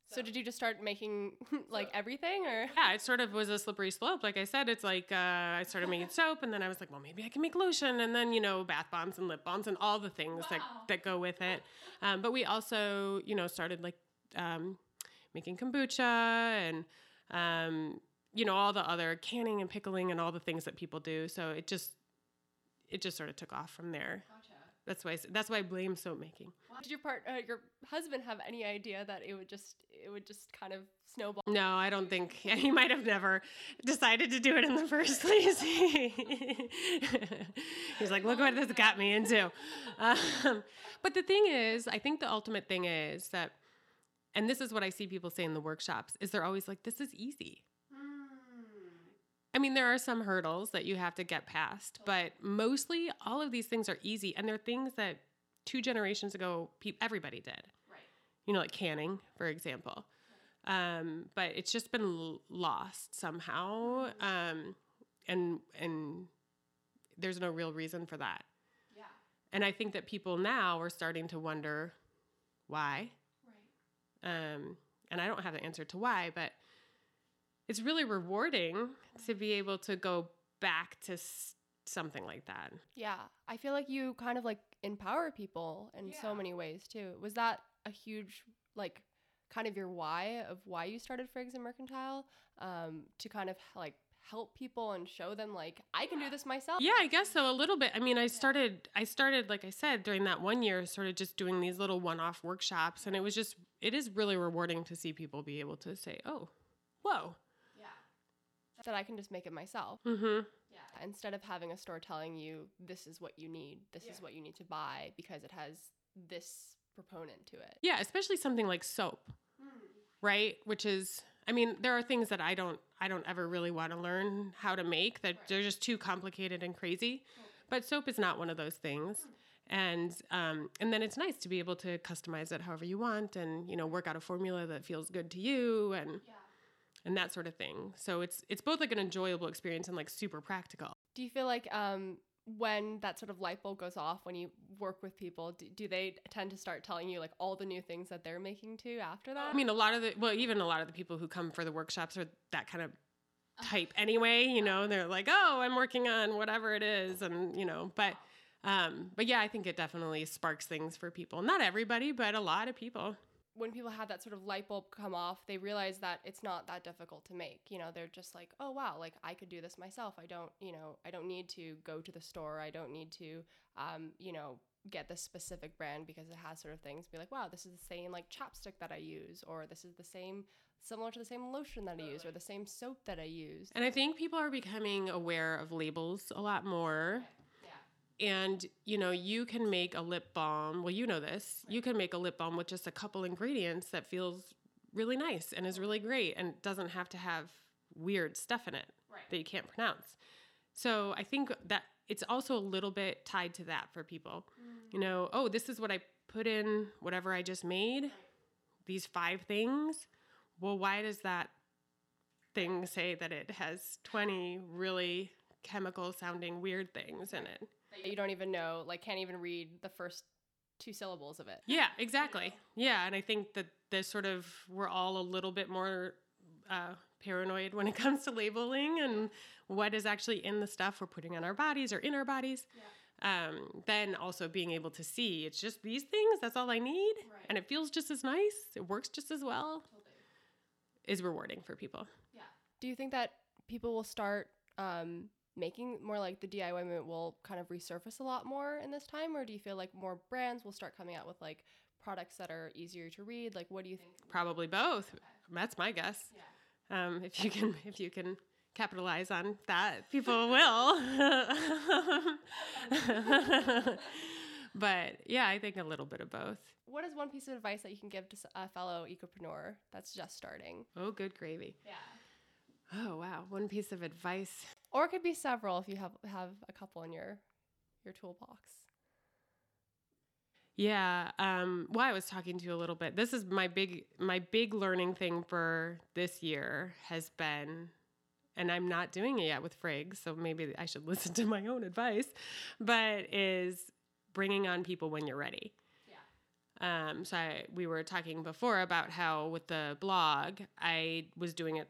So 0.10 0.22
did 0.22 0.36
you 0.36 0.44
just 0.44 0.58
start 0.58 0.78
making 0.84 1.32
like 1.72 1.90
everything 1.94 2.46
or? 2.46 2.68
yeah, 2.78 2.94
it 2.94 3.02
sort 3.02 3.20
of 3.20 3.34
was 3.34 3.50
a 3.50 3.58
slippery 3.58 3.90
slope. 3.92 4.22
Like 4.24 4.38
I 4.38 4.44
said, 4.44 4.70
it's 4.70 4.84
like 4.84 5.12
uh, 5.12 5.16
I 5.16 5.64
started 5.68 5.90
making 5.90 6.10
soap, 6.10 6.44
and 6.44 6.54
then 6.54 6.62
I 6.62 6.68
was 6.68 6.80
like, 6.80 6.92
well, 6.92 7.00
maybe 7.02 7.24
I 7.24 7.30
can 7.30 7.42
make 7.42 7.56
lotion, 7.56 8.00
and 8.00 8.14
then 8.14 8.32
you 8.34 8.42
know, 8.42 8.64
bath 8.64 8.88
bombs 8.92 9.18
and 9.18 9.28
lip 9.28 9.44
balms 9.44 9.68
and 9.68 9.76
all 9.82 10.00
the 10.00 10.10
things 10.12 10.42
Wow. 10.44 10.48
that 10.52 10.62
that 10.88 11.04
go 11.04 11.18
with 11.18 11.42
it. 11.42 11.64
Um, 12.02 12.22
but 12.22 12.32
we 12.32 12.46
also, 12.46 13.22
you 13.26 13.34
know, 13.36 13.48
started 13.48 13.82
like 13.82 13.96
um, 14.36 14.78
making 15.34 15.58
kombucha 15.58 16.00
and 16.00 16.86
um, 17.32 18.00
you 18.34 18.46
know 18.46 18.56
all 18.56 18.74
the 18.74 18.88
other 18.90 19.16
canning 19.16 19.62
and 19.62 19.70
pickling 19.70 20.12
and 20.12 20.20
all 20.20 20.32
the 20.32 20.40
things 20.40 20.66
that 20.66 20.76
people 20.76 21.00
do. 21.00 21.28
So 21.28 21.52
it 21.52 21.68
just 21.68 21.92
it 22.90 23.02
just 23.02 23.18
sort 23.18 23.30
of 23.30 23.36
took 23.36 23.54
off 23.54 23.72
from 23.72 23.92
there. 23.92 24.26
Gotcha. 24.30 24.54
That's 24.86 25.06
why 25.06 25.18
that's 25.32 25.50
why 25.50 25.58
I 25.58 25.62
blame 25.62 25.96
soap 25.96 26.20
making. 26.20 26.52
Did 26.82 26.90
your 26.90 27.00
part, 27.00 27.24
uh, 27.30 27.38
your 27.48 27.60
husband, 27.90 28.24
have 28.26 28.40
any 28.46 28.66
idea 28.66 29.06
that 29.06 29.22
it 29.26 29.36
would 29.36 29.48
just, 29.48 29.76
it 29.92 30.10
would 30.10 30.26
just 30.26 30.52
kind 30.52 30.74
of 30.74 30.82
snowball? 31.14 31.44
No, 31.48 31.76
I 31.76 31.90
don't 31.90 32.10
think 32.10 32.44
yeah, 32.44 32.56
he 32.56 32.72
might 32.72 32.92
have 32.92 33.06
never 33.06 33.42
decided 33.86 34.32
to 34.32 34.40
do 34.40 34.58
it 34.58 34.66
in 34.66 34.76
the 34.76 34.88
first 34.88 35.22
place. 35.22 35.62
He's 38.00 38.12
like, 38.12 38.26
look 38.26 38.40
what 38.40 38.56
this 38.56 38.72
got 38.74 38.98
me 38.98 39.14
into. 39.14 39.52
Um, 40.00 40.64
but 41.02 41.14
the 41.14 41.22
thing 41.22 41.46
is, 41.48 41.88
I 41.88 42.00
think 42.00 42.20
the 42.20 42.30
ultimate 42.30 42.68
thing 42.68 42.86
is 42.86 43.30
that, 43.30 43.52
and 44.36 44.50
this 44.50 44.62
is 44.62 44.74
what 44.74 44.84
I 44.84 44.90
see 44.90 45.08
people 45.08 45.30
say 45.30 45.44
in 45.44 45.54
the 45.54 45.62
workshops, 45.62 46.16
is 46.20 46.32
they're 46.32 46.44
always 46.44 46.68
like, 46.68 46.84
this 46.84 47.00
is 47.02 47.14
easy. 47.14 47.64
I 49.56 49.60
mean, 49.60 49.76
there 49.76 49.94
are 49.94 50.00
some 50.00 50.22
hurdles 50.22 50.72
that 50.72 50.86
you 50.86 50.96
have 50.96 51.14
to 51.16 51.24
get 51.24 51.46
past, 51.46 52.00
but 52.06 52.32
mostly 52.42 53.12
all 53.24 53.40
of 53.42 53.52
these 53.52 53.68
things 53.68 53.88
are 53.88 54.00
easy, 54.02 54.36
and 54.36 54.48
they're 54.48 54.58
things 54.58 54.94
that 54.96 55.18
two 55.66 55.80
generations 55.82 56.34
ago, 56.34 56.70
pe- 56.80 56.94
everybody 57.02 57.40
did 57.40 57.62
Right. 57.90 58.00
you 58.48 58.54
know, 58.54 58.60
like 58.62 58.72
canning, 58.72 59.20
for 59.38 59.46
example. 59.48 60.06
Um, 60.66 61.30
but 61.36 61.52
it's 61.56 61.72
just 61.72 61.92
been 61.92 62.02
l- 62.02 62.42
lost 62.50 63.14
somehow, 63.14 64.12
um, 64.20 64.76
and 65.28 65.60
and 65.78 66.28
there's 67.18 67.40
no 67.40 67.52
real 67.52 67.72
reason 67.74 68.06
for 68.08 68.18
that. 68.18 68.44
Yeah. 68.96 69.04
And 69.52 69.64
I 69.64 69.72
think 69.72 69.94
that 69.94 70.08
people 70.08 70.38
now 70.38 70.80
are 70.82 70.90
starting 70.90 71.28
to 71.28 71.38
wonder 71.40 71.94
why. 72.68 73.12
Um, 74.24 74.78
and 75.12 75.20
I 75.22 75.28
don't 75.28 75.42
have 75.44 75.54
the 75.54 75.64
answer 75.64 75.84
to 75.86 75.98
why, 75.98 76.32
but 76.34 76.52
it's 77.68 77.82
really 77.82 78.04
rewarding 78.04 78.90
to 79.26 79.34
be 79.34 79.54
able 79.54 79.78
to 79.80 79.96
go 79.96 80.30
back 80.60 80.98
to 81.06 81.14
s- 81.14 81.56
something 81.86 82.26
like 82.26 82.46
that. 82.46 82.72
Yeah. 82.96 83.18
I 83.48 83.58
feel 83.58 83.74
like 83.74 83.90
you 83.90 84.14
kind 84.16 84.38
of 84.38 84.46
like 84.46 84.60
empower 84.82 85.32
people 85.32 85.92
in 85.98 86.10
Yeah. 86.10 86.22
so 86.22 86.36
many 86.36 86.54
ways 86.54 86.88
too. 86.88 87.14
Was 87.22 87.34
that 87.36 87.62
a 87.86 87.90
huge, 87.90 88.44
like, 88.76 89.02
kind 89.50 89.68
of 89.68 89.78
your 89.78 89.88
why 89.90 90.44
of 90.50 90.58
why 90.66 90.86
you 90.86 90.98
started 91.00 91.30
Frigg's 91.30 91.54
and 91.54 91.64
Mercantile 91.64 92.26
um, 92.60 93.04
to 93.20 93.30
kind 93.30 93.50
of 93.50 93.58
like 93.76 93.94
help 94.30 94.56
people 94.58 94.94
and 94.94 95.08
show 95.08 95.36
them 95.36 95.54
like 95.54 95.82
I 95.94 96.06
can 96.06 96.20
do 96.20 96.30
this 96.30 96.46
myself. 96.46 96.80
Yeah, 96.82 96.94
I 97.00 97.08
guess 97.08 97.30
so 97.30 97.50
a 97.50 97.52
little 97.52 97.78
bit. 97.78 97.92
I 97.94 98.00
mean, 98.00 98.18
I 98.18 98.28
started 98.28 98.90
I 98.96 99.04
started 99.04 99.50
like 99.50 99.66
I 99.66 99.70
said 99.70 100.04
during 100.04 100.24
that 100.26 100.42
one 100.42 100.64
year 100.64 100.86
sort 100.86 101.08
of 101.08 101.16
just 101.16 101.38
doing 101.38 101.62
these 101.62 101.78
little 101.78 102.00
one-off 102.00 102.44
workshops 102.44 103.06
and 103.06 103.16
it 103.16 103.22
was 103.22 103.36
just 103.36 103.56
it 103.82 103.94
is 103.94 104.10
really 104.10 104.38
rewarding 104.38 104.84
to 104.86 104.96
see 104.96 105.14
people 105.14 105.44
be 105.44 105.60
able 105.60 105.78
to 105.78 105.96
say, 105.96 106.20
"Oh, 106.26 106.50
whoa." 107.02 107.36
Yeah. 107.78 107.86
That 108.86 108.96
I 108.96 109.04
can 109.04 109.18
just 109.18 109.32
make 109.32 109.46
it 109.46 109.54
myself. 109.54 110.00
Mhm. 110.06 110.46
Yeah. 110.72 110.80
Instead 111.04 111.34
of 111.34 111.44
having 111.44 111.72
a 111.72 111.78
store 111.78 112.00
telling 112.00 112.38
you 112.38 112.68
this 112.80 113.08
is 113.08 113.20
what 113.22 113.38
you 113.38 113.50
need, 113.50 113.80
this 113.92 114.06
is 114.06 114.22
what 114.22 114.34
you 114.34 114.42
need 114.42 114.56
to 114.56 114.64
buy 114.64 115.12
because 115.18 115.44
it 115.44 115.52
has 115.52 115.76
this 116.16 116.78
proponent 116.96 117.46
to 117.48 117.58
it. 117.58 117.78
Yeah, 117.82 118.00
especially 118.00 118.38
something 118.38 118.68
like 118.68 118.84
soap. 118.84 119.20
Right? 120.22 120.56
Which 120.64 120.86
is 120.86 121.22
I 121.48 121.52
mean, 121.52 121.76
there 121.82 121.94
are 121.98 122.02
things 122.04 122.30
that 122.30 122.42
I 122.42 122.56
don't 122.56 122.80
I 123.00 123.08
don't 123.08 123.26
ever 123.28 123.48
really 123.48 123.72
want 123.72 123.92
to 123.92 123.98
learn 123.98 124.54
how 124.58 124.76
to 124.76 124.84
make 124.84 125.22
that 125.22 125.36
they're 125.48 125.62
just 125.62 125.82
too 125.82 125.98
complicated 125.98 126.64
and 126.64 126.76
crazy. 126.76 127.24
But 127.70 127.86
soap 127.86 128.08
is 128.08 128.18
not 128.18 128.38
one 128.38 128.50
of 128.50 128.58
those 128.58 128.76
things. 128.76 129.28
And 129.70 130.16
um, 130.32 130.70
and 130.80 130.92
then 130.94 131.02
it's 131.02 131.18
nice 131.18 131.38
to 131.38 131.50
be 131.50 131.60
able 131.60 131.76
to 131.78 131.98
customize 132.00 132.52
it 132.52 132.62
however 132.62 132.86
you 132.86 132.98
want 132.98 133.36
and 133.36 133.70
you 133.70 133.76
know 133.76 133.88
work 133.88 134.08
out 134.08 134.16
a 134.16 134.20
formula 134.20 134.66
that 134.68 134.86
feels 134.86 135.10
good 135.10 135.32
to 135.32 135.40
you 135.40 135.94
and 135.94 136.12
Yeah. 136.12 136.20
and 137.06 137.18
that 137.18 137.34
sort 137.34 137.48
of 137.48 137.56
thing. 137.56 137.94
So 137.98 138.22
it's 138.22 138.44
it's 138.50 138.62
both 138.62 138.80
like 138.80 138.92
an 138.92 139.00
enjoyable 139.00 139.48
experience 139.48 139.88
and 139.88 139.98
like 139.98 140.10
super 140.10 140.42
practical. 140.42 140.94
Do 141.16 141.24
you 141.24 141.30
feel 141.30 141.46
like 141.46 141.68
um, 141.74 142.18
when 142.58 143.00
that 143.02 143.20
sort 143.20 143.30
of 143.30 143.40
light 143.40 143.64
bulb 143.64 143.80
goes 143.80 143.98
off 143.98 144.20
when 144.24 144.36
you 144.36 144.50
work 144.80 145.02
with 145.02 145.16
people, 145.18 145.54
do, 145.54 145.66
do 145.76 145.88
they 145.88 146.16
tend 146.30 146.52
to 146.52 146.58
start 146.58 146.84
telling 146.84 147.08
you 147.10 147.20
like 147.20 147.32
all 147.40 147.56
the 147.56 147.66
new 147.66 147.82
things 147.82 148.10
that 148.10 148.24
they're 148.24 148.40
making 148.40 148.78
too 148.78 149.00
after 149.02 149.34
that? 149.34 149.50
I 149.52 149.56
mean, 149.56 149.70
a 149.70 149.74
lot 149.74 149.94
of 149.94 150.02
the 150.02 150.14
well, 150.20 150.34
even 150.34 150.60
a 150.60 150.68
lot 150.68 150.82
of 150.82 150.88
the 150.88 150.94
people 150.94 151.18
who 151.18 151.28
come 151.28 151.52
for 151.52 151.64
the 151.64 151.72
workshops 151.72 152.18
are 152.18 152.26
that 152.52 152.68
kind 152.68 152.84
of 152.84 152.92
type 153.70 153.94
anyway. 153.96 154.46
You 154.46 154.62
know, 154.62 154.88
they're 154.88 155.08
like, 155.08 155.28
oh, 155.30 155.60
I'm 155.62 155.76
working 155.76 156.08
on 156.08 156.36
whatever 156.36 156.76
it 156.76 156.84
is, 156.84 157.22
and 157.22 157.58
you 157.58 157.66
know, 157.66 157.92
but 157.96 158.16
um, 158.64 159.12
but 159.16 159.26
yeah, 159.26 159.40
I 159.40 159.48
think 159.48 159.68
it 159.68 159.78
definitely 159.78 160.26
sparks 160.26 160.66
things 160.66 160.96
for 160.98 161.12
people. 161.12 161.42
Not 161.42 161.62
everybody, 161.62 162.12
but 162.12 162.36
a 162.36 162.40
lot 162.40 162.68
of 162.68 162.76
people. 162.76 163.16
When 163.56 163.72
people 163.72 163.92
have 163.92 164.08
that 164.08 164.24
sort 164.24 164.34
of 164.34 164.44
light 164.46 164.68
bulb 164.68 164.86
come 164.92 165.14
off, 165.14 165.46
they 165.48 165.58
realize 165.58 166.00
that 166.00 166.20
it's 166.24 166.42
not 166.42 166.68
that 166.68 166.84
difficult 166.84 167.26
to 167.26 167.34
make. 167.34 167.62
You 167.70 167.78
know, 167.78 167.90
they're 167.94 168.08
just 168.08 168.34
like, 168.34 168.50
oh 168.60 168.72
wow, 168.72 168.96
like 169.00 169.14
I 169.24 169.34
could 169.34 169.50
do 169.50 169.62
this 169.62 169.78
myself. 169.78 170.16
I 170.22 170.26
don't, 170.26 170.52
you 170.60 170.72
know, 170.72 170.98
I 171.06 171.12
don't 171.12 171.28
need 171.28 171.50
to 171.50 171.76
go 171.84 172.02
to 172.02 172.12
the 172.12 172.22
store. 172.22 172.60
I 172.60 172.70
don't 172.70 172.92
need 172.92 173.12
to, 173.14 173.44
um, 173.78 174.12
you 174.18 174.34
know, 174.34 174.58
get 174.90 175.08
this 175.08 175.22
specific 175.22 175.78
brand 175.78 176.08
because 176.08 176.30
it 176.30 176.38
has 176.44 176.60
sort 176.60 176.74
of 176.74 176.82
things. 176.82 177.08
Be 177.08 177.18
like, 177.18 177.32
wow, 177.32 177.48
this 177.50 177.66
is 177.66 177.72
the 177.74 177.86
same 177.86 178.12
like 178.12 178.26
chapstick 178.30 178.74
that 178.80 178.92
I 178.92 178.98
use, 178.98 179.44
or 179.48 179.66
this 179.68 179.86
is 179.86 179.96
the 179.96 180.04
same 180.04 180.46
similar 180.82 181.12
to 181.12 181.20
the 181.20 181.26
same 181.26 181.46
lotion 181.46 181.86
that 181.86 181.98
I 182.00 182.04
use 182.04 182.26
or 182.26 182.32
the 182.32 182.40
same 182.40 182.66
soap 182.66 183.00
that 183.06 183.20
I 183.20 183.24
use. 183.24 183.70
And 183.74 183.86
I 183.86 183.92
think 183.92 184.18
people 184.18 184.38
are 184.38 184.52
becoming 184.52 185.10
aware 185.10 185.56
of 185.56 185.72
labels 185.72 186.32
a 186.36 186.42
lot 186.42 186.66
more. 186.66 187.24
And 188.24 188.66
you 188.86 188.98
know, 188.98 189.12
you 189.12 189.46
can 189.46 189.70
make 189.70 189.96
a 189.96 190.02
lip 190.02 190.34
balm. 190.34 190.82
Well, 190.84 190.92
you 190.92 191.06
know 191.08 191.20
this. 191.20 191.66
You 191.68 191.82
can 191.82 191.98
make 191.98 192.14
a 192.14 192.18
lip 192.18 192.38
balm 192.38 192.56
with 192.58 192.68
just 192.68 192.88
a 192.88 192.92
couple 192.92 193.24
ingredients 193.24 193.88
that 193.90 194.10
feels 194.10 194.54
really 194.94 195.18
nice 195.18 195.54
and 195.54 195.66
is 195.66 195.80
really 195.80 196.00
great 196.00 196.36
and 196.38 196.54
doesn't 196.62 196.90
have 196.90 197.10
to 197.10 197.18
have 197.18 197.46
weird 197.96 198.38
stuff 198.38 198.68
in 198.68 198.76
it 198.76 198.86
Right. 199.12 199.22
that 199.30 199.38
you 199.38 199.44
can't 199.44 199.68
pronounce. 199.68 200.16
So 200.74 201.14
I 201.18 201.24
think 201.24 201.52
that 201.68 201.84
it's 202.10 202.24
also 202.30 202.56
a 202.56 202.60
little 202.60 202.92
bit 202.92 203.26
tied 203.26 203.54
to 203.56 203.64
that 203.66 203.90
for 203.94 204.04
people. 204.04 204.46
You 204.92 205.00
know, 205.00 205.30
oh, 205.34 205.48
this 205.48 205.70
is 205.70 205.80
what 205.80 205.92
I 205.92 206.00
put 206.28 206.48
in 206.48 206.88
whatever 207.00 207.34
I 207.34 207.42
just 207.42 207.64
made. 207.64 208.12
These 208.86 209.06
five 209.06 209.42
things. 209.42 210.08
Well, 210.60 210.78
why 210.78 211.02
does 211.02 211.20
that 211.20 211.50
thing 212.54 212.86
say 212.86 213.16
that 213.16 213.32
it 213.32 213.52
has 213.52 213.98
20 214.04 214.60
really 214.72 215.32
chemical 215.64 216.14
sounding 216.14 216.62
weird 216.62 216.94
things 216.94 217.34
in 217.34 217.46
it? 217.48 217.68
You 218.04 218.16
don't 218.16 218.30
even 218.30 218.52
know, 218.52 218.84
like, 218.88 219.02
can't 219.02 219.20
even 219.20 219.38
read 219.38 219.70
the 219.82 219.90
first 219.90 220.24
two 220.80 220.94
syllables 220.94 221.40
of 221.40 221.48
it. 221.48 221.60
Yeah, 221.66 221.88
exactly. 221.98 222.54
Yeah, 222.76 223.06
and 223.06 223.16
I 223.16 223.22
think 223.22 223.54
that 223.54 223.68
there's 223.92 224.08
sort 224.08 224.26
of 224.26 224.46
we're 224.68 224.88
all 224.90 225.18
a 225.18 225.22
little 225.22 225.52
bit 225.52 225.70
more 225.70 226.16
uh, 226.70 226.96
paranoid 227.24 227.74
when 227.74 227.88
it 227.88 227.96
comes 228.04 228.24
to 228.26 228.32
labeling 228.32 229.00
and 229.02 229.30
what 229.68 229.94
is 229.94 230.06
actually 230.06 230.46
in 230.46 230.60
the 230.60 230.68
stuff 230.68 231.00
we're 231.00 231.08
putting 231.08 231.38
on 231.38 231.44
our 231.44 231.54
bodies 231.54 231.94
or 231.94 232.00
in 232.00 232.14
our 232.16 232.26
bodies. 232.26 232.66
Um, 233.22 233.84
then 233.86 234.16
also 234.16 234.50
being 234.50 234.72
able 234.72 234.90
to 234.92 235.04
see 235.04 235.46
it's 235.46 235.62
just 235.62 235.82
these 235.82 236.04
things. 236.04 236.40
That's 236.42 236.58
all 236.58 236.70
I 236.70 236.80
need, 236.80 237.14
Right. 237.32 237.46
and 237.48 237.58
it 237.58 237.68
feels 237.70 237.90
just 237.90 238.12
as 238.12 238.24
nice. 238.24 238.72
It 238.76 238.90
works 238.90 239.08
just 239.08 239.32
as 239.32 239.44
well. 239.44 239.84
Is 241.08 241.22
rewarding 241.22 241.62
for 241.66 241.76
people. 241.76 242.08
Yeah. 242.34 242.42
Do 242.82 242.88
you 242.88 242.96
think 242.96 243.12
that 243.12 243.32
people 243.70 243.94
will 243.94 244.04
start 244.04 244.48
um, 244.78 245.26
making 245.56 246.00
more 246.04 246.20
like 246.20 246.40
the 246.40 246.48
DIY 246.48 246.84
movement 246.84 247.08
will 247.08 247.38
kind 247.44 247.60
of 247.60 247.68
resurface 247.70 248.20
a 248.20 248.24
lot 248.24 248.46
more 248.46 248.78
in 248.84 248.92
this 248.92 249.06
time, 249.06 249.36
or 249.36 249.46
do 249.46 249.54
you 249.54 249.60
feel 249.60 249.76
like 249.76 249.90
more 249.94 250.20
brands 250.30 250.64
will 250.64 250.72
start 250.72 250.96
coming 250.98 251.16
out 251.16 251.28
with 251.28 251.40
like 251.42 251.64
products 252.04 252.38
that 252.38 252.50
are 252.52 252.72
easier 252.76 253.10
to 253.12 253.24
read? 253.24 253.56
Like, 253.56 253.68
what 253.70 253.84
do 253.84 253.90
you 253.90 253.98
think? 253.98 254.12
Probably 254.30 254.68
both. 254.68 255.14
That's 255.52 255.78
my 255.78 255.92
guess. 255.92 256.20
Um, 256.90 257.22
if 257.24 257.44
you 257.44 257.50
can, 257.50 257.76
if 257.86 258.00
you 258.00 258.10
can 258.10 258.38
capitalize 258.76 259.32
on 259.32 259.58
that, 259.68 260.10
people 260.12 260.50
will. 260.50 261.00
but 264.76 265.18
yeah, 265.26 265.48
I 265.48 265.60
think 265.60 265.78
a 265.78 265.84
little 265.84 266.06
bit 266.06 266.22
of 266.22 266.30
both. 266.30 266.58
What 266.86 267.06
is 267.06 267.16
one 267.16 267.30
piece 267.30 267.48
of 267.48 267.54
advice 267.56 267.82
that 267.84 267.92
you 267.92 267.98
can 267.98 268.10
give 268.10 268.28
to 268.30 268.38
a 268.56 268.68
fellow 268.68 269.06
ecopreneur 269.10 269.76
that's 269.92 270.14
just 270.14 270.36
starting? 270.36 270.86
Oh, 270.98 271.12
good 271.12 271.38
gravy. 271.38 271.76
Yeah. 271.86 271.94
Oh 272.96 273.18
wow, 273.18 273.46
one 273.50 273.68
piece 273.68 273.92
of 273.92 274.04
advice. 274.04 274.66
Or 274.94 275.06
it 275.06 275.10
could 275.10 275.24
be 275.24 275.34
several 275.34 275.80
if 275.80 275.90
you 275.90 275.98
have 275.98 276.12
have 276.30 276.52
a 276.70 276.74
couple 276.74 277.02
in 277.04 277.12
your 277.12 277.40
your 278.06 278.14
toolbox. 278.14 278.60
Yeah. 280.76 281.32
Um, 281.38 281.88
well, 281.92 282.06
I 282.06 282.14
was 282.14 282.26
talking 282.26 282.58
to 282.58 282.66
you 282.66 282.74
a 282.74 282.78
little 282.78 282.96
bit. 282.96 283.16
This 283.16 283.34
is 283.34 283.46
my 283.46 283.68
big 283.68 284.06
my 284.18 284.40
big 284.40 284.74
learning 284.74 285.16
thing 285.16 285.44
for 285.44 286.00
this 286.16 286.42
year 286.42 286.94
has 287.08 287.30
been, 287.38 287.90
and 288.58 288.72
I'm 288.72 288.88
not 288.88 289.12
doing 289.12 289.40
it 289.40 289.48
yet 289.48 289.62
with 289.62 289.80
Frigg's, 289.80 290.20
so 290.20 290.36
maybe 290.36 290.74
I 290.78 290.86
should 290.86 291.08
listen 291.08 291.34
to 291.36 291.46
my 291.46 291.66
own 291.66 291.84
advice, 291.84 292.28
but 292.80 293.34
is 293.34 293.92
bringing 294.34 294.68
on 294.68 294.84
people 294.84 295.10
when 295.10 295.28
you're 295.28 295.38
ready. 295.38 295.74
Yeah. 296.08 297.10
Um, 297.10 297.24
so 297.24 297.38
I, 297.38 297.66
we 297.74 297.86
were 297.86 298.04
talking 298.04 298.42
before 298.42 298.82
about 298.82 299.12
how 299.12 299.48
with 299.48 299.68
the 299.68 299.96
blog, 300.00 300.62
I 300.80 301.26
was 301.38 301.54
doing 301.54 301.78
it 301.78 301.88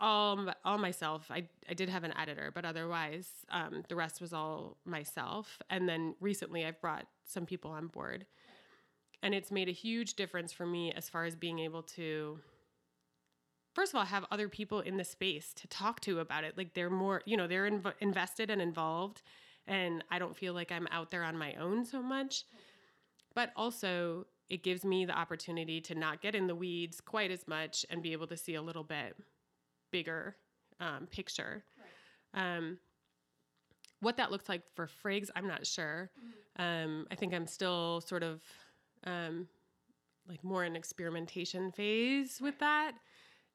all 0.00 0.52
all 0.64 0.78
myself. 0.78 1.30
I 1.30 1.44
I 1.68 1.74
did 1.74 1.88
have 1.88 2.04
an 2.04 2.16
editor, 2.18 2.50
but 2.54 2.64
otherwise, 2.64 3.28
um, 3.50 3.82
the 3.88 3.96
rest 3.96 4.20
was 4.20 4.32
all 4.32 4.76
myself. 4.84 5.58
And 5.70 5.88
then 5.88 6.14
recently, 6.20 6.64
I've 6.64 6.80
brought 6.80 7.06
some 7.24 7.46
people 7.46 7.70
on 7.70 7.88
board, 7.88 8.26
and 9.22 9.34
it's 9.34 9.50
made 9.50 9.68
a 9.68 9.72
huge 9.72 10.14
difference 10.14 10.52
for 10.52 10.66
me 10.66 10.92
as 10.92 11.08
far 11.08 11.24
as 11.24 11.36
being 11.36 11.58
able 11.58 11.82
to. 11.82 12.38
First 13.74 13.92
of 13.92 13.98
all, 13.98 14.04
have 14.04 14.26
other 14.32 14.48
people 14.48 14.80
in 14.80 14.96
the 14.96 15.04
space 15.04 15.54
to 15.54 15.68
talk 15.68 16.00
to 16.00 16.18
about 16.18 16.42
it. 16.42 16.58
Like 16.58 16.74
they're 16.74 16.90
more, 16.90 17.22
you 17.24 17.36
know, 17.36 17.46
they're 17.46 17.70
inv- 17.70 17.94
invested 18.00 18.50
and 18.50 18.60
involved, 18.60 19.22
and 19.66 20.02
I 20.10 20.18
don't 20.18 20.36
feel 20.36 20.54
like 20.54 20.72
I'm 20.72 20.88
out 20.90 21.10
there 21.10 21.22
on 21.22 21.38
my 21.38 21.54
own 21.54 21.84
so 21.84 22.02
much 22.02 22.44
but 23.34 23.50
also 23.56 24.26
it 24.48 24.62
gives 24.62 24.84
me 24.84 25.04
the 25.04 25.16
opportunity 25.16 25.80
to 25.80 25.94
not 25.94 26.20
get 26.20 26.34
in 26.34 26.46
the 26.46 26.54
weeds 26.54 27.00
quite 27.00 27.30
as 27.30 27.46
much 27.46 27.86
and 27.88 28.02
be 28.02 28.12
able 28.12 28.26
to 28.26 28.36
see 28.36 28.54
a 28.54 28.62
little 28.62 28.84
bit 28.84 29.16
bigger 29.90 30.36
um, 30.80 31.06
picture. 31.10 31.64
Um, 32.34 32.78
what 34.00 34.16
that 34.16 34.30
looks 34.30 34.48
like 34.48 34.62
for 34.74 34.86
Frigg's, 34.86 35.30
I'm 35.36 35.46
not 35.46 35.66
sure. 35.66 36.10
Um, 36.56 37.06
I 37.10 37.14
think 37.14 37.34
I'm 37.34 37.46
still 37.46 38.00
sort 38.00 38.22
of 38.22 38.40
um, 39.04 39.46
like 40.28 40.42
more 40.42 40.64
in 40.64 40.76
experimentation 40.76 41.70
phase 41.72 42.40
with 42.40 42.58
that 42.60 42.92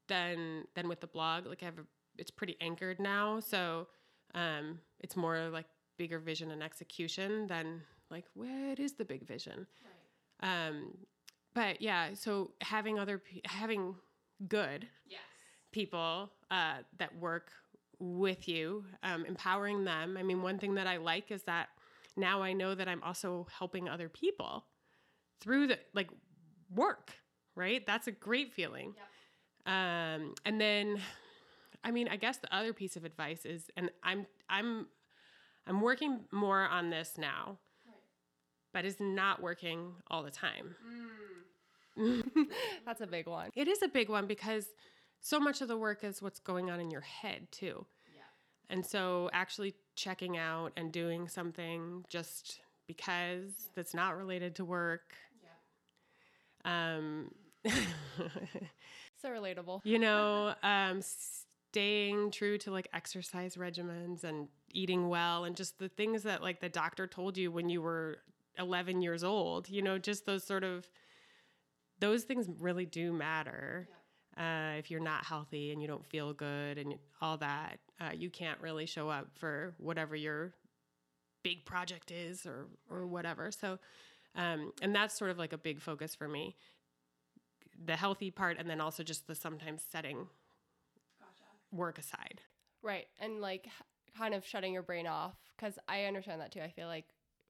than 0.08 0.66
than 0.76 0.88
with 0.88 1.02
the 1.02 1.08
blog. 1.08 1.48
Like 1.48 1.64
I 1.64 1.66
have, 1.66 1.80
a, 1.80 1.84
it's 2.18 2.32
pretty 2.32 2.58
anchored 2.62 3.00
now, 3.00 3.40
so 3.40 3.88
um, 4.36 4.80
it's 5.00 5.16
more 5.16 5.50
like 5.50 5.66
bigger 5.98 6.20
vision 6.20 6.52
and 6.52 6.62
execution 6.62 7.48
than 7.48 7.82
like 8.12 8.26
what 8.34 8.80
is 8.80 8.94
the 8.94 9.06
big 9.06 9.26
vision. 9.26 9.66
Um, 10.42 10.98
but 11.54 11.82
yeah, 11.82 12.14
so 12.14 12.52
having 12.62 13.00
other 13.00 13.22
having 13.46 13.96
good 14.48 14.88
Yes. 15.08 15.22
People 15.76 16.32
uh, 16.50 16.78
that 16.98 17.14
work 17.20 17.52
with 18.00 18.48
you, 18.48 18.86
um, 19.04 19.26
empowering 19.26 19.84
them. 19.84 20.16
I 20.18 20.24
mean, 20.24 20.42
one 20.42 20.58
thing 20.58 20.76
that 20.76 20.88
I 20.88 20.96
like 20.98 21.32
is 21.32 21.44
that 21.44 21.68
now 22.16 22.42
I 22.42 22.54
know 22.54 22.74
that 22.76 22.88
I'm 22.88 23.04
also 23.04 23.46
helping 23.60 23.90
other 23.90 24.08
people 24.08 24.64
through 25.42 25.68
the 25.68 25.78
like 25.94 26.10
work, 26.74 27.12
right? 27.56 27.86
That's 27.86 28.08
a 28.08 28.12
great 28.12 28.54
feeling. 28.54 28.94
Yep. 28.96 29.74
Um, 29.76 30.36
and 30.46 30.62
then, 30.62 30.98
I 31.84 31.92
mean, 31.92 32.08
I 32.08 32.16
guess 32.16 32.38
the 32.38 32.56
other 32.56 32.72
piece 32.72 32.96
of 32.96 33.04
advice 33.04 33.46
is, 33.46 33.70
and 33.76 33.90
I'm 34.02 34.26
I'm 34.50 34.88
I'm 35.68 35.82
working 35.82 36.22
more 36.32 36.62
on 36.62 36.90
this 36.90 37.18
now, 37.18 37.58
Right. 37.86 37.96
but 38.74 38.86
it's 38.86 39.02
not 39.02 39.42
working 39.42 39.92
all 40.10 40.24
the 40.24 40.32
time. 40.32 40.76
That's 42.86 43.02
a 43.02 43.08
big 43.08 43.28
one. 43.28 43.50
It 43.56 43.68
is 43.68 43.82
a 43.82 43.88
big 43.88 44.10
one 44.10 44.26
because 44.28 44.66
so 45.26 45.40
much 45.40 45.60
of 45.62 45.68
the 45.68 45.76
work 45.76 46.04
is 46.04 46.22
what's 46.22 46.40
going 46.40 46.70
on 46.70 46.80
in 46.80 46.92
your 46.92 47.02
head 47.02 47.52
too. 47.52 47.84
Yeah. 48.14 48.22
And 48.70 48.86
so 48.86 49.28
actually 49.34 49.74
checking 49.96 50.38
out 50.38 50.72
and 50.78 50.92
doing 50.92 51.28
something 51.28 52.06
just 52.08 52.60
because 52.86 53.72
that's 53.76 53.96
not 53.96 54.16
related 54.16 54.56
to 54.58 54.66
work. 54.66 55.16
Yeah. 56.64 56.88
Um, 56.88 57.32
So 59.20 59.30
relatable. 59.30 59.82
you 59.84 59.98
know, 59.98 60.54
um, 60.64 61.02
staying 61.02 62.30
true 62.30 62.60
to 62.60 62.70
like 62.70 62.88
exercise 62.94 63.56
regimens 63.56 64.24
and 64.24 64.48
eating 64.72 65.10
well 65.10 65.46
and 65.46 65.56
just 65.56 65.80
the 65.80 65.90
things 65.90 66.22
that 66.22 66.44
like 66.44 66.60
the 66.60 66.70
doctor 66.70 67.08
told 67.08 67.36
you 67.36 67.52
when 67.52 67.68
you 67.68 67.82
were 67.82 68.18
11 68.60 69.02
years 69.02 69.24
old, 69.24 69.70
you 69.70 69.82
know, 69.82 69.98
just 69.98 70.28
those 70.28 70.44
sort 70.44 70.64
of, 70.64 70.88
those 72.00 72.26
things 72.26 72.48
really 72.60 72.86
do 72.86 73.12
matter. 73.12 73.88
Uh, 74.38 74.74
if 74.78 74.92
you're 74.92 75.00
not 75.00 75.24
healthy 75.24 75.72
and 75.72 75.82
you 75.82 75.88
don't 75.88 76.06
feel 76.06 76.34
good 76.34 76.78
and 76.78 76.96
all 77.22 77.38
that, 77.38 77.80
uh, 78.02 78.12
you 78.14 78.30
can't 78.30 78.60
really 78.60 78.86
show 78.86 79.10
up 79.10 79.28
for 79.36 79.74
whatever 79.78 80.16
your 80.16 80.54
big 81.44 81.64
project 81.66 82.12
is 82.12 82.46
or 82.46 82.68
or 82.90 83.08
whatever. 83.08 83.50
So, 83.52 83.80
um, 84.36 84.74
and 84.82 84.94
that's 84.94 85.18
sort 85.18 85.32
of 85.32 85.38
like 85.38 85.54
a 85.54 85.58
big 85.58 85.80
focus 85.80 86.14
for 86.16 86.28
me, 86.28 86.58
the 87.86 87.96
healthy 87.96 88.30
part, 88.30 88.58
and 88.60 88.70
then 88.70 88.82
also 88.82 89.04
just 89.04 89.28
the 89.28 89.36
sometimes 89.36 89.84
setting 89.90 90.28
work 91.72 91.98
aside. 91.98 92.42
Right. 92.82 93.08
And 93.20 93.42
like 93.42 93.68
kind 94.18 94.34
of 94.34 94.46
shutting 94.46 94.74
your 94.74 94.84
brain 94.84 95.08
off 95.08 95.34
because 95.56 95.78
I 95.88 96.06
understand 96.06 96.42
that 96.42 96.52
too. 96.52 96.62
I 96.62 96.70
feel 96.70 96.88
like 96.88 97.06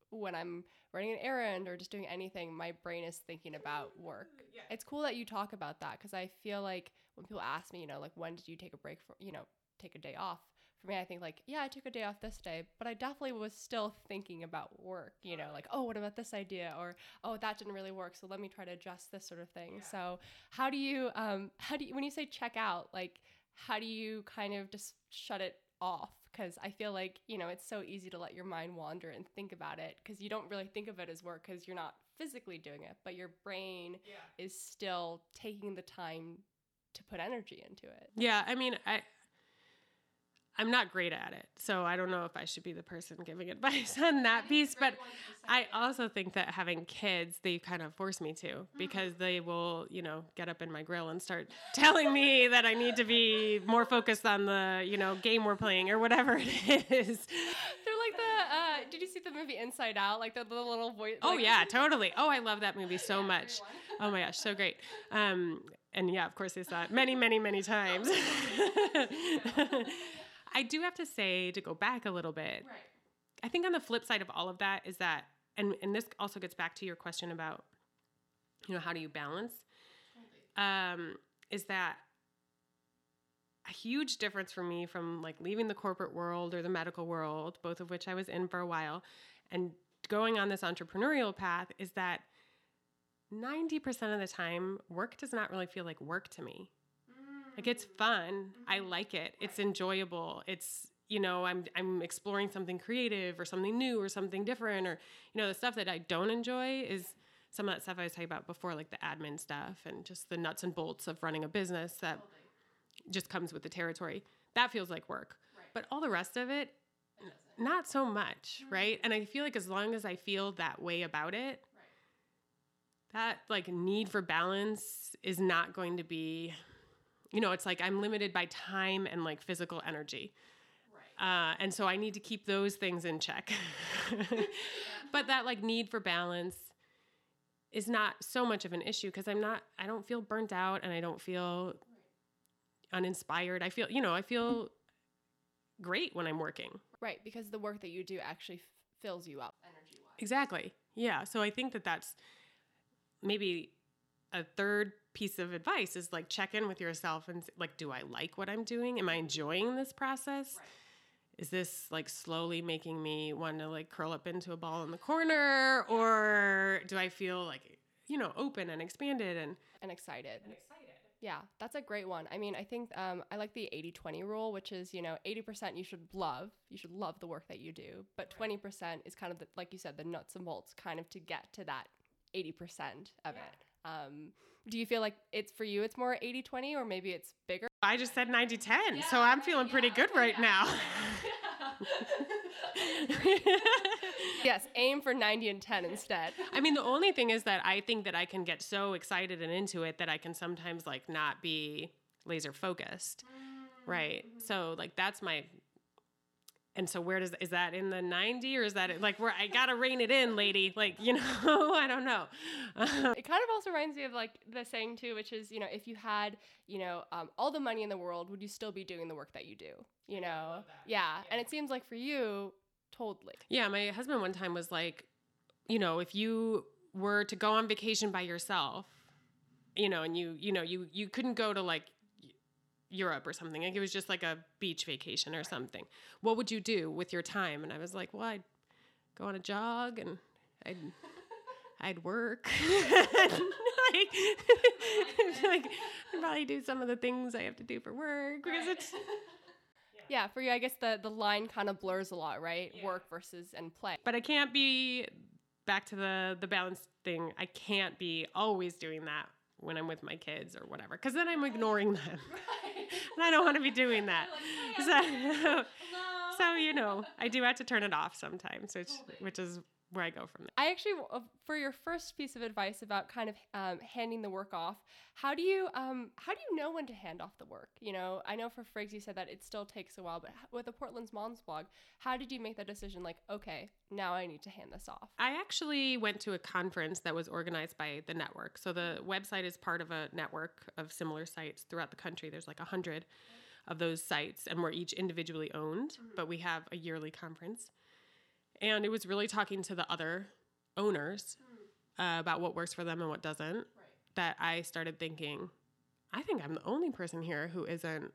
when 0.09 0.35
I'm 0.35 0.63
running 0.93 1.11
an 1.11 1.19
errand 1.21 1.67
or 1.67 1.75
just 1.77 1.91
doing 1.91 2.07
anything, 2.07 2.53
my 2.53 2.73
brain 2.83 3.03
is 3.03 3.17
thinking 3.17 3.55
about 3.55 3.99
work. 3.99 4.27
It's 4.69 4.83
cool 4.83 5.01
that 5.01 5.15
you 5.15 5.25
talk 5.25 5.53
about 5.53 5.79
that 5.81 5.97
because 5.99 6.13
I 6.13 6.29
feel 6.43 6.61
like 6.61 6.91
when 7.15 7.25
people 7.25 7.41
ask 7.41 7.73
me, 7.73 7.81
you 7.81 7.87
know, 7.87 7.99
like 7.99 8.11
when 8.15 8.35
did 8.35 8.47
you 8.47 8.55
take 8.55 8.73
a 8.73 8.77
break 8.77 8.99
for, 9.01 9.15
you 9.19 9.31
know, 9.31 9.45
take 9.79 9.95
a 9.95 9.99
day 9.99 10.15
off? 10.15 10.39
For 10.81 10.87
me, 10.87 10.97
I 10.99 11.05
think 11.05 11.21
like, 11.21 11.41
yeah, 11.47 11.61
I 11.61 11.67
took 11.67 11.85
a 11.85 11.91
day 11.91 12.03
off 12.03 12.21
this 12.21 12.37
day, 12.37 12.63
but 12.77 12.87
I 12.87 12.93
definitely 12.93 13.31
was 13.31 13.53
still 13.53 13.95
thinking 14.07 14.43
about 14.43 14.83
work, 14.83 15.13
you 15.23 15.35
know, 15.37 15.49
like, 15.53 15.67
oh, 15.71 15.83
what 15.83 15.97
about 15.97 16.15
this 16.15 16.33
idea? 16.33 16.73
Or, 16.77 16.95
oh, 17.23 17.37
that 17.37 17.57
didn't 17.57 17.73
really 17.73 17.91
work. 17.91 18.15
So 18.15 18.27
let 18.29 18.39
me 18.39 18.47
try 18.47 18.65
to 18.65 18.71
adjust 18.71 19.11
this 19.11 19.25
sort 19.25 19.41
of 19.41 19.49
thing. 19.49 19.81
So 19.89 20.19
how 20.49 20.69
do 20.69 20.77
you, 20.77 21.09
um, 21.15 21.51
how 21.57 21.77
do 21.77 21.85
you, 21.85 21.95
when 21.95 22.03
you 22.03 22.11
say 22.11 22.25
check 22.25 22.55
out, 22.55 22.89
like, 22.93 23.19
how 23.55 23.79
do 23.79 23.85
you 23.85 24.23
kind 24.23 24.53
of 24.53 24.69
just 24.69 24.95
shut 25.09 25.41
it 25.41 25.55
off? 25.81 26.11
Because 26.35 26.57
I 26.63 26.69
feel 26.69 26.91
like, 26.91 27.19
you 27.27 27.37
know, 27.37 27.47
it's 27.47 27.67
so 27.67 27.81
easy 27.81 28.09
to 28.09 28.17
let 28.17 28.33
your 28.33 28.45
mind 28.45 28.75
wander 28.75 29.09
and 29.09 29.25
think 29.35 29.51
about 29.53 29.79
it 29.79 29.97
because 30.03 30.19
you 30.19 30.29
don't 30.29 30.49
really 30.49 30.65
think 30.65 30.87
of 30.87 30.99
it 30.99 31.09
as 31.09 31.23
work 31.23 31.45
because 31.47 31.67
you're 31.67 31.75
not 31.75 31.95
physically 32.17 32.57
doing 32.57 32.83
it, 32.83 32.95
but 33.03 33.15
your 33.15 33.31
brain 33.43 33.97
is 34.37 34.57
still 34.59 35.21
taking 35.33 35.75
the 35.75 35.81
time 35.81 36.37
to 36.93 37.03
put 37.03 37.19
energy 37.19 37.63
into 37.69 37.85
it. 37.87 38.09
Yeah, 38.15 38.43
I 38.47 38.55
mean, 38.55 38.77
I 38.85 39.01
I'm 40.57 40.71
not 40.71 40.91
great 40.91 41.11
at 41.11 41.33
it. 41.33 41.45
So 41.57 41.83
I 41.83 41.95
don't 41.97 42.09
know 42.09 42.25
if 42.25 42.37
I 42.37 42.45
should 42.45 42.63
be 42.63 42.71
the 42.73 42.83
person 42.83 43.17
giving 43.25 43.49
advice 43.55 43.97
on 44.01 44.23
that 44.23 44.45
piece, 44.49 44.75
but 44.75 44.93
I 45.47 45.67
also 45.73 46.07
think 46.07 46.33
that 46.33 46.51
having 46.51 46.85
kids, 46.85 47.37
they 47.43 47.59
kind 47.59 47.81
of 47.81 47.93
force 47.95 48.21
me 48.21 48.33
to 48.35 48.65
because 48.77 49.15
they 49.15 49.39
will, 49.41 49.85
you 49.89 50.01
know, 50.01 50.23
get 50.35 50.47
up 50.49 50.61
in 50.61 50.71
my 50.71 50.81
grill 50.83 51.09
and 51.09 51.21
start 51.21 51.49
telling 51.73 52.11
me 52.13 52.47
that 52.47 52.65
I 52.65 52.73
need 52.73 52.95
to 52.97 53.03
be 53.03 53.59
more 53.65 53.85
focused 53.85 54.25
on 54.25 54.45
the, 54.45 54.83
you 54.85 54.97
know, 54.97 55.15
game 55.15 55.43
we're 55.45 55.55
playing 55.55 55.89
or 55.89 55.99
whatever 55.99 56.37
it 56.37 56.47
is. 56.91 57.17
They're 57.27 57.97
like 57.97 58.17
the 58.17 58.55
uh, 58.55 58.89
did 58.89 59.01
you 59.01 59.07
see 59.07 59.19
the 59.19 59.31
movie 59.31 59.57
Inside 59.57 59.97
Out? 59.97 60.19
Like 60.19 60.35
the, 60.35 60.43
the 60.45 60.55
little 60.55 60.91
voice 60.91 61.15
Oh 61.21 61.31
like- 61.31 61.43
yeah, 61.43 61.63
totally. 61.69 62.13
Oh, 62.15 62.29
I 62.29 62.39
love 62.39 62.61
that 62.61 62.75
movie 62.77 62.97
so 62.97 63.21
much. 63.21 63.59
Oh 63.99 64.09
my 64.11 64.21
gosh, 64.21 64.37
so 64.37 64.53
great. 64.55 64.77
Um, 65.11 65.63
and 65.93 66.13
yeah, 66.13 66.25
of 66.25 66.35
course, 66.35 66.53
they 66.53 66.63
saw 66.63 66.83
it 66.83 66.91
many, 66.91 67.15
many, 67.15 67.39
many 67.39 67.61
times. 67.61 68.09
I 70.55 70.63
do 70.63 70.81
have 70.81 70.95
to 70.95 71.05
say 71.05 71.51
to 71.51 71.61
go 71.61 71.73
back 71.73 72.05
a 72.05 72.11
little 72.11 72.31
bit. 72.31 72.63
Right. 72.65 73.43
I 73.43 73.49
think 73.49 73.65
on 73.65 73.73
the 73.73 73.79
flip 73.79 74.05
side 74.05 74.21
of 74.21 74.29
all 74.33 74.49
of 74.49 74.57
that 74.59 74.81
is 74.85 74.97
that, 74.97 75.25
and 75.57 75.75
and 75.83 75.93
this 75.93 76.05
also 76.17 76.39
gets 76.39 76.55
back 76.55 76.73
to 76.75 76.85
your 76.85 76.95
question 76.95 77.31
about, 77.31 77.65
you 78.67 78.73
know, 78.73 78.79
how 78.79 78.93
do 78.93 78.99
you 78.99 79.09
balance? 79.09 79.53
Um, 80.57 81.15
is 81.51 81.65
that 81.65 81.97
a 83.69 83.71
huge 83.71 84.17
difference 84.17 84.51
for 84.51 84.63
me 84.63 84.85
from 84.85 85.21
like 85.21 85.35
leaving 85.39 85.67
the 85.67 85.73
corporate 85.73 86.13
world 86.13 86.53
or 86.53 86.61
the 86.61 86.69
medical 86.69 87.05
world, 87.05 87.59
both 87.61 87.81
of 87.81 87.89
which 87.89 88.07
I 88.07 88.13
was 88.13 88.29
in 88.29 88.47
for 88.47 88.59
a 88.59 88.65
while, 88.65 89.03
and 89.51 89.71
going 90.07 90.39
on 90.39 90.49
this 90.49 90.61
entrepreneurial 90.61 91.35
path 91.35 91.71
is 91.77 91.91
that 91.91 92.21
90% 93.33 94.13
of 94.13 94.19
the 94.19 94.27
time, 94.27 94.79
work 94.87 95.17
does 95.17 95.33
not 95.33 95.51
really 95.51 95.65
feel 95.65 95.83
like 95.83 95.99
work 95.99 96.27
to 96.29 96.41
me. 96.41 96.69
Like 97.55 97.67
it's 97.67 97.85
fun. 97.97 98.51
I 98.67 98.79
like 98.79 99.13
it. 99.13 99.35
It's 99.39 99.59
enjoyable. 99.59 100.43
It's 100.47 100.87
you 101.07 101.19
know, 101.19 101.45
I'm 101.45 101.65
I'm 101.75 102.01
exploring 102.01 102.49
something 102.49 102.79
creative 102.79 103.39
or 103.39 103.45
something 103.45 103.77
new 103.77 104.01
or 104.01 104.09
something 104.09 104.43
different 104.43 104.87
or 104.87 104.99
you 105.33 105.41
know, 105.41 105.47
the 105.47 105.53
stuff 105.53 105.75
that 105.75 105.87
I 105.87 105.99
don't 105.99 106.29
enjoy 106.29 106.81
is 106.81 107.13
some 107.51 107.69
of 107.69 107.75
that 107.75 107.83
stuff 107.83 107.97
I 107.99 108.03
was 108.03 108.11
talking 108.11 108.25
about 108.25 108.47
before, 108.47 108.75
like 108.75 108.89
the 108.89 108.97
admin 108.97 109.39
stuff 109.39 109.77
and 109.85 110.03
just 110.03 110.29
the 110.29 110.37
nuts 110.37 110.63
and 110.63 110.75
bolts 110.75 111.07
of 111.07 111.21
running 111.23 111.43
a 111.43 111.47
business 111.47 111.93
that 112.01 112.19
just 113.09 113.29
comes 113.29 113.53
with 113.53 113.63
the 113.63 113.69
territory. 113.69 114.23
That 114.55 114.71
feels 114.71 114.89
like 114.89 115.07
work. 115.07 115.37
But 115.73 115.85
all 115.91 116.01
the 116.01 116.09
rest 116.09 116.37
of 116.37 116.49
it, 116.49 116.71
not 117.57 117.87
so 117.87 118.05
much, 118.05 118.61
mm-hmm. 118.63 118.73
right? 118.73 118.99
And 119.03 119.13
I 119.13 119.25
feel 119.25 119.43
like 119.43 119.55
as 119.55 119.67
long 119.67 119.93
as 119.93 120.05
I 120.05 120.15
feel 120.15 120.51
that 120.53 120.81
way 120.81 121.03
about 121.03 121.33
it, 121.33 121.61
that 123.13 123.37
like 123.49 123.69
need 123.69 124.09
for 124.09 124.21
balance 124.21 125.15
is 125.23 125.39
not 125.39 125.73
going 125.73 125.97
to 125.97 126.03
be 126.03 126.53
you 127.35 127.41
know 127.41 127.51
it's 127.51 127.65
like 127.65 127.81
i'm 127.81 128.01
limited 128.01 128.31
by 128.33 128.45
time 128.45 129.05
and 129.11 129.23
like 129.23 129.41
physical 129.41 129.81
energy 129.85 130.33
uh, 131.19 131.53
and 131.59 131.73
so 131.73 131.85
i 131.87 131.95
need 131.95 132.13
to 132.13 132.19
keep 132.19 132.45
those 132.45 132.75
things 132.75 133.05
in 133.05 133.19
check 133.19 133.51
but 135.11 135.27
that 135.27 135.45
like 135.45 135.61
need 135.61 135.89
for 135.89 135.99
balance 135.99 136.55
is 137.71 137.87
not 137.87 138.15
so 138.21 138.45
much 138.45 138.63
of 138.65 138.73
an 138.73 138.81
issue 138.81 139.07
because 139.07 139.27
i'm 139.27 139.41
not 139.41 139.61
i 139.77 139.85
don't 139.85 140.07
feel 140.07 140.21
burnt 140.21 140.53
out 140.53 140.79
and 140.83 140.93
i 140.93 141.01
don't 141.01 141.21
feel 141.21 141.73
uninspired 142.93 143.61
i 143.61 143.69
feel 143.69 143.87
you 143.89 144.01
know 144.01 144.13
i 144.13 144.21
feel 144.21 144.69
great 145.81 146.15
when 146.15 146.25
i'm 146.25 146.39
working 146.39 146.79
Right, 147.01 147.19
because 147.23 147.51
the 147.51 147.59
work 147.59 147.81
that 147.81 147.89
you 147.89 148.03
do 148.03 148.17
actually 148.19 148.55
f- 148.55 148.61
fills 149.03 149.27
you 149.27 149.39
up 149.39 149.53
energy 149.63 149.99
wise. 150.03 150.15
Exactly. 150.17 150.73
Yeah. 150.95 151.23
So 151.23 151.39
I 151.41 151.51
think 151.51 151.73
that 151.73 151.83
that's 151.83 152.15
maybe 153.21 153.73
a 154.33 154.43
third 154.43 154.93
piece 155.15 155.39
of 155.39 155.53
advice 155.53 155.95
is 155.95 156.13
like 156.13 156.29
check 156.29 156.53
in 156.53 156.67
with 156.67 156.79
yourself 156.79 157.27
and 157.27 157.43
like, 157.57 157.77
do 157.77 157.91
I 157.91 158.01
like 158.07 158.37
what 158.37 158.49
I'm 158.49 158.63
doing? 158.63 158.99
Am 158.99 159.09
I 159.09 159.15
enjoying 159.15 159.75
this 159.75 159.91
process? 159.91 160.59
Is 161.39 161.49
this 161.49 161.87
like 161.89 162.07
slowly 162.07 162.61
making 162.61 163.01
me 163.01 163.33
want 163.33 163.57
to 163.59 163.67
like 163.67 163.89
curl 163.89 164.11
up 164.11 164.27
into 164.27 164.53
a 164.53 164.57
ball 164.57 164.83
in 164.83 164.91
the 164.91 164.97
corner? 164.97 165.85
Or 165.89 166.81
do 166.87 166.97
I 166.97 167.09
feel 167.09 167.43
like, 167.45 167.79
you 168.07 168.17
know, 168.17 168.31
open 168.37 168.69
and 168.69 168.81
expanded 168.81 169.37
and 169.37 169.55
And 169.81 169.91
excited. 169.91 170.41
And 170.43 170.53
excited? 170.53 170.93
Yeah, 171.21 171.39
that's 171.59 171.73
a 171.75 171.81
great 171.81 172.07
one. 172.07 172.27
I 172.31 172.37
mean, 172.37 172.55
I 172.55 172.63
think 172.63 172.95
um, 172.95 173.23
I 173.31 173.37
like 173.37 173.53
the 173.53 173.67
80 173.71 173.93
20 173.93 174.23
rule, 174.23 174.51
which 174.53 174.71
is, 174.71 174.93
you 174.93 175.01
know, 175.01 175.17
80% 175.25 175.75
you 175.75 175.83
should 175.83 176.07
love. 176.13 176.51
You 176.69 176.77
should 176.77 176.91
love 176.91 177.15
the 177.19 177.25
work 177.25 177.47
that 177.47 177.59
you 177.59 177.71
do. 177.71 178.05
But 178.15 178.31
20% 178.39 178.99
is 179.05 179.15
kind 179.15 179.31
of, 179.31 179.39
the, 179.39 179.47
like 179.57 179.73
you 179.73 179.79
said, 179.79 179.97
the 179.97 180.03
nuts 180.03 180.35
and 180.35 180.45
bolts 180.45 180.73
kind 180.73 180.99
of 180.99 181.09
to 181.09 181.19
get 181.19 181.51
to 181.53 181.63
that 181.63 181.85
80% 182.35 182.53
of 183.23 183.35
it. 183.35 183.65
Um, 183.85 184.33
do 184.69 184.77
you 184.77 184.85
feel 184.85 185.01
like 185.01 185.15
it's 185.31 185.51
for 185.51 185.63
you, 185.63 185.83
it's 185.83 185.97
more 185.97 186.17
80 186.21 186.41
20 186.41 186.75
or 186.75 186.85
maybe 186.85 187.11
it's 187.11 187.33
bigger? 187.47 187.67
I 187.83 187.97
just 187.97 188.13
said 188.13 188.29
90 188.29 188.57
10. 188.57 189.03
so 189.09 189.19
I'm 189.19 189.41
feeling 189.41 189.69
pretty 189.69 189.89
good 189.89 190.09
right 190.15 190.39
now. 190.39 190.67
Yes, 194.45 194.67
aim 194.75 195.01
for 195.01 195.13
90 195.13 195.49
and 195.49 195.61
10 195.61 195.85
instead. 195.85 196.33
I 196.53 196.59
mean, 196.59 196.75
the 196.75 196.83
only 196.83 197.11
thing 197.11 197.31
is 197.31 197.43
that 197.43 197.65
I 197.65 197.81
think 197.81 198.05
that 198.05 198.13
I 198.13 198.25
can 198.25 198.43
get 198.43 198.61
so 198.61 198.93
excited 198.93 199.41
and 199.41 199.51
into 199.51 199.81
it 199.81 199.97
that 199.97 200.07
I 200.07 200.19
can 200.19 200.35
sometimes 200.35 200.85
like 200.85 201.09
not 201.09 201.41
be 201.41 201.91
laser 202.25 202.53
focused. 202.53 203.23
Mm. 203.25 203.87
Right. 203.87 204.25
So 204.45 204.75
like 204.77 204.95
that's 204.95 205.23
my 205.23 205.45
and 206.75 206.89
so 206.89 206.99
where 206.99 207.19
does 207.19 207.33
is 207.39 207.49
that 207.49 207.73
in 207.73 207.89
the 207.89 208.01
90 208.01 208.57
or 208.57 208.63
is 208.63 208.73
that 208.73 209.01
like 209.01 209.17
where 209.17 209.33
I 209.39 209.47
got 209.47 209.67
to 209.67 209.75
rein 209.75 210.01
it 210.01 210.11
in, 210.11 210.35
lady? 210.35 210.73
Like, 210.75 210.95
you 210.99 211.13
know, 211.13 211.21
I 211.73 211.85
don't 211.87 212.03
know. 212.03 212.25
it 212.77 213.25
kind 213.25 213.43
of 213.43 213.49
also 213.53 213.69
reminds 213.69 213.95
me 213.95 214.03
of 214.03 214.11
like 214.11 214.31
the 214.51 214.65
saying 214.65 214.97
too, 214.97 215.15
which 215.15 215.31
is, 215.31 215.51
you 215.51 215.59
know, 215.59 215.67
if 215.71 215.87
you 215.87 215.95
had, 215.95 216.37
you 216.67 216.79
know, 216.79 217.03
um, 217.11 217.29
all 217.37 217.51
the 217.51 217.59
money 217.59 217.83
in 217.83 217.89
the 217.89 217.97
world, 217.97 218.29
would 218.29 218.41
you 218.41 218.47
still 218.49 218.71
be 218.71 218.83
doing 218.83 219.07
the 219.07 219.15
work 219.15 219.31
that 219.33 219.45
you 219.45 219.55
do? 219.55 219.71
You 220.07 220.21
know? 220.21 220.63
Yeah. 220.85 221.17
And 221.31 221.39
it 221.39 221.49
seems 221.49 221.69
like 221.69 221.87
for 221.87 221.95
you, 221.95 222.53
totally. 222.95 223.35
Yeah, 223.49 223.67
my 223.69 223.87
husband 223.87 224.21
one 224.21 224.33
time 224.33 224.53
was 224.53 224.71
like, 224.71 225.05
you 225.67 225.79
know, 225.79 225.99
if 225.99 226.13
you 226.13 226.65
were 226.93 227.23
to 227.25 227.35
go 227.35 227.53
on 227.53 227.67
vacation 227.67 228.11
by 228.11 228.21
yourself, 228.21 228.85
you 229.75 229.89
know, 229.89 230.03
and 230.03 230.17
you, 230.17 230.35
you 230.39 230.51
know, 230.51 230.61
you 230.61 230.87
you 230.93 231.09
couldn't 231.09 231.33
go 231.33 231.53
to 231.53 231.61
like 231.61 231.83
Europe 232.89 233.25
or 233.27 233.33
something. 233.33 233.63
Like 233.63 233.75
it 233.75 233.79
was 233.79 233.91
just 233.91 234.09
like 234.09 234.23
a 234.23 234.37
beach 234.59 234.85
vacation 234.85 235.35
or 235.35 235.43
something. 235.43 235.85
What 236.21 236.37
would 236.37 236.51
you 236.51 236.59
do 236.59 236.89
with 236.91 237.11
your 237.13 237.21
time? 237.21 237.63
And 237.63 237.73
I 237.73 237.77
was 237.77 237.93
like, 237.93 238.13
well, 238.13 238.23
I'd 238.23 238.43
go 239.17 239.25
on 239.25 239.35
a 239.35 239.39
jog 239.39 239.99
and 239.99 240.17
I'd 240.65 240.77
I'd 241.81 242.03
work. 242.03 242.47
like, 242.69 244.07
like 245.43 245.65
I'd 246.13 246.19
probably 246.21 246.45
do 246.45 246.63
some 246.63 246.81
of 246.81 246.87
the 246.87 246.95
things 246.95 247.35
I 247.35 247.43
have 247.43 247.55
to 247.57 247.63
do 247.63 247.79
for 247.79 247.93
work 247.93 248.43
because 248.43 248.67
it's 248.67 248.91
Yeah. 250.07 250.27
For 250.27 250.39
you, 250.39 250.51
I 250.51 250.59
guess 250.59 250.73
the, 250.79 250.99
the 251.01 251.09
line 251.09 251.47
kind 251.47 251.67
of 251.67 251.79
blurs 251.79 252.11
a 252.11 252.15
lot, 252.15 252.39
right? 252.39 252.71
Work 252.83 253.09
versus 253.09 253.55
and 253.57 253.75
play. 253.79 253.95
but 254.05 254.13
I 254.13 254.19
can't 254.19 254.53
be 254.53 255.07
back 255.65 255.87
to 255.87 255.95
the 255.95 256.37
the 256.39 256.47
balance 256.47 256.79
thing. 257.03 257.31
I 257.39 257.47
can't 257.47 257.97
be 257.97 258.27
always 258.35 258.75
doing 258.75 259.05
that 259.05 259.25
when 259.59 259.77
I'm 259.77 259.87
with 259.87 260.03
my 260.03 260.15
kids 260.15 260.55
or 260.55 260.65
whatever, 260.67 260.95
because 260.95 261.13
then 261.13 261.27
I'm 261.27 261.43
ignoring 261.43 261.93
them, 261.93 262.01
and 263.17 263.23
I 263.23 263.31
don't 263.31 263.45
want 263.45 263.57
to 263.57 263.63
be 263.63 263.71
doing 263.71 264.05
that. 264.07 264.27
So, 264.85 265.63
so 266.37 266.55
you 266.55 266.73
know, 266.73 267.03
I 267.17 267.29
do 267.29 267.41
have 267.43 267.55
to 267.55 267.63
turn 267.63 267.83
it 267.83 267.93
off 267.93 268.13
sometimes, 268.15 268.75
which 268.75 268.91
which 269.19 269.39
is 269.39 269.59
where 269.91 270.03
I 270.03 270.09
go 270.09 270.27
from 270.27 270.45
there. 270.45 270.49
I 270.57 270.71
actually, 270.71 270.93
uh, 271.11 271.19
for 271.45 271.55
your 271.55 271.71
first 271.71 272.17
piece 272.17 272.35
of 272.35 272.41
advice 272.41 272.81
about 272.81 273.07
kind 273.07 273.29
of 273.29 273.35
um, 273.53 273.79
handing 273.79 274.21
the 274.21 274.29
work 274.29 274.53
off, 274.53 274.77
how 275.13 275.33
do 275.33 275.41
you 275.41 275.67
um, 275.73 276.09
how 276.15 276.33
do 276.33 276.39
you 276.49 276.57
know 276.57 276.73
when 276.73 276.85
to 276.87 276.93
hand 276.93 277.21
off 277.21 277.37
the 277.39 277.45
work? 277.45 277.69
You 277.79 277.93
know, 277.93 278.21
I 278.25 278.35
know 278.35 278.49
for 278.49 278.63
Frigg's 278.63 278.93
you 278.93 278.99
said 278.99 279.15
that 279.15 279.29
it 279.29 279.43
still 279.43 279.65
takes 279.65 279.97
a 279.97 280.03
while, 280.03 280.19
but 280.19 280.31
with 280.51 280.65
the 280.65 280.71
Portland's 280.71 281.13
Moms 281.13 281.39
blog, 281.39 281.65
how 281.99 282.17
did 282.17 282.31
you 282.31 282.39
make 282.39 282.57
that 282.57 282.67
decision? 282.67 283.03
Like, 283.03 283.17
okay, 283.29 283.69
now 283.91 284.13
I 284.13 284.25
need 284.25 284.41
to 284.43 284.49
hand 284.49 284.71
this 284.73 284.89
off. 284.89 285.09
I 285.17 285.31
actually 285.39 285.97
went 285.97 286.19
to 286.21 286.33
a 286.33 286.39
conference 286.39 286.99
that 287.01 287.15
was 287.15 287.27
organized 287.27 287.77
by 287.77 288.01
the 288.07 288.13
network. 288.13 288.57
So 288.57 288.73
the 288.73 288.99
website 289.07 289.43
is 289.45 289.57
part 289.57 289.81
of 289.81 289.91
a 289.91 290.09
network 290.11 290.71
of 290.77 290.91
similar 290.91 291.25
sites 291.25 291.65
throughout 291.69 291.91
the 291.91 291.95
country. 291.95 292.29
There's 292.29 292.47
like 292.47 292.59
a 292.59 292.65
hundred 292.65 293.05
of 293.67 293.79
those 293.79 294.03
sites, 294.03 294.47
and 294.47 294.61
we're 294.61 294.71
each 294.71 294.93
individually 294.93 295.51
owned, 295.53 295.97
but 296.15 296.27
we 296.27 296.37
have 296.37 296.63
a 296.71 296.75
yearly 296.75 297.09
conference. 297.09 297.71
And 298.61 298.85
it 298.85 298.89
was 298.89 299.05
really 299.05 299.27
talking 299.27 299.63
to 299.63 299.75
the 299.75 299.89
other 299.91 300.27
owners 300.77 301.37
uh, 301.99 302.17
about 302.19 302.41
what 302.41 302.55
works 302.55 302.73
for 302.73 302.83
them 302.83 303.01
and 303.01 303.09
what 303.09 303.21
doesn't. 303.21 303.65
That 304.15 304.37
I 304.39 304.61
started 304.61 304.97
thinking, 304.97 305.49
I 306.13 306.21
think 306.21 306.43
I'm 306.43 306.53
the 306.53 306.63
only 306.63 306.91
person 306.91 307.21
here 307.21 307.49
who 307.49 307.65
isn't 307.65 308.11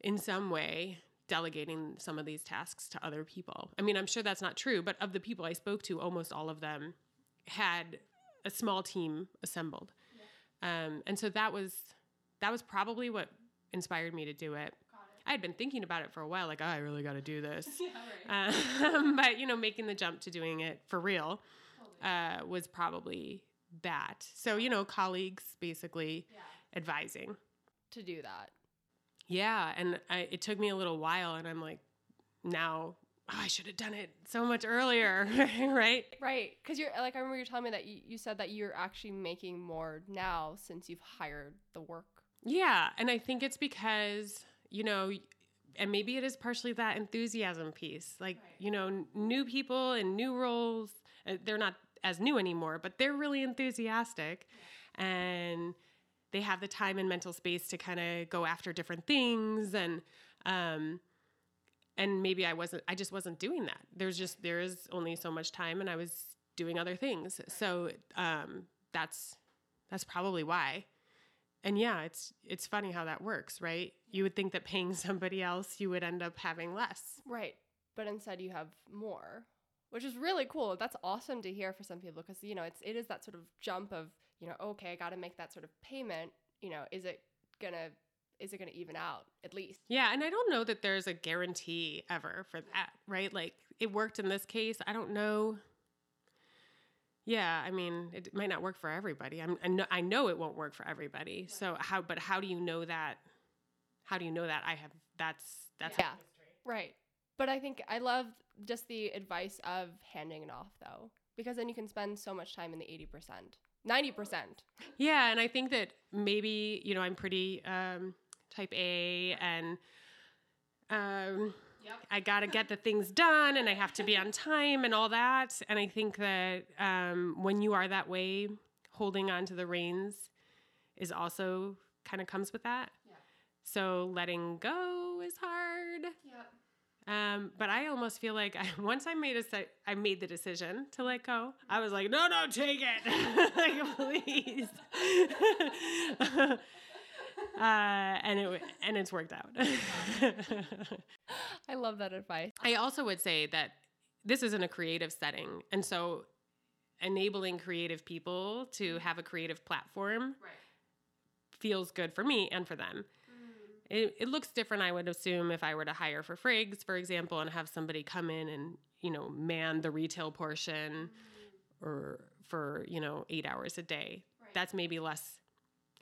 in 0.00 0.18
some 0.18 0.50
way 0.50 0.98
delegating 1.28 1.94
some 1.98 2.18
of 2.18 2.26
these 2.26 2.42
tasks 2.42 2.88
to 2.88 3.04
other 3.06 3.24
people. 3.24 3.70
I 3.78 3.82
mean, 3.82 3.96
I'm 3.96 4.06
sure 4.06 4.22
that's 4.22 4.42
not 4.42 4.56
true, 4.56 4.82
but 4.82 4.96
of 5.00 5.12
the 5.12 5.20
people 5.20 5.44
I 5.44 5.52
spoke 5.52 5.82
to, 5.84 6.00
almost 6.00 6.32
all 6.32 6.50
of 6.50 6.60
them 6.60 6.94
had 7.46 7.98
a 8.44 8.50
small 8.50 8.82
team 8.82 9.28
assembled. 9.42 9.92
Um, 10.62 11.02
and 11.06 11.18
so 11.18 11.28
that 11.30 11.52
was 11.52 11.74
that 12.40 12.52
was 12.52 12.62
probably 12.62 13.08
what 13.08 13.28
inspired 13.72 14.12
me 14.14 14.24
to 14.26 14.32
do 14.32 14.54
it. 14.54 14.74
I 15.26 15.30
had 15.32 15.40
been 15.40 15.54
thinking 15.54 15.82
about 15.82 16.02
it 16.02 16.12
for 16.12 16.20
a 16.20 16.28
while, 16.28 16.46
like, 16.46 16.60
oh, 16.60 16.66
I 16.66 16.78
really 16.78 17.02
got 17.02 17.14
to 17.14 17.22
do 17.22 17.40
this. 17.40 17.66
um, 18.28 19.16
but 19.16 19.38
you 19.38 19.46
know, 19.46 19.56
making 19.56 19.86
the 19.86 19.94
jump 19.94 20.20
to 20.22 20.30
doing 20.30 20.60
it 20.60 20.80
for 20.88 21.00
real 21.00 21.40
uh, 22.02 22.38
was 22.46 22.66
probably 22.66 23.42
that. 23.82 24.26
So 24.34 24.56
you 24.56 24.70
know, 24.70 24.84
colleagues 24.84 25.44
basically, 25.60 26.26
advising. 26.74 27.36
To 27.92 28.02
do 28.02 28.22
that. 28.22 28.50
Yeah, 29.28 29.72
and 29.76 30.00
I, 30.10 30.28
it 30.30 30.42
took 30.42 30.58
me 30.58 30.68
a 30.68 30.76
little 30.76 30.98
while, 30.98 31.36
and 31.36 31.48
I'm 31.48 31.60
like, 31.60 31.78
now 32.42 32.96
oh, 33.30 33.38
I 33.40 33.46
should 33.46 33.66
have 33.66 33.76
done 33.76 33.94
it 33.94 34.10
so 34.28 34.44
much 34.44 34.64
earlier, 34.66 35.26
right? 35.60 36.04
Right, 36.20 36.52
because 36.62 36.78
you're 36.78 36.90
like 36.98 37.16
I 37.16 37.18
remember 37.18 37.38
you 37.38 37.44
telling 37.44 37.64
me 37.64 37.70
that 37.70 37.86
you, 37.86 38.00
you 38.06 38.18
said 38.18 38.38
that 38.38 38.50
you're 38.50 38.74
actually 38.74 39.12
making 39.12 39.60
more 39.60 40.02
now 40.08 40.54
since 40.56 40.88
you've 40.88 41.00
hired 41.00 41.54
the 41.72 41.80
work. 41.80 42.06
Yeah, 42.42 42.88
and 42.98 43.10
I 43.10 43.18
think 43.18 43.42
it's 43.42 43.56
because 43.56 44.44
you 44.70 44.84
know, 44.84 45.10
and 45.76 45.90
maybe 45.90 46.16
it 46.16 46.24
is 46.24 46.36
partially 46.36 46.72
that 46.74 46.96
enthusiasm 46.96 47.72
piece. 47.72 48.14
Like 48.20 48.36
Right. 48.36 48.54
you 48.58 48.70
know, 48.70 48.86
n- 48.88 49.06
new 49.14 49.44
people 49.44 49.92
and 49.92 50.16
new 50.16 50.34
roles, 50.36 50.90
uh, 51.26 51.36
they're 51.44 51.58
not 51.58 51.74
as 52.02 52.20
new 52.20 52.38
anymore, 52.38 52.78
but 52.78 52.98
they're 52.98 53.14
really 53.14 53.42
enthusiastic, 53.42 54.46
and 54.96 55.74
they 56.32 56.40
have 56.42 56.60
the 56.60 56.68
time 56.68 56.98
and 56.98 57.08
mental 57.08 57.32
space 57.32 57.68
to 57.68 57.78
kind 57.78 57.98
of 58.00 58.28
go 58.28 58.44
after 58.46 58.72
different 58.72 59.06
things 59.06 59.74
and. 59.74 60.02
Um, 60.46 61.00
and 61.96 62.22
maybe 62.22 62.44
I 62.44 62.52
wasn't 62.54 62.82
I 62.88 62.94
just 62.96 63.12
wasn't 63.12 63.38
doing 63.38 63.66
that. 63.66 63.78
There's 63.96 64.18
just 64.18 64.42
there 64.42 64.60
is 64.60 64.88
only 64.90 65.14
so 65.14 65.30
much 65.30 65.52
time 65.52 65.80
and 65.80 65.88
I 65.88 65.94
was 65.96 66.36
doing 66.56 66.76
other 66.78 66.96
things. 66.96 67.40
So 67.48 67.90
um 68.16 68.64
that's 68.92 69.36
that's 69.90 70.02
probably 70.04 70.42
why. 70.42 70.86
And 71.64 71.78
yeah, 71.78 72.02
it's 72.02 72.32
it's 72.46 72.66
funny 72.66 72.92
how 72.92 73.06
that 73.06 73.22
works, 73.22 73.60
right? 73.60 73.92
You 74.12 74.22
would 74.22 74.36
think 74.36 74.52
that 74.52 74.64
paying 74.64 74.94
somebody 74.94 75.42
else 75.42 75.80
you 75.80 75.90
would 75.90 76.04
end 76.04 76.22
up 76.22 76.38
having 76.38 76.74
less. 76.74 77.20
Right, 77.26 77.54
but 77.96 78.06
instead 78.06 78.40
you 78.40 78.50
have 78.50 78.68
more, 78.92 79.46
which 79.90 80.04
is 80.04 80.16
really 80.16 80.44
cool. 80.44 80.76
That's 80.76 80.94
awesome 81.02 81.40
to 81.42 81.52
hear 81.52 81.72
for 81.72 81.82
some 81.82 81.98
people 81.98 82.22
because 82.24 82.42
you 82.44 82.54
know 82.54 82.62
it's 82.62 82.80
it 82.82 82.96
is 82.96 83.06
that 83.06 83.24
sort 83.24 83.34
of 83.34 83.40
jump 83.60 83.92
of 83.92 84.08
you 84.40 84.46
know 84.46 84.54
okay 84.60 84.92
I 84.92 84.96
got 84.96 85.10
to 85.10 85.16
make 85.16 85.38
that 85.38 85.52
sort 85.52 85.64
of 85.64 85.70
payment. 85.82 86.30
You 86.60 86.70
know, 86.70 86.84
is 86.92 87.06
it 87.06 87.20
gonna 87.60 87.88
is 88.38 88.52
it 88.52 88.58
gonna 88.58 88.70
even 88.74 88.94
out 88.94 89.24
at 89.42 89.54
least? 89.54 89.80
Yeah, 89.88 90.12
and 90.12 90.22
I 90.22 90.28
don't 90.28 90.50
know 90.50 90.64
that 90.64 90.82
there's 90.82 91.06
a 91.06 91.14
guarantee 91.14 92.04
ever 92.10 92.44
for 92.50 92.60
that, 92.60 92.90
right? 93.08 93.32
Like 93.32 93.54
it 93.80 93.90
worked 93.90 94.18
in 94.18 94.28
this 94.28 94.44
case. 94.44 94.78
I 94.86 94.92
don't 94.92 95.10
know. 95.10 95.58
Yeah, 97.26 97.62
I 97.64 97.70
mean, 97.70 98.10
it 98.12 98.34
might 98.34 98.48
not 98.48 98.60
work 98.60 98.78
for 98.78 98.90
everybody. 98.90 99.40
I'm, 99.40 99.56
I 99.64 99.68
know, 99.68 99.86
I 99.90 100.00
know 100.02 100.28
it 100.28 100.38
won't 100.38 100.56
work 100.56 100.74
for 100.74 100.86
everybody. 100.86 101.46
So 101.48 101.76
how, 101.78 102.02
but 102.02 102.18
how 102.18 102.40
do 102.40 102.46
you 102.46 102.60
know 102.60 102.84
that? 102.84 103.14
How 104.04 104.18
do 104.18 104.24
you 104.26 104.30
know 104.30 104.46
that? 104.46 104.62
I 104.66 104.74
have 104.74 104.90
that's 105.18 105.70
that's 105.80 105.96
Yeah. 105.98 106.10
Right. 106.64 106.94
But 107.38 107.48
I 107.48 107.58
think 107.58 107.82
I 107.88 107.98
love 107.98 108.26
just 108.64 108.86
the 108.88 109.08
advice 109.08 109.60
of 109.64 109.88
handing 110.12 110.42
it 110.42 110.50
off 110.50 110.68
though, 110.80 111.10
because 111.36 111.56
then 111.56 111.68
you 111.68 111.74
can 111.74 111.88
spend 111.88 112.18
so 112.18 112.34
much 112.34 112.54
time 112.54 112.72
in 112.72 112.78
the 112.78 112.84
80%, 112.84 113.08
90%. 113.88 114.34
Yeah, 114.98 115.30
and 115.30 115.40
I 115.40 115.48
think 115.48 115.70
that 115.70 115.88
maybe 116.12 116.82
you 116.84 116.94
know 116.94 117.00
I'm 117.00 117.14
pretty 117.14 117.62
um, 117.64 118.14
type 118.54 118.72
A, 118.74 119.36
and 119.40 119.78
um, 120.90 121.54
Yep. 121.84 121.94
I 122.10 122.20
got 122.20 122.40
to 122.40 122.46
get 122.46 122.68
the 122.68 122.76
things 122.76 123.10
done, 123.10 123.56
and 123.56 123.68
I 123.68 123.74
have 123.74 123.92
to 123.94 124.02
be 124.02 124.16
on 124.16 124.30
time, 124.30 124.84
and 124.84 124.94
all 124.94 125.08
that. 125.10 125.60
And 125.68 125.78
I 125.78 125.86
think 125.86 126.16
that 126.16 126.64
um, 126.78 127.36
when 127.42 127.60
you 127.60 127.74
are 127.74 127.86
that 127.86 128.08
way, 128.08 128.48
holding 128.92 129.30
on 129.30 129.44
to 129.46 129.54
the 129.54 129.66
reins 129.66 130.14
is 130.96 131.12
also 131.12 131.76
kind 132.04 132.20
of 132.20 132.26
comes 132.26 132.52
with 132.52 132.62
that. 132.62 132.90
Yeah. 133.08 133.16
So 133.64 134.10
letting 134.12 134.58
go 134.58 135.20
is 135.24 135.34
hard. 135.40 136.02
Yep. 136.02 136.46
Um, 137.06 137.52
but 137.58 137.68
I 137.68 137.88
almost 137.88 138.18
feel 138.18 138.32
like 138.34 138.56
I, 138.56 138.66
once 138.80 139.06
I 139.06 139.14
made 139.14 139.36
a 139.36 139.42
se- 139.42 139.66
I 139.86 139.94
made 139.94 140.20
the 140.20 140.26
decision 140.26 140.86
to 140.92 141.04
let 141.04 141.22
go. 141.22 141.52
I 141.68 141.80
was 141.80 141.92
like, 141.92 142.10
no, 142.10 142.28
no, 142.28 142.46
take 142.50 142.80
it, 142.80 143.56
like, 143.56 144.24
please. 144.24 144.68
uh, 147.58 147.62
and 147.62 148.38
it 148.38 148.62
and 148.82 148.96
it's 148.96 149.12
worked 149.12 149.32
out. 149.32 149.50
I 151.68 151.74
love 151.74 151.98
that 151.98 152.12
advice. 152.12 152.52
I 152.62 152.74
also 152.74 153.04
would 153.04 153.20
say 153.20 153.46
that 153.46 153.72
this 154.24 154.42
is 154.42 154.54
in 154.54 154.62
a 154.62 154.68
creative 154.68 155.12
setting, 155.12 155.62
and 155.72 155.84
so 155.84 156.24
enabling 157.00 157.58
creative 157.58 158.04
people 158.04 158.66
to 158.72 158.94
mm-hmm. 158.94 159.06
have 159.06 159.18
a 159.18 159.22
creative 159.22 159.64
platform 159.64 160.34
Right. 160.42 160.52
feels 161.58 161.90
good 161.90 162.14
for 162.14 162.24
me 162.24 162.48
and 162.50 162.66
for 162.66 162.76
them. 162.76 163.04
Mm-hmm. 163.30 163.96
It, 163.96 164.14
it 164.20 164.28
looks 164.28 164.48
different, 164.48 164.82
I 164.82 164.92
would 164.92 165.08
assume, 165.08 165.50
if 165.50 165.62
I 165.62 165.74
were 165.74 165.84
to 165.84 165.92
hire 165.92 166.22
for 166.22 166.36
Frigg's, 166.36 166.82
for 166.82 166.96
example, 166.96 167.40
and 167.40 167.50
have 167.50 167.68
somebody 167.68 168.02
come 168.02 168.30
in 168.30 168.48
and, 168.48 168.76
you 169.02 169.10
know, 169.10 169.28
man 169.28 169.80
the 169.80 169.90
retail 169.90 170.30
portion 170.30 171.10
mm-hmm. 171.10 171.86
or 171.86 172.20
for, 172.48 172.84
you 172.88 173.00
know, 173.00 173.24
eight 173.28 173.46
hours 173.46 173.78
a 173.78 173.82
day. 173.82 174.24
Right. 174.40 174.54
That's 174.54 174.74
maybe 174.74 174.98
less 175.00 175.38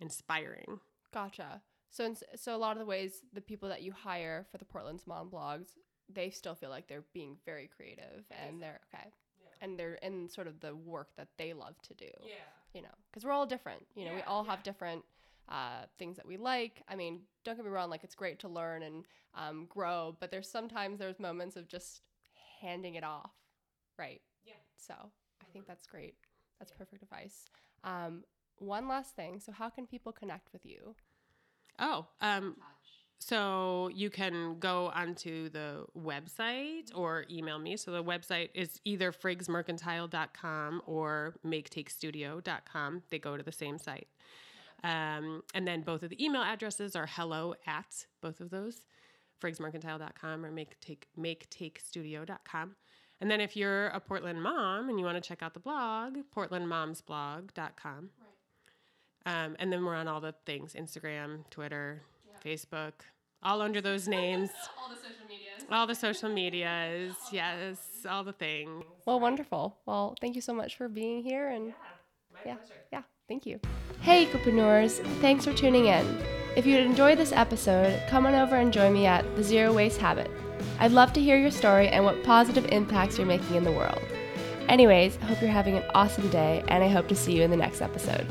inspiring. 0.00 0.80
Gotcha. 1.12 1.62
So, 1.90 2.04
in, 2.04 2.16
so 2.36 2.54
a 2.54 2.56
lot 2.56 2.72
of 2.72 2.78
the 2.78 2.86
ways 2.86 3.22
the 3.32 3.40
people 3.40 3.68
that 3.68 3.82
you 3.82 3.92
hire 3.92 4.46
for 4.50 4.58
the 4.58 4.64
Portland's 4.64 5.06
Mom 5.06 5.28
blogs, 5.30 5.68
they 6.12 6.30
still 6.30 6.54
feel 6.54 6.70
like 6.70 6.88
they're 6.88 7.04
being 7.12 7.36
very 7.44 7.68
creative 7.74 8.24
and 8.30 8.62
they're 8.62 8.80
okay, 8.94 9.12
and 9.60 9.78
they're 9.78 9.94
in 9.94 10.28
sort 10.28 10.46
of 10.46 10.60
the 10.60 10.74
work 10.74 11.08
that 11.16 11.28
they 11.36 11.52
love 11.52 11.80
to 11.82 11.94
do. 11.94 12.10
Yeah. 12.24 12.34
You 12.74 12.82
know, 12.82 12.94
because 13.10 13.24
we're 13.24 13.32
all 13.32 13.46
different. 13.46 13.84
You 13.94 14.06
know, 14.06 14.14
we 14.14 14.22
all 14.22 14.44
yeah. 14.44 14.52
have 14.52 14.62
different 14.62 15.04
uh, 15.50 15.84
things 15.98 16.16
that 16.16 16.26
we 16.26 16.38
like. 16.38 16.82
I 16.88 16.96
mean, 16.96 17.20
don't 17.44 17.56
get 17.56 17.64
me 17.64 17.70
wrong. 17.70 17.90
Like 17.90 18.04
it's 18.04 18.14
great 18.14 18.38
to 18.40 18.48
learn 18.48 18.82
and 18.82 19.04
um, 19.34 19.66
grow, 19.68 20.16
but 20.18 20.30
there's 20.30 20.48
sometimes 20.48 20.98
there's 20.98 21.20
moments 21.20 21.56
of 21.56 21.68
just 21.68 22.00
handing 22.60 22.94
it 22.94 23.04
off, 23.04 23.32
right? 23.98 24.22
Yeah. 24.44 24.54
So 24.76 24.94
I 24.94 25.44
think 25.52 25.66
that's 25.66 25.86
great. 25.86 26.14
That's 26.58 26.72
perfect 26.72 27.02
advice. 27.02 27.44
Um, 27.84 28.24
one 28.62 28.88
last 28.88 29.16
thing. 29.16 29.40
So 29.40 29.52
how 29.52 29.68
can 29.68 29.86
people 29.86 30.12
connect 30.12 30.52
with 30.52 30.64
you? 30.64 30.94
Oh, 31.78 32.06
um, 32.20 32.56
so 33.18 33.88
you 33.94 34.10
can 34.10 34.58
go 34.58 34.90
onto 34.94 35.48
the 35.48 35.84
website 35.96 36.90
or 36.94 37.24
email 37.30 37.58
me. 37.58 37.76
So 37.76 37.92
the 37.92 38.02
website 38.02 38.50
is 38.54 38.80
either 38.84 39.12
friggsmercantile.com 39.12 40.82
or 40.86 41.34
maketakestudio.com. 41.46 43.02
They 43.10 43.18
go 43.18 43.36
to 43.36 43.42
the 43.42 43.52
same 43.52 43.78
site. 43.78 44.08
Um, 44.82 45.42
and 45.54 45.66
then 45.66 45.82
both 45.82 46.02
of 46.02 46.10
the 46.10 46.22
email 46.22 46.42
addresses 46.42 46.96
are 46.96 47.06
hello 47.06 47.54
at 47.64 48.06
both 48.20 48.40
of 48.40 48.50
those, 48.50 48.80
friggsmercantile.com 49.40 50.44
or 50.44 50.50
maketake, 50.50 51.04
maketakestudio.com. 51.16 52.74
And 53.20 53.30
then 53.30 53.40
if 53.40 53.56
you're 53.56 53.86
a 53.88 54.00
Portland 54.00 54.42
mom 54.42 54.88
and 54.88 54.98
you 54.98 55.04
want 55.04 55.22
to 55.22 55.26
check 55.26 55.42
out 55.42 55.54
the 55.54 55.60
blog, 55.60 56.16
portlandmomsblog.com. 56.36 58.10
Um, 59.26 59.56
and 59.58 59.72
then 59.72 59.84
we're 59.84 59.94
on 59.94 60.08
all 60.08 60.20
the 60.20 60.34
things 60.46 60.74
Instagram, 60.74 61.48
Twitter, 61.50 62.02
Facebook, 62.44 62.92
all 63.42 63.60
under 63.62 63.80
those 63.80 64.08
names. 64.18 64.50
All 64.80 64.88
the 64.88 64.96
social 64.96 65.26
medias. 65.28 65.64
all 65.70 65.86
the 65.86 65.94
social 65.94 66.28
medias. 66.28 67.14
Yes, 67.30 67.78
all 68.08 68.24
the 68.24 68.32
things. 68.32 68.84
Well, 69.06 69.20
wonderful. 69.20 69.76
Well, 69.86 70.14
thank 70.20 70.34
you 70.34 70.40
so 70.42 70.52
much 70.52 70.76
for 70.76 70.88
being 70.88 71.22
here 71.22 71.48
and 71.48 71.68
My 72.32 72.40
yeah, 72.44 72.56
yeah, 72.92 73.02
thank 73.28 73.46
you. 73.46 73.60
Hey, 74.00 74.26
Ecopreneurs, 74.26 74.98
thanks 75.20 75.44
for 75.44 75.52
tuning 75.54 75.86
in. 75.86 76.18
If 76.56 76.66
you 76.66 76.76
enjoyed 76.78 77.16
this 77.18 77.32
episode, 77.32 78.02
come 78.08 78.26
on 78.26 78.34
over 78.34 78.56
and 78.56 78.72
join 78.72 78.92
me 78.92 79.06
at 79.06 79.24
The 79.36 79.42
Zero 79.44 79.72
Waste 79.72 79.98
Habit. 80.00 80.30
I'd 80.80 80.92
love 80.92 81.12
to 81.14 81.20
hear 81.20 81.36
your 81.38 81.50
story 81.50 81.88
and 81.88 82.04
what 82.04 82.22
positive 82.24 82.66
impacts 82.66 83.16
you're 83.18 83.26
making 83.26 83.54
in 83.56 83.64
the 83.64 83.72
world. 83.72 84.02
Anyways, 84.68 85.16
hope 85.16 85.40
you're 85.40 85.50
having 85.50 85.76
an 85.76 85.84
awesome 85.94 86.28
day, 86.30 86.62
and 86.68 86.82
I 86.84 86.88
hope 86.88 87.08
to 87.08 87.14
see 87.16 87.32
you 87.34 87.42
in 87.42 87.50
the 87.50 87.56
next 87.56 87.80
episode. 87.80 88.26